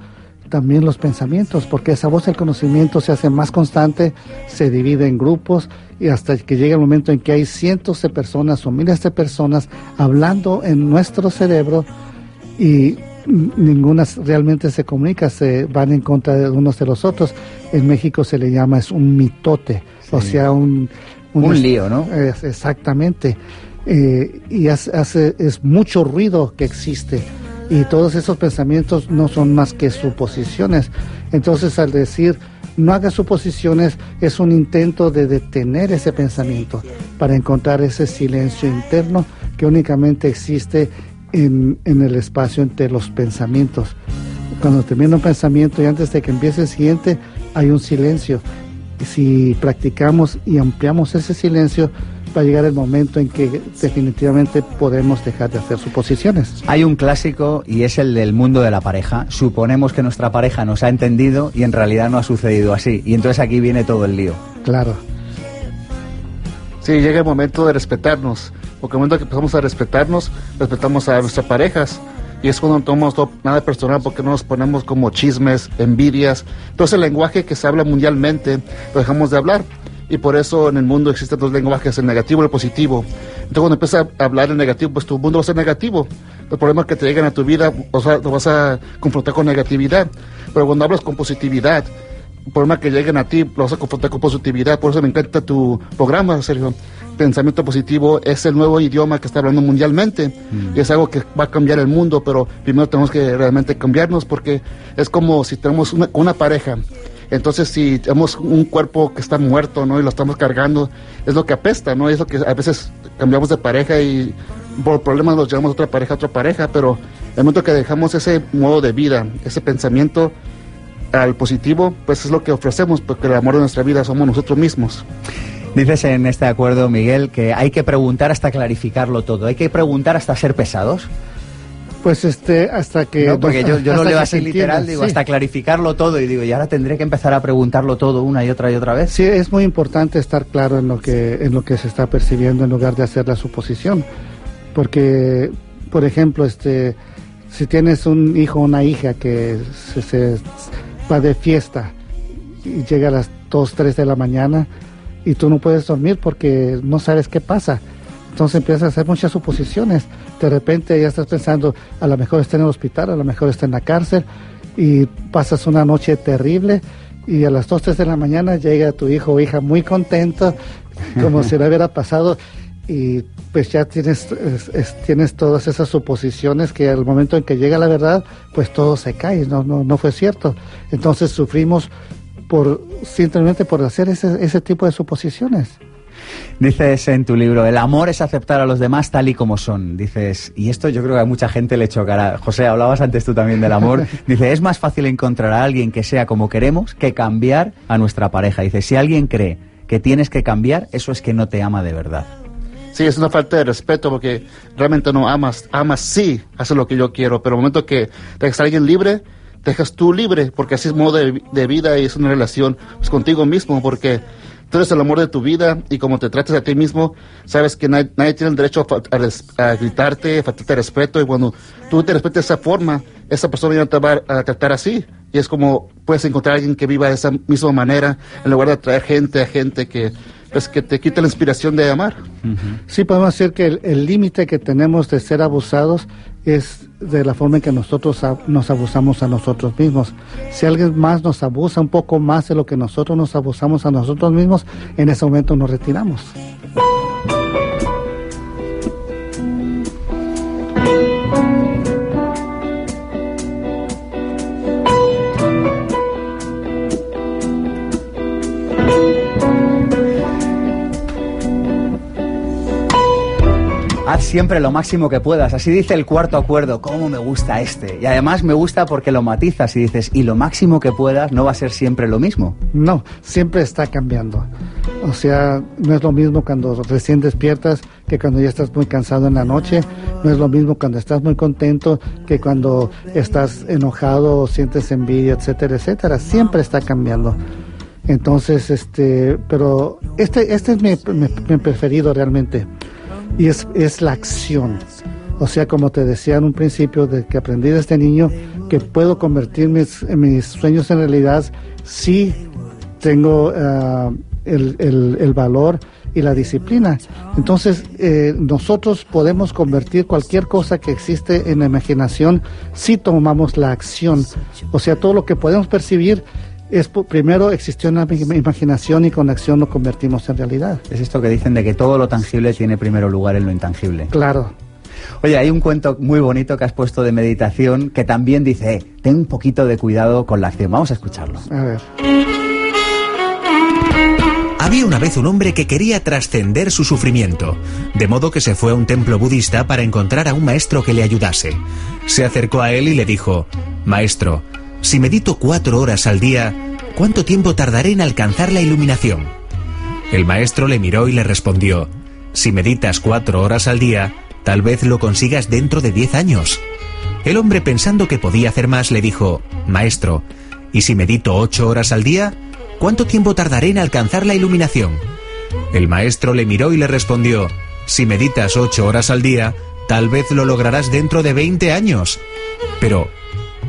también 0.49 0.85
los 0.85 0.97
pensamientos, 0.97 1.65
porque 1.65 1.91
esa 1.91 2.07
voz 2.07 2.25
del 2.25 2.37
conocimiento 2.37 3.01
se 3.01 3.11
hace 3.11 3.29
más 3.29 3.51
constante, 3.51 4.13
se 4.47 4.69
divide 4.69 5.07
en 5.07 5.17
grupos 5.17 5.69
y 5.99 6.07
hasta 6.07 6.37
que 6.37 6.55
llega 6.55 6.75
el 6.75 6.79
momento 6.79 7.11
en 7.11 7.19
que 7.19 7.33
hay 7.33 7.45
cientos 7.45 8.01
de 8.01 8.09
personas 8.09 8.65
o 8.65 8.71
miles 8.71 9.01
de 9.01 9.11
personas 9.11 9.67
hablando 9.97 10.63
en 10.63 10.89
nuestro 10.89 11.29
cerebro 11.29 11.85
y 12.57 12.97
ninguna 13.27 14.05
realmente 14.23 14.71
se 14.71 14.85
comunica, 14.85 15.29
se 15.29 15.65
van 15.65 15.91
en 15.91 16.01
contra 16.01 16.35
de 16.35 16.49
unos 16.49 16.79
de 16.79 16.85
los 16.85 17.03
otros. 17.03 17.33
En 17.73 17.87
México 17.87 18.23
se 18.23 18.37
le 18.37 18.51
llama 18.51 18.79
es 18.79 18.91
un 18.91 19.17
mitote, 19.17 19.83
o 20.11 20.21
sea, 20.21 20.51
un... 20.51 20.89
Un, 21.33 21.61
lío, 21.61 21.87
¿no? 21.87 22.07
exactamente. 22.13 23.37
Eh, 23.85 24.41
y 24.49 24.67
hace, 24.67 25.35
es 25.37 25.63
mucho 25.63 26.03
ruido 26.03 26.53
que 26.57 26.65
existe. 26.65 27.21
Y 27.69 27.83
todos 27.83 28.15
esos 28.15 28.37
pensamientos 28.37 29.09
no 29.11 29.27
son 29.27 29.53
más 29.53 29.73
que 29.73 29.89
suposiciones. 29.91 30.89
Entonces, 31.31 31.77
al 31.79 31.91
decir 31.91 32.37
no 32.75 32.93
haga 32.93 33.09
suposiciones, 33.09 33.97
es 34.21 34.39
un 34.39 34.51
intento 34.51 35.09
de 35.09 35.25
detener 35.25 35.91
ese 35.91 36.13
pensamiento 36.13 36.83
para 37.17 37.35
encontrar 37.35 37.81
ese 37.81 38.05
silencio 38.05 38.69
interno 38.69 39.25
que 39.57 39.65
únicamente 39.65 40.27
existe 40.27 40.89
en, 41.33 41.79
en 41.85 42.01
el 42.03 42.15
espacio 42.15 42.61
entre 42.61 42.89
los 42.89 43.09
pensamientos. 43.09 43.95
Cuando 44.61 44.83
termina 44.83 45.15
un 45.15 45.21
pensamiento 45.21 45.81
y 45.81 45.85
antes 45.85 46.11
de 46.11 46.21
que 46.21 46.31
empiece 46.31 46.61
el 46.61 46.67
siguiente, 46.67 47.17
hay 47.53 47.71
un 47.71 47.79
silencio. 47.79 48.41
Si 49.05 49.55
practicamos 49.59 50.39
y 50.45 50.57
ampliamos 50.57 51.15
ese 51.15 51.33
silencio, 51.33 51.91
va 52.35 52.41
a 52.41 52.43
llegar 52.43 52.65
el 52.65 52.73
momento 52.73 53.19
en 53.19 53.29
que 53.29 53.61
definitivamente 53.81 54.61
podemos 54.61 55.23
dejar 55.23 55.49
de 55.49 55.59
hacer 55.59 55.77
suposiciones. 55.77 56.63
Hay 56.67 56.83
un 56.83 56.95
clásico 56.95 57.63
y 57.65 57.83
es 57.83 57.97
el 57.97 58.13
del 58.13 58.33
mundo 58.33 58.61
de 58.61 58.71
la 58.71 58.81
pareja. 58.81 59.25
Suponemos 59.29 59.93
que 59.93 60.03
nuestra 60.03 60.31
pareja 60.31 60.65
nos 60.65 60.83
ha 60.83 60.89
entendido 60.89 61.51
y 61.53 61.63
en 61.63 61.71
realidad 61.71 62.09
no 62.09 62.17
ha 62.17 62.23
sucedido 62.23 62.73
así. 62.73 63.01
Y 63.05 63.13
entonces 63.13 63.39
aquí 63.39 63.59
viene 63.59 63.83
todo 63.83 64.05
el 64.05 64.15
lío. 64.15 64.33
Claro. 64.63 64.93
Sí, 66.81 66.93
llega 67.01 67.19
el 67.19 67.25
momento 67.25 67.65
de 67.65 67.73
respetarnos. 67.73 68.53
Porque 68.79 68.95
el 68.95 68.99
momento 68.99 69.17
que 69.17 69.23
empezamos 69.23 69.55
a 69.55 69.61
respetarnos, 69.61 70.31
respetamos 70.59 71.09
a 71.09 71.19
nuestras 71.21 71.45
parejas. 71.45 71.99
Y 72.43 72.49
es 72.49 72.59
cuando 72.59 72.79
no 72.79 72.85
tomamos 72.85 73.15
nada 73.43 73.61
personal 73.61 74.01
porque 74.01 74.21
no 74.21 74.31
nos 74.31 74.43
ponemos 74.43 74.83
como 74.83 75.09
chismes, 75.09 75.69
envidias. 75.79 76.45
Entonces 76.69 76.93
el 76.93 77.01
lenguaje 77.01 77.45
que 77.45 77.55
se 77.55 77.67
habla 77.67 77.83
mundialmente 77.83 78.59
lo 78.93 78.99
dejamos 78.99 79.31
de 79.31 79.37
hablar. 79.37 79.63
Y 80.09 80.19
por 80.19 80.37
eso 80.37 80.69
en 80.69 80.77
el 80.77 80.83
mundo 80.83 81.09
existen 81.09 81.37
dos 81.37 81.51
lenguajes, 81.51 81.97
el 81.97 82.05
negativo 82.05 82.41
y 82.41 82.45
el 82.45 82.49
positivo. 82.49 83.03
Entonces 83.33 83.57
cuando 83.57 83.73
empiezas 83.73 84.07
a 84.17 84.23
hablar 84.23 84.51
en 84.51 84.57
negativo, 84.57 84.91
pues 84.91 85.05
tu 85.05 85.19
mundo 85.19 85.39
va 85.39 85.41
a 85.41 85.45
ser 85.45 85.55
negativo. 85.55 86.07
Los 86.49 86.59
problemas 86.59 86.85
que 86.85 86.95
te 86.95 87.05
llegan 87.05 87.25
a 87.25 87.31
tu 87.31 87.43
vida, 87.43 87.73
o 87.91 87.99
sea, 87.99 88.19
lo 88.19 88.31
vas 88.31 88.47
a 88.47 88.79
confrontar 88.99 89.33
con 89.33 89.45
negatividad. 89.45 90.07
Pero 90.53 90.65
cuando 90.65 90.85
hablas 90.85 91.01
con 91.01 91.15
positividad, 91.15 91.83
problemas 92.53 92.79
que 92.79 92.91
lleguen 92.91 93.17
a 93.17 93.27
ti, 93.27 93.43
lo 93.43 93.63
vas 93.63 93.73
a 93.73 93.77
confrontar 93.77 94.09
con 94.09 94.19
positividad. 94.19 94.79
Por 94.79 94.91
eso 94.91 95.01
me 95.01 95.09
encanta 95.09 95.41
tu 95.41 95.79
programa, 95.95 96.41
Sergio 96.41 96.73
pensamiento 97.17 97.65
positivo 97.65 98.21
es 98.23 98.45
el 98.45 98.55
nuevo 98.55 98.79
idioma 98.79 99.19
que 99.19 99.27
está 99.27 99.39
hablando 99.39 99.61
mundialmente 99.61 100.29
mm. 100.29 100.77
y 100.77 100.79
es 100.79 100.91
algo 100.91 101.09
que 101.09 101.23
va 101.37 101.45
a 101.45 101.51
cambiar 101.51 101.79
el 101.79 101.87
mundo, 101.87 102.23
pero 102.23 102.47
primero 102.63 102.87
tenemos 102.87 103.11
que 103.11 103.35
realmente 103.35 103.77
cambiarnos 103.77 104.23
porque 104.23 104.61
es 104.95 105.09
como 105.09 105.43
si 105.43 105.57
tenemos 105.57 105.91
una, 105.91 106.09
una 106.13 106.33
pareja. 106.33 106.77
Entonces, 107.29 107.67
si 107.67 107.99
tenemos 107.99 108.37
un 108.37 108.63
cuerpo 108.63 109.13
que 109.13 109.19
está 109.19 109.37
muerto, 109.37 109.85
¿no? 109.85 109.99
Y 109.99 110.03
lo 110.03 110.07
estamos 110.07 110.37
cargando, 110.37 110.89
es 111.25 111.33
lo 111.35 111.45
que 111.45 111.51
apesta, 111.51 111.93
¿no? 111.93 112.07
Es 112.07 112.19
lo 112.19 112.25
que 112.25 112.37
a 112.37 112.53
veces 112.53 112.89
cambiamos 113.17 113.49
de 113.49 113.57
pareja 113.57 113.99
y 113.99 114.33
por 114.85 115.01
problemas 115.01 115.35
nos 115.35 115.49
llevamos 115.49 115.69
a 115.69 115.71
otra 115.73 115.87
pareja, 115.87 116.13
a 116.13 116.15
otra 116.15 116.29
pareja, 116.29 116.69
pero 116.69 116.97
el 117.35 117.43
momento 117.43 117.65
que 117.65 117.73
dejamos 117.73 118.15
ese 118.15 118.41
modo 118.53 118.79
de 118.79 118.93
vida, 118.93 119.27
ese 119.43 119.59
pensamiento 119.59 120.31
al 121.11 121.35
positivo, 121.35 121.93
pues 122.05 122.25
es 122.25 122.31
lo 122.31 122.43
que 122.43 122.51
ofrecemos, 122.51 123.01
porque 123.01 123.27
el 123.27 123.33
amor 123.33 123.55
de 123.55 123.61
nuestra 123.61 123.83
vida 123.83 124.03
somos 124.03 124.27
nosotros 124.27 124.57
mismos. 124.57 125.05
Dices 125.75 126.05
en 126.05 126.25
este 126.25 126.45
acuerdo, 126.45 126.89
Miguel, 126.89 127.29
que 127.29 127.53
hay 127.53 127.69
que 127.69 127.83
preguntar 127.83 128.31
hasta 128.31 128.49
clarificarlo 128.51 129.23
todo. 129.23 129.45
Hay 129.45 129.55
que 129.55 129.69
preguntar 129.69 130.15
hasta 130.15 130.35
ser 130.35 130.55
pesados. 130.55 131.07
Pues 132.01 132.25
este, 132.25 132.69
hasta 132.69 133.05
que... 133.05 133.27
No, 133.27 133.39
porque 133.39 133.63
yo, 133.63 133.79
yo 133.79 133.93
lo 133.95 134.03
leo 134.03 134.19
así 134.19 134.39
literal, 134.39 134.87
digo, 134.87 135.03
hasta 135.03 135.25
clarificarlo 135.25 135.95
todo 135.95 136.19
y 136.19 136.27
digo, 136.27 136.43
y 136.43 136.51
ahora 136.51 136.67
tendré 136.67 136.97
que 136.97 137.03
empezar 137.03 137.33
a 137.33 137.41
preguntarlo 137.41 137.97
todo 137.97 138.23
una 138.23 138.45
y 138.45 138.49
otra 138.49 138.71
y 138.71 138.75
otra 138.75 138.93
vez. 138.93 139.11
Sí, 139.11 139.23
es 139.23 139.51
muy 139.51 139.63
importante 139.63 140.17
estar 140.17 140.45
claro 140.45 140.79
en 140.79 140.87
lo 140.87 140.99
que, 140.99 141.33
en 141.41 141.53
lo 141.53 141.63
que 141.63 141.77
se 141.77 141.87
está 141.87 142.07
percibiendo 142.07 142.63
en 142.63 142.69
lugar 142.69 142.95
de 142.95 143.03
hacer 143.03 143.27
la 143.27 143.35
suposición. 143.35 144.05
Porque, 144.73 145.51
por 145.91 146.05
ejemplo, 146.05 146.45
este, 146.45 146.95
si 147.51 147.67
tienes 147.67 148.05
un 148.05 148.37
hijo 148.37 148.59
o 148.59 148.63
una 148.63 148.83
hija 148.83 149.13
que 149.13 149.59
se, 149.93 150.01
se 150.01 150.37
va 151.11 151.19
de 151.19 151.33
fiesta 151.33 151.91
y 152.63 152.83
llega 152.83 153.07
a 153.07 153.11
las 153.11 153.29
2, 153.49 153.73
3 153.73 153.95
de 153.95 154.05
la 154.05 154.15
mañana, 154.15 154.67
y 155.27 155.35
tú 155.35 155.49
no 155.49 155.59
puedes 155.59 155.85
dormir 155.85 156.19
porque 156.21 156.79
no 156.81 156.99
sabes 156.99 157.27
qué 157.27 157.41
pasa. 157.41 157.81
Entonces 158.31 158.55
empiezas 158.55 158.83
a 158.83 158.87
hacer 158.87 159.05
muchas 159.05 159.31
suposiciones. 159.31 160.05
De 160.39 160.49
repente 160.49 160.99
ya 161.01 161.09
estás 161.09 161.25
pensando, 161.25 161.75
a 161.99 162.07
lo 162.07 162.17
mejor 162.17 162.39
está 162.39 162.55
en 162.55 162.63
el 162.63 162.69
hospital, 162.69 163.09
a 163.09 163.15
lo 163.17 163.25
mejor 163.25 163.49
está 163.49 163.65
en 163.65 163.73
la 163.73 163.81
cárcel 163.81 164.23
y 164.77 165.05
pasas 165.05 165.67
una 165.67 165.83
noche 165.83 166.15
terrible 166.15 166.81
y 167.25 167.43
a 167.43 167.49
las 167.49 167.67
2, 167.67 167.81
3 167.81 167.97
de 167.97 168.05
la 168.05 168.15
mañana 168.15 168.55
llega 168.55 168.93
tu 168.93 169.09
hijo 169.09 169.33
o 169.33 169.39
hija 169.41 169.59
muy 169.59 169.81
contento, 169.81 170.55
como 171.21 171.43
si 171.43 171.57
le 171.57 171.67
hubiera 171.67 171.89
pasado 171.89 172.37
y 172.87 173.23
pues 173.51 173.71
ya 173.71 173.85
tienes, 173.85 174.27
tienes 175.05 175.35
todas 175.35 175.67
esas 175.67 175.89
suposiciones 175.89 176.73
que 176.73 176.89
al 176.89 177.05
momento 177.05 177.37
en 177.37 177.43
que 177.43 177.57
llega 177.57 177.77
la 177.77 177.87
verdad, 177.87 178.23
pues 178.53 178.71
todo 178.71 178.97
se 178.97 179.13
cae, 179.13 179.45
no, 179.45 179.63
no, 179.63 179.83
no 179.83 179.97
fue 179.97 180.11
cierto. 180.11 180.55
Entonces 180.91 181.31
sufrimos 181.31 181.89
por 182.47 182.81
simplemente 183.03 183.65
por 183.65 183.81
hacer 183.83 184.09
ese, 184.09 184.43
ese 184.43 184.61
tipo 184.61 184.85
de 184.85 184.91
suposiciones. 184.91 185.79
Dices 186.59 187.07
en 187.07 187.25
tu 187.25 187.35
libro, 187.35 187.65
el 187.65 187.77
amor 187.77 188.09
es 188.09 188.21
aceptar 188.21 188.59
a 188.59 188.65
los 188.65 188.79
demás 188.79 189.11
tal 189.11 189.29
y 189.29 189.33
como 189.33 189.57
son. 189.57 189.95
Dices, 189.95 190.51
y 190.55 190.69
esto 190.69 190.89
yo 190.89 191.03
creo 191.03 191.15
que 191.15 191.21
a 191.21 191.25
mucha 191.25 191.49
gente 191.49 191.77
le 191.77 191.87
chocará. 191.87 192.37
José, 192.39 192.65
hablabas 192.67 193.01
antes 193.01 193.25
tú 193.25 193.33
también 193.33 193.61
del 193.61 193.71
amor. 193.71 194.07
Dice, 194.27 194.51
es 194.51 194.61
más 194.61 194.79
fácil 194.79 195.05
encontrar 195.05 195.53
a 195.53 195.63
alguien 195.63 195.91
que 195.91 196.03
sea 196.03 196.25
como 196.25 196.49
queremos 196.49 196.95
que 196.95 197.13
cambiar 197.13 197.73
a 197.87 197.97
nuestra 197.97 198.31
pareja. 198.31 198.63
Dice, 198.63 198.81
si 198.81 198.95
alguien 198.95 199.27
cree 199.27 199.57
que 199.87 199.99
tienes 199.99 200.29
que 200.29 200.43
cambiar, 200.43 200.87
eso 200.91 201.11
es 201.11 201.21
que 201.21 201.33
no 201.33 201.47
te 201.47 201.61
ama 201.61 201.83
de 201.83 201.93
verdad. 201.93 202.25
Sí, 202.97 203.05
es 203.05 203.19
una 203.19 203.29
falta 203.29 203.57
de 203.57 203.63
respeto 203.63 204.09
porque 204.09 204.47
realmente 204.75 205.13
no 205.13 205.29
amas. 205.29 205.69
Amas 205.71 205.99
sí, 205.99 206.41
hace 206.57 206.73
lo 206.73 206.87
que 206.87 206.97
yo 206.97 207.13
quiero, 207.13 207.43
pero 207.43 207.55
el 207.55 207.59
momento 207.59 207.85
que 207.85 208.09
dejas 208.39 208.59
a 208.59 208.63
alguien 208.63 208.87
libre, 208.87 209.21
dejas 209.63 209.93
tú 209.93 210.11
libre, 210.11 210.51
porque 210.51 210.73
así 210.73 210.87
es 210.87 210.95
modo 210.95 211.15
de, 211.15 211.67
vida 211.67 211.99
y 211.99 212.05
es 212.05 212.15
una 212.15 212.29
relación 212.29 212.75
pues, 212.95 213.11
contigo 213.11 213.45
mismo, 213.45 213.83
porque 213.83 214.19
tú 214.71 214.79
eres 214.79 214.91
el 214.91 214.99
amor 214.99 215.19
de 215.19 215.27
tu 215.27 215.41
vida 215.41 215.77
y 215.91 215.99
como 215.99 216.17
te 216.17 216.31
tratas 216.31 216.55
a 216.55 216.61
ti 216.61 216.73
mismo, 216.73 217.13
sabes 217.45 217.75
que 217.75 217.87
nadie, 217.87 218.33
tiene 218.33 218.49
el 218.49 218.55
derecho 218.55 218.87
a, 218.89 219.75
gritarte, 219.75 220.39
a 220.39 220.43
faltarte 220.43 220.75
respeto 220.75 221.21
y 221.21 221.25
cuando 221.27 221.53
tú 221.91 222.01
te 222.01 222.13
respetas 222.13 222.33
de 222.33 222.55
esa 222.55 222.57
forma, 222.57 223.03
esa 223.29 223.47
persona 223.51 223.75
ya 223.75 223.81
no 223.81 223.89
te 223.89 223.99
va 223.99 224.23
a 224.27 224.41
tratar 224.41 224.71
así. 224.71 225.05
Y 225.31 225.37
es 225.37 225.47
como 225.47 225.89
puedes 226.03 226.25
encontrar 226.25 226.53
a 226.53 226.55
alguien 226.55 226.75
que 226.75 226.87
viva 226.87 227.09
de 227.09 227.13
esa 227.13 227.29
misma 227.45 227.71
manera 227.71 228.17
en 228.43 228.49
lugar 228.49 228.69
de 228.69 228.73
atraer 228.73 229.03
gente 229.03 229.39
a 229.39 229.45
gente 229.45 229.87
que 229.87 230.13
pues 230.51 230.69
que 230.69 230.81
te 230.81 230.99
quita 230.99 231.21
la 231.21 231.27
inspiración 231.27 231.75
de 231.75 231.89
amar. 231.89 232.15
Sí, 232.87 233.03
podemos 233.03 233.37
decir 233.37 233.53
que 233.53 233.79
el 233.81 234.05
límite 234.05 234.47
que 234.47 234.59
tenemos 234.59 235.09
de 235.09 235.19
ser 235.19 235.41
abusados 235.41 236.07
es 236.45 236.87
de 236.99 237.25
la 237.25 237.33
forma 237.33 237.57
en 237.57 237.61
que 237.61 237.71
nosotros 237.71 238.21
nos 238.47 238.69
abusamos 238.69 239.21
a 239.21 239.27
nosotros 239.27 239.77
mismos. 239.77 240.13
Si 240.51 240.65
alguien 240.65 240.97
más 240.97 241.23
nos 241.23 241.43
abusa 241.43 241.81
un 241.81 241.89
poco 241.89 242.19
más 242.19 242.47
de 242.47 242.55
lo 242.55 242.65
que 242.65 242.77
nosotros 242.77 243.17
nos 243.17 243.35
abusamos 243.35 243.85
a 243.85 243.91
nosotros 243.91 244.31
mismos, 244.31 244.65
en 244.95 245.09
ese 245.09 245.25
momento 245.25 245.55
nos 245.55 245.69
retiramos. 245.69 246.21
Siempre 264.19 264.59
lo 264.59 264.71
máximo 264.71 265.09
que 265.09 265.19
puedas. 265.19 265.53
Así 265.53 265.69
dice 265.69 265.93
el 265.93 266.05
cuarto 266.05 266.37
acuerdo. 266.37 266.81
¿Cómo 266.81 267.09
me 267.09 267.17
gusta 267.17 267.59
este? 267.61 267.99
Y 268.01 268.05
además 268.05 268.43
me 268.43 268.53
gusta 268.53 268.85
porque 268.85 269.11
lo 269.11 269.21
matizas 269.21 269.75
y 269.75 269.81
dices, 269.81 270.09
y 270.13 270.23
lo 270.23 270.35
máximo 270.35 270.79
que 270.79 270.91
puedas 270.91 271.31
no 271.31 271.43
va 271.43 271.51
a 271.51 271.53
ser 271.53 271.71
siempre 271.71 272.07
lo 272.07 272.19
mismo. 272.19 272.55
No, 272.73 273.03
siempre 273.21 273.61
está 273.61 273.87
cambiando. 273.87 274.45
O 275.03 275.13
sea, 275.13 275.61
no 275.77 275.95
es 275.95 276.03
lo 276.03 276.11
mismo 276.11 276.43
cuando 276.43 276.81
recién 276.83 277.19
despiertas 277.19 277.81
que 278.07 278.17
cuando 278.17 278.39
ya 278.39 278.49
estás 278.49 278.73
muy 278.73 278.85
cansado 278.85 279.27
en 279.27 279.33
la 279.33 279.45
noche. 279.45 279.81
No 280.23 280.31
es 280.31 280.37
lo 280.37 280.47
mismo 280.47 280.75
cuando 280.75 280.97
estás 280.97 281.21
muy 281.21 281.35
contento 281.35 281.99
que 282.25 282.39
cuando 282.39 282.89
estás 283.13 283.65
enojado 283.67 284.39
o 284.39 284.47
sientes 284.47 284.91
envidia, 284.91 285.33
etcétera, 285.33 285.75
etcétera. 285.75 286.17
Siempre 286.17 286.61
está 286.61 286.79
cambiando. 286.79 287.35
Entonces, 288.07 288.69
este, 288.69 289.37
pero 289.49 289.99
este, 290.17 290.53
este 290.53 290.73
es 290.73 290.81
mi 290.81 291.57
preferido 291.57 292.13
realmente. 292.13 292.65
Y 293.37 293.47
es, 293.47 293.67
es 293.75 294.01
la 294.01 294.13
acción. 294.13 294.79
O 295.39 295.45
sea, 295.47 295.67
como 295.67 295.91
te 295.91 296.03
decía 296.03 296.37
en 296.37 296.45
un 296.45 296.53
principio, 296.53 297.05
de 297.05 297.25
que 297.27 297.37
aprendí 297.37 297.69
de 297.69 297.79
este 297.79 297.97
niño, 297.97 298.31
que 298.69 298.79
puedo 298.79 299.19
convertir 299.19 299.69
mis, 299.69 300.03
mis 300.09 300.45
sueños 300.45 300.89
en 300.91 300.97
realidad 300.97 301.45
si 301.83 302.33
tengo 302.99 303.53
ah, 303.55 304.11
el, 304.45 304.75
el- 304.79 305.17
el 305.19 305.33
valor 305.33 305.79
y 306.15 306.23
la 306.23 306.33
disciplina. 306.33 306.97
Entonces, 307.37 307.83
eh, 307.99 308.33
nosotros 308.35 309.05
podemos 309.05 309.53
convertir 309.53 310.07
cualquier 310.07 310.47
cosa 310.47 310.79
que 310.79 310.91
existe 310.91 311.51
en 311.51 311.59
la 311.59 311.65
imaginación 311.65 312.41
si 312.73 312.97
tomamos 312.97 313.55
la 313.57 313.71
acción. 313.71 314.25
O 314.71 314.79
sea, 314.79 314.95
todo 314.95 315.13
lo 315.13 315.25
que 315.25 315.35
podemos 315.35 315.67
percibir 315.67 316.23
es 316.69 316.87
primero 316.89 317.51
existió 317.51 317.89
en 317.89 317.95
la 317.95 318.05
mi- 318.05 318.17
imaginación 318.35 319.05
y 319.05 319.11
con 319.11 319.29
acción 319.29 319.59
lo 319.59 319.69
convertimos 319.69 320.27
en 320.29 320.37
realidad. 320.37 320.79
Es 320.89 320.99
esto 320.99 321.21
que 321.21 321.29
dicen 321.29 321.53
de 321.53 321.63
que 321.63 321.73
todo 321.73 321.97
lo 321.97 322.07
tangible 322.07 322.53
tiene 322.53 322.77
primero 322.77 323.09
lugar 323.09 323.35
en 323.35 323.45
lo 323.45 323.51
intangible. 323.51 324.07
Claro. 324.09 324.51
Oye, 325.23 325.37
hay 325.37 325.49
un 325.49 325.59
cuento 325.59 325.95
muy 325.99 326.19
bonito 326.19 326.57
que 326.57 326.65
has 326.65 326.73
puesto 326.73 327.03
de 327.03 327.11
meditación 327.11 327.89
que 327.91 328.03
también 328.03 328.43
dice, 328.43 328.73
eh, 328.75 328.85
ten 329.01 329.15
un 329.15 329.25
poquito 329.25 329.65
de 329.65 329.77
cuidado 329.77 330.25
con 330.25 330.41
la 330.41 330.47
acción. 330.47 330.71
Vamos 330.71 330.89
a 330.91 330.95
escucharlo. 330.95 331.39
A 331.51 331.63
ver. 331.63 331.81
Había 334.59 334.85
una 334.85 334.99
vez 334.99 335.15
un 335.15 335.27
hombre 335.27 335.53
que 335.53 335.65
quería 335.67 336.03
trascender 336.03 336.71
su 336.71 336.83
sufrimiento, 336.83 337.55
de 337.93 338.07
modo 338.07 338.31
que 338.31 338.41
se 338.41 338.53
fue 338.55 338.71
a 338.71 338.75
un 338.75 338.85
templo 338.85 339.17
budista 339.17 339.65
para 339.65 339.83
encontrar 339.83 340.27
a 340.27 340.33
un 340.33 340.43
maestro 340.43 340.83
que 340.83 340.93
le 340.93 341.03
ayudase. 341.03 341.55
Se 342.05 342.25
acercó 342.25 342.61
a 342.61 342.71
él 342.73 342.89
y 342.89 342.93
le 342.95 343.05
dijo, 343.05 343.45
Maestro, 343.85 344.41
si 344.81 344.99
medito 344.99 345.35
cuatro 345.35 345.79
horas 345.79 346.07
al 346.07 346.19
día, 346.19 346.77
¿cuánto 346.95 347.25
tiempo 347.25 347.55
tardaré 347.55 347.91
en 347.91 348.01
alcanzar 348.01 348.51
la 348.51 348.61
iluminación? 348.61 349.25
El 350.11 350.25
maestro 350.25 350.67
le 350.67 350.79
miró 350.79 351.07
y 351.07 351.11
le 351.11 351.23
respondió, 351.23 351.89
Si 352.33 352.51
meditas 352.51 352.99
cuatro 352.99 353.41
horas 353.41 353.67
al 353.67 353.79
día, 353.79 354.13
tal 354.43 354.61
vez 354.61 354.83
lo 354.83 354.99
consigas 354.99 355.49
dentro 355.49 355.81
de 355.81 355.91
diez 355.91 356.13
años. 356.13 356.59
El 357.25 357.37
hombre 357.37 357.59
pensando 357.59 358.07
que 358.07 358.19
podía 358.19 358.49
hacer 358.49 358.67
más 358.67 358.91
le 358.91 359.01
dijo, 359.01 359.41
Maestro, 359.67 360.23
¿y 360.71 360.81
si 360.81 360.95
medito 360.95 361.35
ocho 361.35 361.67
horas 361.67 361.91
al 361.91 362.03
día? 362.03 362.33
¿Cuánto 362.79 363.05
tiempo 363.05 363.35
tardaré 363.35 363.69
en 363.69 363.79
alcanzar 363.79 364.25
la 364.25 364.35
iluminación? 364.35 364.97
El 365.73 365.87
maestro 365.87 366.33
le 366.33 366.45
miró 366.45 366.71
y 366.71 366.77
le 366.77 366.87
respondió, 366.87 367.47
Si 367.85 368.05
meditas 368.05 368.55
ocho 368.55 368.85
horas 368.85 369.09
al 369.09 369.21
día, 369.21 369.55
tal 369.87 370.07
vez 370.07 370.31
lo 370.31 370.45
lograrás 370.45 370.91
dentro 370.91 371.23
de 371.23 371.33
20 371.33 371.73
años. 371.73 372.19
Pero, 372.79 373.09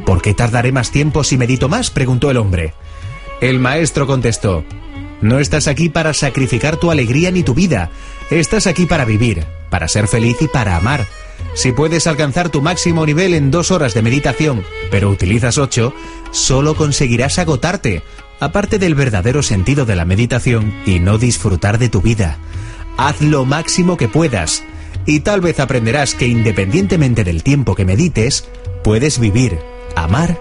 ¿por 0.08 0.22
qué 0.22 0.32
tardaré 0.32 0.72
más 0.72 0.90
tiempo 0.90 1.22
si 1.22 1.36
medito 1.36 1.68
más? 1.68 1.90
preguntó 1.90 2.30
el 2.30 2.38
hombre. 2.38 2.72
El 3.42 3.58
maestro 3.58 4.06
contestó, 4.06 4.64
No 5.20 5.38
estás 5.38 5.68
aquí 5.68 5.90
para 5.90 6.14
sacrificar 6.14 6.78
tu 6.78 6.90
alegría 6.90 7.30
ni 7.30 7.42
tu 7.42 7.52
vida, 7.52 7.90
estás 8.30 8.66
aquí 8.66 8.86
para 8.86 9.04
vivir, 9.04 9.44
para 9.68 9.86
ser 9.86 10.08
feliz 10.08 10.38
y 10.40 10.48
para 10.48 10.78
amar. 10.78 11.04
Si 11.52 11.72
puedes 11.72 12.06
alcanzar 12.06 12.48
tu 12.48 12.62
máximo 12.62 13.04
nivel 13.04 13.34
en 13.34 13.50
dos 13.50 13.70
horas 13.70 13.92
de 13.92 14.00
meditación, 14.00 14.64
pero 14.90 15.10
utilizas 15.10 15.58
ocho, 15.58 15.92
solo 16.30 16.74
conseguirás 16.74 17.38
agotarte, 17.38 18.02
aparte 18.40 18.78
del 18.78 18.94
verdadero 18.94 19.42
sentido 19.42 19.84
de 19.84 19.94
la 19.94 20.06
meditación 20.06 20.72
y 20.86 21.00
no 21.00 21.18
disfrutar 21.18 21.78
de 21.78 21.90
tu 21.90 22.00
vida. 22.00 22.38
Haz 22.96 23.20
lo 23.20 23.44
máximo 23.44 23.98
que 23.98 24.08
puedas, 24.08 24.64
y 25.04 25.20
tal 25.20 25.42
vez 25.42 25.60
aprenderás 25.60 26.14
que 26.14 26.26
independientemente 26.26 27.24
del 27.24 27.42
tiempo 27.42 27.74
que 27.74 27.84
medites, 27.84 28.48
puedes 28.82 29.18
vivir, 29.18 29.58
amar 30.04 30.38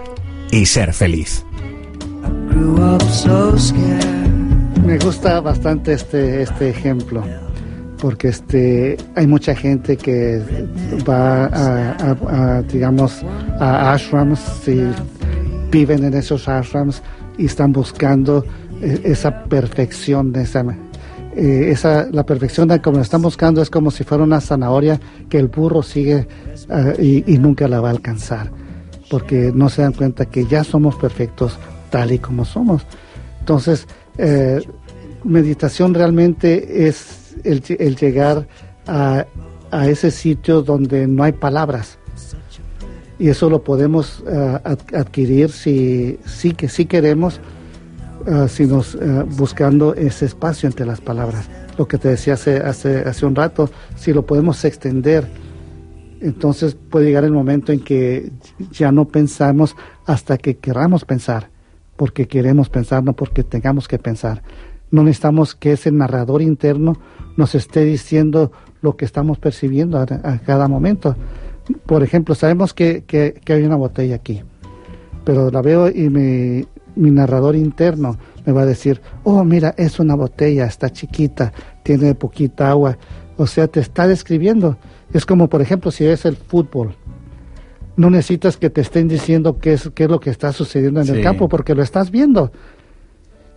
y 0.50 0.66
ser 0.66 0.92
feliz. 0.92 1.44
Me 4.84 4.98
gusta 4.98 5.40
bastante 5.40 5.92
este, 5.92 6.42
este 6.42 6.70
ejemplo, 6.70 7.22
porque 8.00 8.28
este, 8.28 8.96
hay 9.14 9.26
mucha 9.26 9.54
gente 9.54 9.96
que 9.96 10.42
va 11.08 11.46
a, 11.46 12.62
digamos, 12.62 13.22
a 13.60 13.92
ashrams 13.92 14.40
y 14.66 14.82
viven 15.70 16.04
en 16.04 16.14
esos 16.14 16.48
ashrams 16.48 17.02
y 17.36 17.46
están 17.46 17.72
buscando 17.72 18.44
eh, 18.80 19.00
esa 19.04 19.44
perfección, 19.44 20.34
esa, 20.36 20.64
eh, 21.36 21.70
esa, 21.70 22.08
la 22.10 22.24
perfección 22.24 22.68
de 22.68 22.80
como 22.80 22.96
la 22.96 23.02
están 23.02 23.20
buscando 23.20 23.60
es 23.60 23.68
como 23.68 23.90
si 23.90 24.04
fuera 24.04 24.24
una 24.24 24.40
zanahoria 24.40 24.98
que 25.28 25.38
el 25.38 25.48
burro 25.48 25.82
sigue 25.82 26.26
y, 26.98 27.30
y 27.32 27.38
nunca 27.38 27.68
la 27.68 27.80
va 27.80 27.88
a 27.88 27.92
alcanzar, 27.92 28.50
porque 29.10 29.52
no 29.54 29.68
se 29.68 29.82
dan 29.82 29.92
cuenta 29.92 30.26
que 30.26 30.44
ya 30.46 30.64
somos 30.64 30.96
perfectos 30.96 31.58
tal 31.90 32.12
y 32.12 32.18
como 32.18 32.44
somos. 32.44 32.82
Entonces, 33.40 33.86
eh, 34.18 34.60
meditación 35.24 35.94
realmente 35.94 36.86
es 36.88 37.34
el, 37.44 37.62
lle- 37.62 37.76
el 37.80 37.96
llegar 37.96 38.46
a, 38.86 39.24
a 39.70 39.88
ese 39.88 40.10
sitio 40.10 40.62
donde 40.62 41.06
no 41.06 41.22
hay 41.22 41.32
palabras. 41.32 41.98
Y 43.18 43.28
eso 43.28 43.50
lo 43.50 43.64
podemos 43.64 44.22
eh, 44.28 44.58
ad- 44.64 44.94
adquirir 44.94 45.50
si, 45.50 46.18
si, 46.26 46.52
que, 46.52 46.68
si 46.68 46.84
queremos, 46.84 47.40
eh, 48.26 48.46
si 48.48 48.66
nos, 48.66 48.96
buscando 49.36 49.94
ese 49.94 50.26
espacio 50.26 50.68
entre 50.68 50.84
las 50.86 51.00
palabras. 51.00 51.48
Lo 51.78 51.88
que 51.88 51.96
te 51.98 52.08
decía 52.08 52.34
hace, 52.34 52.58
hace, 52.58 52.98
hace 53.00 53.24
un 53.26 53.34
rato, 53.34 53.70
si 53.96 54.12
lo 54.12 54.26
podemos 54.26 54.64
extender, 54.64 55.26
entonces 56.20 56.76
puede 56.90 57.06
llegar 57.06 57.24
el 57.24 57.30
momento 57.32 57.72
en 57.72 57.80
que 57.80 58.30
ya 58.72 58.92
no 58.92 59.06
pensamos 59.06 59.76
hasta 60.06 60.38
que 60.38 60.56
queramos 60.56 61.04
pensar, 61.04 61.50
porque 61.96 62.26
queremos 62.28 62.68
pensar, 62.68 63.02
no 63.04 63.12
porque 63.12 63.42
tengamos 63.44 63.88
que 63.88 63.98
pensar. 63.98 64.42
No 64.90 65.02
necesitamos 65.02 65.54
que 65.54 65.72
ese 65.72 65.92
narrador 65.92 66.40
interno 66.42 66.94
nos 67.36 67.54
esté 67.54 67.84
diciendo 67.84 68.52
lo 68.80 68.96
que 68.96 69.04
estamos 69.04 69.38
percibiendo 69.38 69.98
a, 69.98 70.06
cada 70.46 70.66
momento. 70.68 71.14
Por 71.86 72.02
ejemplo, 72.02 72.34
sabemos 72.34 72.72
que, 72.72 73.04
que- 73.06 73.40
que 73.44 73.52
hay 73.52 73.64
una 73.64 73.76
botella 73.76 74.14
aquí, 74.16 74.42
pero 75.24 75.50
la 75.50 75.60
veo 75.60 75.88
y 75.90 76.08
mi, 76.08 76.66
mi 76.96 77.10
narrador 77.10 77.54
interno 77.54 78.16
me 78.46 78.52
va 78.52 78.62
a 78.62 78.66
decir, 78.66 79.02
oh, 79.24 79.44
mira, 79.44 79.74
es 79.76 80.00
una 80.00 80.14
botella, 80.14 80.64
está 80.64 80.88
chiquita, 80.90 81.52
tiene 81.82 82.14
poquita 82.14 82.70
agua. 82.70 82.96
O 83.36 83.46
sea, 83.46 83.68
te 83.68 83.80
está 83.80 84.08
describiendo. 84.08 84.78
Es 85.12 85.26
como, 85.26 85.48
por 85.48 85.60
ejemplo, 85.60 85.90
si 85.90 86.06
es 86.06 86.24
el 86.24 86.36
fútbol. 86.36 86.94
No 87.98 88.08
necesitas 88.10 88.56
que 88.56 88.70
te 88.70 88.80
estén 88.80 89.08
diciendo 89.08 89.58
qué 89.58 89.74
es, 89.74 89.90
qué 89.94 90.04
es 90.04 90.10
lo 90.10 90.20
que 90.20 90.30
está 90.30 90.52
sucediendo 90.52 91.00
en 91.00 91.06
Sí. 91.06 91.12
el 91.12 91.22
campo, 91.22 91.48
porque 91.48 91.74
lo 91.74 91.82
estás 91.82 92.10
viendo. 92.10 92.50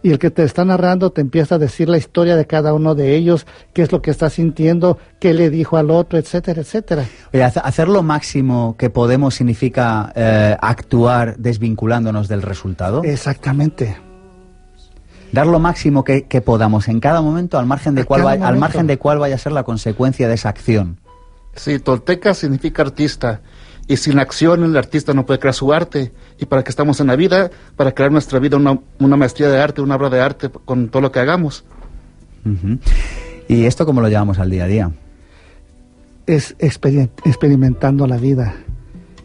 Y 0.04 0.10
el 0.10 0.18
que 0.18 0.32
te 0.32 0.44
está 0.44 0.66
narrando 0.66 1.12
te 1.12 1.22
empieza 1.22 1.56
a 1.56 1.58
decir 1.60 1.88
la 1.88 2.00
historia 2.00 2.36
de 2.36 2.48
cada 2.48 2.74
uno 2.74 2.96
de 2.96 3.16
ellos, 3.16 3.46
qué 3.72 3.84
es 3.84 3.92
lo 3.92 4.02
que 4.02 4.10
está 4.10 4.32
sintiendo, 4.32 4.98
qué 5.20 5.36
le 5.36 5.52
dijo 5.52 5.78
al 5.78 5.92
otro, 5.92 6.18
etcétera, 6.18 6.62
etcétera. 6.62 7.06
Oye, 7.32 7.44
hace- 7.44 7.60
hacer 7.64 7.88
lo 7.88 8.02
máximo 8.02 8.76
que 8.80 8.90
podemos 8.90 9.36
significa 9.36 10.12
eh, 10.16 10.58
actuar 10.60 11.38
desvinculándonos 11.38 12.28
del 12.28 12.42
resultado. 12.42 13.04
Exactamente. 13.04 13.96
Dar 15.32 15.46
lo 15.48 15.60
máximo 15.60 16.04
que, 16.04 16.24
que 16.24 16.42
podamos 16.42 16.88
en 16.88 17.00
cada 17.00 17.22
momento 17.22 17.60
al 17.60 17.68
margen 17.68 17.94
de 17.94 18.04
cuál 18.04 18.22
cada 18.24 18.38
va- 18.38 18.48
al 18.48 18.58
margen 18.58 18.88
de 18.88 18.98
cuál 18.98 19.20
vaya 19.20 19.36
a 19.36 19.38
ser 19.38 19.52
la 19.52 19.62
consecuencia 19.64 20.28
de 20.28 20.34
esa 20.34 20.50
acción. 20.50 20.98
Sí, 21.56 21.78
tolteca 21.80 22.34
significa 22.34 22.82
artista. 22.82 23.42
Y 23.88 23.98
sin 23.98 24.20
acción 24.20 24.64
el 24.64 24.78
artista 24.78 25.14
no 25.14 25.26
puede 25.26 25.40
crear 25.40 25.54
su 25.54 25.74
arte. 25.74 26.12
Y 26.40 26.46
para 26.46 26.64
que 26.64 26.70
estamos 26.70 27.00
en 27.00 27.08
la 27.08 27.16
vida, 27.16 27.52
para 27.76 27.94
crear 27.94 28.12
nuestra 28.12 28.40
vida 28.40 28.58
una, 28.58 28.80
una 29.00 29.18
maestría 29.18 29.50
de 29.50 29.60
arte, 29.60 29.82
una 29.82 29.96
obra 29.96 30.10
de 30.10 30.22
arte 30.22 30.50
con 30.50 30.90
todo 30.90 31.02
lo 31.02 31.12
que 31.12 31.20
hagamos. 31.20 31.66
¿Y 33.48 33.66
esto 33.66 33.86
cómo 33.86 34.02
lo 34.02 34.08
llevamos 34.08 34.40
al 34.40 34.50
día 34.50 34.64
a 34.64 34.68
día? 34.68 34.92
es 36.26 36.56
experimentando 36.60 38.08
la 38.08 38.18
vida, 38.18 38.56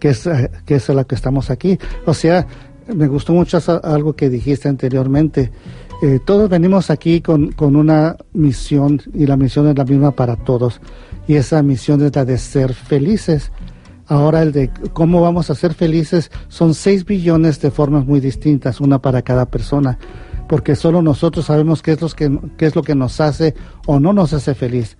que 0.01 0.11
es, 0.11 0.27
eh, 0.27 0.51
que 0.65 0.77
es 0.77 0.91
a 0.91 0.95
la 0.95 1.05
que 1.05 1.15
estamos 1.15 1.51
aquí. 1.51 1.79
O 2.05 2.15
sea, 2.15 2.47
me 2.93 3.07
gustó 3.07 3.33
mucho 3.33 3.59
algo 3.83 4.15
que 4.15 4.29
dijiste 4.29 4.69
anteriormente. 4.69 5.51
Eh, 6.03 6.21
todos 6.25 6.49
venimos 6.51 6.91
aquí 6.91 7.21
con, 7.21 7.53
con 7.53 7.77
una 7.77 8.17
misión 8.33 9.01
y 9.15 9.27
la 9.27 9.37
misión 9.37 9.69
es 9.69 9.77
la 9.77 9.85
misma 9.85 10.11
para 10.11 10.37
todos. 10.37 10.81
Y 11.29 11.35
esa 11.35 11.63
misión 11.63 12.03
es 12.03 12.15
la 12.15 12.25
de 12.25 12.39
ser 12.39 12.75
felices. 12.75 13.51
Ahora 14.09 14.43
el 14.43 14.53
de 14.53 14.71
cómo 14.93 15.21
vamos 15.21 15.51
a 15.51 15.55
ser 15.55 15.75
felices 15.75 16.31
son 16.49 16.75
6 16.75 17.05
billones 17.05 17.61
de 17.61 17.71
formas 17.71 18.07
muy 18.07 18.21
distintas, 18.21 18.81
una 18.81 19.01
para 19.01 19.23
cada 19.23 19.47
persona, 19.47 19.99
porque 20.49 20.77
solo 20.77 21.03
nosotros 21.03 21.47
sabemos 21.47 21.83
qué 21.83 21.93
es, 21.93 22.01
los 22.01 22.15
que, 22.15 22.39
qué 22.57 22.67
es 22.67 22.77
lo 22.77 22.83
que 22.83 22.95
nos 22.95 23.21
hace 23.21 23.55
o 23.87 23.99
no 23.99 24.13
nos 24.13 24.33
hace 24.33 24.55
feliz. 24.55 24.97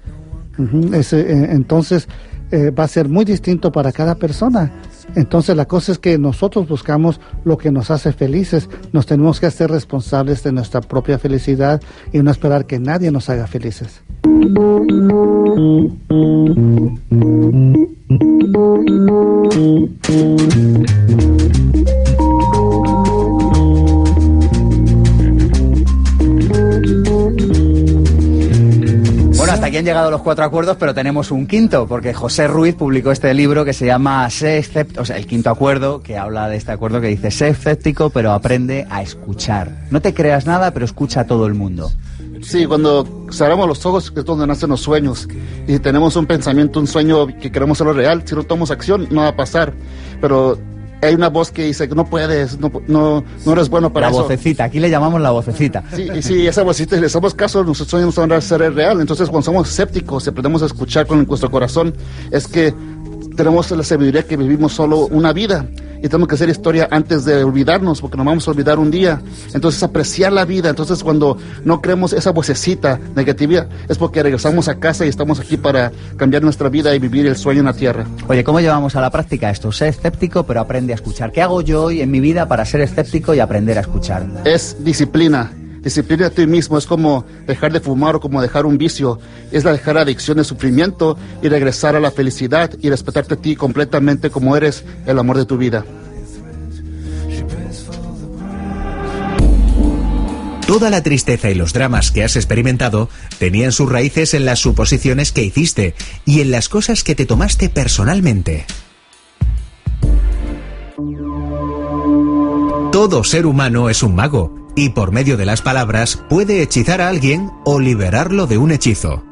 Eh, 0.59 1.49
entonces 1.51 2.09
eh, 2.51 2.71
va 2.71 2.85
a 2.85 2.89
ser 2.89 3.09
muy 3.09 3.25
distinto 3.25 3.73
para 3.73 3.93
cada 3.93 4.15
persona. 4.15 4.73
Entonces 5.15 5.57
la 5.57 5.67
cosa 5.67 5.93
es 5.93 5.99
que 5.99 6.19
nosotros 6.19 6.69
buscamos 6.69 7.21
lo 7.45 7.59
que 7.59 7.71
nos 7.71 7.91
hace 7.91 8.13
felices. 8.13 8.69
Nos 8.93 9.07
tenemos 9.07 9.41
que 9.41 9.47
hacer 9.47 9.71
responsables 9.71 10.43
de 10.43 10.53
nuestra 10.53 10.81
propia 10.81 11.19
felicidad 11.19 11.81
y 12.13 12.19
no 12.23 12.31
esperar 12.31 12.67
que 12.67 12.79
nadie 12.79 13.11
nos 13.11 13.29
haga 13.29 13.47
felices. 13.47 14.03
Bueno, 29.37 29.53
hasta 29.53 29.66
aquí 29.66 29.77
han 29.77 29.85
llegado 29.85 30.11
los 30.11 30.22
cuatro 30.22 30.45
acuerdos, 30.45 30.77
pero 30.77 30.93
tenemos 30.93 31.31
un 31.31 31.47
quinto, 31.47 31.87
porque 31.87 32.12
José 32.12 32.49
Ruiz 32.49 32.74
publicó 32.74 33.12
este 33.12 33.33
libro 33.33 33.64
que 33.64 33.72
se 33.72 33.87
llama 33.87 34.29
Sé 34.31 34.64
o 34.99 35.05
sea, 35.05 35.16
el 35.16 35.27
quinto 35.27 35.51
acuerdo, 35.51 36.03
que 36.03 36.18
habla 36.18 36.49
de 36.49 36.57
este 36.57 36.72
acuerdo 36.72 37.01
que 37.01 37.07
dice, 37.07 37.31
sé 37.31 37.49
escéptico, 37.51 38.11
pero 38.11 38.33
aprende 38.33 38.89
a 38.91 39.03
escuchar. 39.03 39.70
No 39.91 40.03
te 40.03 40.14
creas 40.14 40.47
nada, 40.47 40.72
pero 40.72 40.85
escucha 40.85 41.20
a 41.20 41.27
todo 41.27 41.47
el 41.47 41.55
mundo. 41.55 41.93
Sí, 42.47 42.65
cuando 42.65 43.05
cerramos 43.33 43.67
los 43.67 43.85
ojos 43.85 44.13
es 44.15 44.25
donde 44.25 44.47
nacen 44.47 44.71
los 44.71 44.81
sueños. 44.81 45.29
Y 45.67 45.81
tenemos 45.81 46.15
un 46.15 46.27
pensamiento, 46.27 46.79
un 46.79 46.87
sueño 46.87 47.27
que 47.27 47.51
queremos 47.51 47.77
hacerlo 47.77 47.93
real. 47.93 48.23
Si 48.25 48.37
no 48.37 48.45
tomamos 48.45 48.71
acción, 48.71 49.09
no 49.11 49.23
va 49.23 49.29
a 49.29 49.37
pasar. 49.37 49.75
Pero 50.21 50.57
hay 51.03 51.15
una 51.15 51.29
voz 51.29 51.51
que 51.51 51.65
dice 51.65 51.89
que 51.89 51.95
no 51.97 52.07
puedes, 52.07 52.59
no, 52.61 52.71
no, 52.87 53.25
no 53.45 53.53
eres 53.53 53.69
bueno 53.69 53.93
para 53.93 54.07
la 54.07 54.13
eso. 54.13 54.23
vocecita, 54.23 54.65
aquí 54.65 54.79
le 54.79 54.89
llamamos 54.91 55.21
la 55.21 55.31
vocecita. 55.31 55.83
Sí, 55.95 56.09
y 56.15 56.23
si 56.23 56.47
esa 56.47 56.63
vocecita 56.63 56.97
le 56.97 57.07
hacemos 57.07 57.35
caso, 57.35 57.65
nuestros 57.65 57.89
sueños 57.89 58.15
van 58.15 58.31
a 58.31 58.41
ser 58.41 58.61
real. 58.75 59.01
Entonces, 59.01 59.29
cuando 59.29 59.45
somos 59.45 59.69
escépticos 59.69 60.27
y 60.27 60.31
aprendemos 60.31 60.63
a 60.63 60.67
escuchar 60.67 61.07
con 61.07 61.27
nuestro 61.27 61.51
corazón, 61.51 61.95
es 62.31 62.47
que 62.47 62.73
tenemos 63.37 63.70
la 63.70 63.84
sabiduría 63.84 64.24
que 64.24 64.37
vivimos 64.37 64.72
solo 64.72 65.07
una 65.07 65.32
vida 65.32 65.66
y 65.99 66.03
tenemos 66.09 66.28
que 66.28 66.34
hacer 66.34 66.49
historia 66.49 66.89
antes 66.91 67.24
de 67.24 67.45
olvidarnos, 67.45 68.01
porque 68.01 68.16
nos 68.16 68.26
vamos 68.26 68.49
a 68.49 68.51
olvidar 68.51 68.78
un 68.78 68.91
día. 68.91 69.20
Entonces, 69.55 69.82
apreciar 69.82 70.32
la 70.32 70.45
vida. 70.45 70.70
Entonces, 70.70 71.03
cuando 71.03 71.39
no 71.64 71.80
creemos 71.80 72.12
esa 72.12 72.32
vocecita 72.32 72.99
negativa, 73.14 73.66
es 73.89 73.99
porque 73.99 74.22
regresamos 74.22 74.68
a 74.68 74.78
casa 74.78 75.07
y 75.07 75.09
estamos 75.09 75.41
aquí 75.41 75.57
para 75.57 75.93
cambiar 76.16 76.43
nuestra 76.43 76.68
vida 76.68 76.95
y 76.95 76.99
vivir 76.99 77.26
el 77.26 77.37
sueño 77.37 77.61
en 77.61 77.66
la 77.66 77.72
tierra. 77.72 78.07
Oye, 78.28 78.45
¿cómo 78.45 78.61
llevamos 78.61 78.97
a 78.97 79.01
la 79.01 79.11
práctica 79.11 79.51
esto? 79.51 79.72
Sé 79.72 79.89
escéptico, 79.89 80.45
pero 80.45 80.61
aprende 80.61 80.93
a 80.93 80.97
escuchar. 80.97 81.32
¿Qué 81.32 81.43
hago 81.43 81.61
yo 81.61 81.84
hoy 81.84 82.01
en 82.01 82.11
mi 82.11 82.20
vida 82.20 82.49
para 82.49 82.64
ser 82.64 82.80
escéptico 82.80 83.34
y 83.34 83.41
aprender 83.41 83.78
a 83.78 83.82
escuchar? 83.82 84.26
Es 84.45 84.76
disciplina. 84.84 85.51
Disciplina 85.87 86.26
a 86.26 86.30
ti 86.30 86.49
mismo 86.49 86.78
es 86.78 86.84
como 86.84 87.24
dejar 87.47 87.72
de 87.72 87.78
fumar 87.78 88.16
o 88.16 88.20
como 88.20 88.43
dejar 88.43 88.66
un 88.66 88.76
vicio. 88.76 89.20
Es 89.53 89.62
la 89.62 89.70
dejar 89.70 89.97
adicción 89.97 90.37
de 90.37 90.43
sufrimiento 90.43 91.16
y 91.43 91.49
regresar 91.49 91.95
a 91.95 92.01
la 92.01 92.11
felicidad 92.11 92.72
y 92.82 92.91
respetarte 92.91 93.34
a 93.34 93.37
ti 93.37 93.55
completamente 93.55 94.28
como 94.28 94.57
eres 94.57 94.82
el 95.07 95.16
amor 95.16 95.37
de 95.39 95.45
tu 95.45 95.57
vida. 95.57 95.84
Toda 100.66 100.91
la 100.91 101.05
tristeza 101.05 101.51
y 101.51 101.55
los 101.55 101.72
dramas 101.72 102.11
que 102.11 102.24
has 102.24 102.34
experimentado 102.34 103.09
tenían 103.39 103.70
sus 103.70 103.89
raíces 103.89 104.34
en 104.34 104.45
las 104.45 104.59
suposiciones 104.59 105.30
que 105.30 105.45
hiciste 105.45 105.95
y 106.24 106.41
en 106.41 106.51
las 106.51 106.68
cosas 106.68 107.05
que 107.05 107.14
te 107.14 107.26
tomaste 107.26 107.68
personalmente. 107.68 108.66
Todo 112.91 113.22
ser 113.22 113.47
humano 113.47 113.89
es 113.89 114.03
un 114.03 114.16
mago 114.16 114.66
y 114.77 114.91
por 114.91 115.11
medio 115.11 115.37
de 115.37 115.47
las 115.47 115.62
palabras 115.62 116.22
puede 116.29 116.62
hechizar 116.62 117.01
a 117.01 117.09
alguien 117.09 117.51
o 117.64 117.81
liberarlo 117.81 118.47
de 118.47 118.59
un 118.59 118.70
hechizo. 118.70 119.24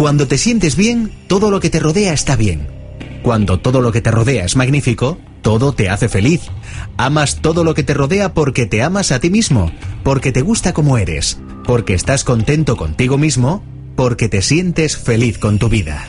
Cuando 0.00 0.26
te 0.26 0.38
sientes 0.38 0.76
bien, 0.76 1.12
todo 1.26 1.50
lo 1.50 1.60
que 1.60 1.68
te 1.68 1.78
rodea 1.78 2.14
está 2.14 2.34
bien. 2.34 2.66
Cuando 3.22 3.60
todo 3.60 3.82
lo 3.82 3.92
que 3.92 4.00
te 4.00 4.10
rodea 4.10 4.46
es 4.46 4.56
magnífico, 4.56 5.18
todo 5.42 5.74
te 5.74 5.90
hace 5.90 6.08
feliz. 6.08 6.40
Amas 6.96 7.42
todo 7.42 7.64
lo 7.64 7.74
que 7.74 7.82
te 7.82 7.92
rodea 7.92 8.32
porque 8.32 8.64
te 8.64 8.82
amas 8.82 9.12
a 9.12 9.20
ti 9.20 9.28
mismo, 9.28 9.70
porque 10.02 10.32
te 10.32 10.40
gusta 10.40 10.72
como 10.72 10.96
eres, 10.96 11.38
porque 11.66 11.92
estás 11.92 12.24
contento 12.24 12.78
contigo 12.78 13.18
mismo, 13.18 13.62
porque 13.94 14.30
te 14.30 14.40
sientes 14.40 14.96
feliz 14.96 15.36
con 15.36 15.58
tu 15.58 15.68
vida. 15.68 16.08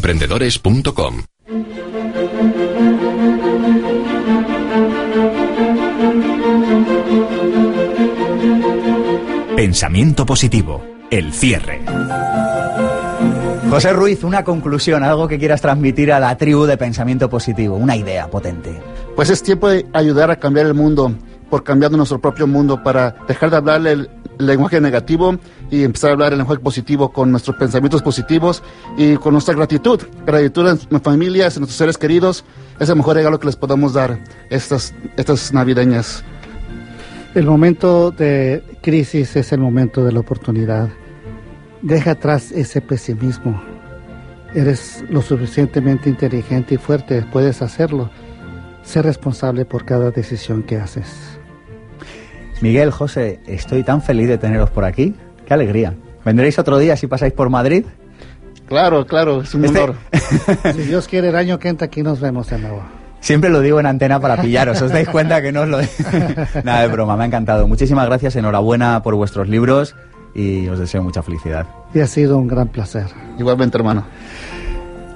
emprendedores.com. 0.00 1.24
Pensamiento 9.54 10.24
positivo, 10.24 10.82
el 11.10 11.34
cierre. 11.34 11.82
José 13.68 13.92
Ruiz, 13.92 14.24
una 14.24 14.42
conclusión, 14.42 15.02
algo 15.02 15.28
que 15.28 15.38
quieras 15.38 15.60
transmitir 15.60 16.12
a 16.12 16.18
la 16.18 16.34
tribu 16.38 16.64
de 16.64 16.78
pensamiento 16.78 17.28
positivo, 17.28 17.76
una 17.76 17.94
idea 17.94 18.28
potente. 18.28 18.80
Pues 19.14 19.28
es 19.28 19.42
tiempo 19.42 19.68
de 19.68 19.86
ayudar 19.92 20.30
a 20.30 20.36
cambiar 20.36 20.64
el 20.64 20.74
mundo 20.74 21.14
por 21.50 21.62
cambiando 21.62 21.98
nuestro 21.98 22.20
propio 22.20 22.46
mundo 22.46 22.82
para 22.82 23.16
dejar 23.28 23.50
de 23.50 23.56
hablarle 23.58 23.92
el 23.92 24.10
lenguaje 24.46 24.80
negativo 24.80 25.36
y 25.70 25.84
empezar 25.84 26.10
a 26.10 26.12
hablar 26.14 26.32
el 26.32 26.38
lenguaje 26.38 26.62
positivo 26.62 27.12
con 27.12 27.30
nuestros 27.30 27.56
pensamientos 27.56 28.02
positivos 28.02 28.62
y 28.96 29.16
con 29.16 29.32
nuestra 29.32 29.54
gratitud. 29.54 30.00
Gratitud 30.26 30.62
en 30.62 30.76
nuestras 30.76 31.02
familias, 31.02 31.56
en 31.56 31.60
nuestros 31.60 31.76
seres 31.76 31.98
queridos. 31.98 32.44
Es 32.78 32.88
el 32.88 32.96
mejor 32.96 33.16
regalo 33.16 33.38
que 33.38 33.46
les 33.46 33.56
podamos 33.56 33.92
dar 33.92 34.18
estas, 34.50 34.94
estas 35.16 35.52
navideñas. 35.52 36.24
El 37.34 37.46
momento 37.46 38.10
de 38.10 38.62
crisis 38.82 39.36
es 39.36 39.52
el 39.52 39.60
momento 39.60 40.04
de 40.04 40.12
la 40.12 40.20
oportunidad. 40.20 40.88
Deja 41.82 42.12
atrás 42.12 42.50
ese 42.50 42.80
pesimismo. 42.80 43.62
Eres 44.54 45.04
lo 45.08 45.22
suficientemente 45.22 46.10
inteligente 46.10 46.74
y 46.74 46.78
fuerte, 46.78 47.24
puedes 47.32 47.62
hacerlo. 47.62 48.10
Sé 48.82 49.00
responsable 49.02 49.64
por 49.64 49.84
cada 49.84 50.10
decisión 50.10 50.64
que 50.64 50.76
haces. 50.76 51.39
Miguel, 52.60 52.90
José, 52.90 53.40
estoy 53.46 53.82
tan 53.82 54.02
feliz 54.02 54.28
de 54.28 54.38
teneros 54.38 54.70
por 54.70 54.84
aquí. 54.84 55.14
Qué 55.46 55.54
alegría. 55.54 55.94
¿Vendréis 56.24 56.58
otro 56.58 56.78
día 56.78 56.96
si 56.96 57.06
pasáis 57.06 57.32
por 57.32 57.48
Madrid? 57.48 57.84
Claro, 58.68 59.06
claro, 59.06 59.40
es 59.42 59.54
un 59.54 59.64
Este- 59.64 59.80
honor. 59.80 59.96
Si 60.74 60.82
Dios 60.82 61.08
quiere, 61.08 61.28
el 61.30 61.36
año 61.36 61.58
que 61.58 61.68
entra 61.68 61.86
aquí 61.86 62.02
nos 62.02 62.20
vemos 62.20 62.48
de 62.50 62.58
nuevo. 62.58 62.82
Siempre 63.20 63.50
lo 63.50 63.60
digo 63.60 63.80
en 63.80 63.86
antena 63.86 64.20
para 64.20 64.40
pillaros, 64.40 64.80
os 64.80 64.90
dais 64.90 65.08
cuenta 65.08 65.42
que 65.42 65.52
no 65.52 65.62
os 65.62 65.68
lo... 65.68 65.78
Nada 66.64 66.82
de 66.82 66.88
broma, 66.88 67.16
me 67.16 67.24
ha 67.24 67.26
encantado. 67.26 67.66
Muchísimas 67.66 68.06
gracias, 68.06 68.36
enhorabuena 68.36 69.02
por 69.02 69.14
vuestros 69.14 69.48
libros 69.48 69.94
y 70.34 70.68
os 70.68 70.78
deseo 70.78 71.02
mucha 71.02 71.22
felicidad. 71.22 71.66
Y 71.92 72.00
ha 72.00 72.06
sido 72.06 72.38
un 72.38 72.46
gran 72.48 72.68
placer. 72.68 73.06
Igualmente, 73.38 73.76
hermano. 73.76 74.04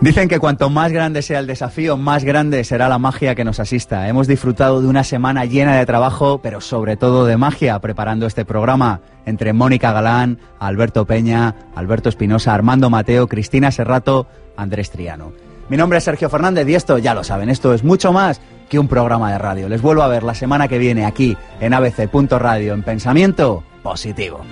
Dicen 0.04 0.28
que 0.28 0.38
cuanto 0.38 0.68
más 0.68 0.92
grande 0.92 1.22
sea 1.22 1.38
el 1.38 1.46
desafío, 1.46 1.96
más 1.96 2.24
grande 2.24 2.62
será 2.64 2.90
la 2.90 2.98
magia 2.98 3.34
que 3.34 3.42
nos 3.42 3.58
asista. 3.58 4.06
Hemos 4.06 4.26
disfrutado 4.26 4.82
de 4.82 4.86
una 4.86 5.02
semana 5.02 5.46
llena 5.46 5.78
de 5.78 5.86
trabajo, 5.86 6.42
pero 6.42 6.60
sobre 6.60 6.98
todo 6.98 7.24
de 7.24 7.38
magia, 7.38 7.78
preparando 7.78 8.26
este 8.26 8.44
programa 8.44 9.00
entre 9.24 9.54
Mónica 9.54 9.92
Galán, 9.92 10.40
Alberto 10.58 11.06
Peña, 11.06 11.54
Alberto 11.74 12.10
Espinosa, 12.10 12.52
Armando 12.52 12.90
Mateo, 12.90 13.28
Cristina 13.28 13.70
Serrato, 13.70 14.26
Andrés 14.58 14.90
Triano. 14.90 15.32
Mi 15.70 15.78
nombre 15.78 15.96
es 15.96 16.04
Sergio 16.04 16.28
Fernández 16.28 16.68
y 16.68 16.74
esto, 16.74 16.98
ya 16.98 17.14
lo 17.14 17.24
saben, 17.24 17.48
esto 17.48 17.72
es 17.72 17.82
mucho 17.82 18.12
más 18.12 18.42
que 18.68 18.78
un 18.78 18.88
programa 18.88 19.32
de 19.32 19.38
radio. 19.38 19.70
Les 19.70 19.80
vuelvo 19.80 20.02
a 20.02 20.08
ver 20.08 20.22
la 20.22 20.34
semana 20.34 20.68
que 20.68 20.76
viene 20.76 21.06
aquí 21.06 21.34
en 21.60 21.72
abc.radio 21.72 22.74
en 22.74 22.82
Pensamiento 22.82 23.64
Positivo. 23.82 24.42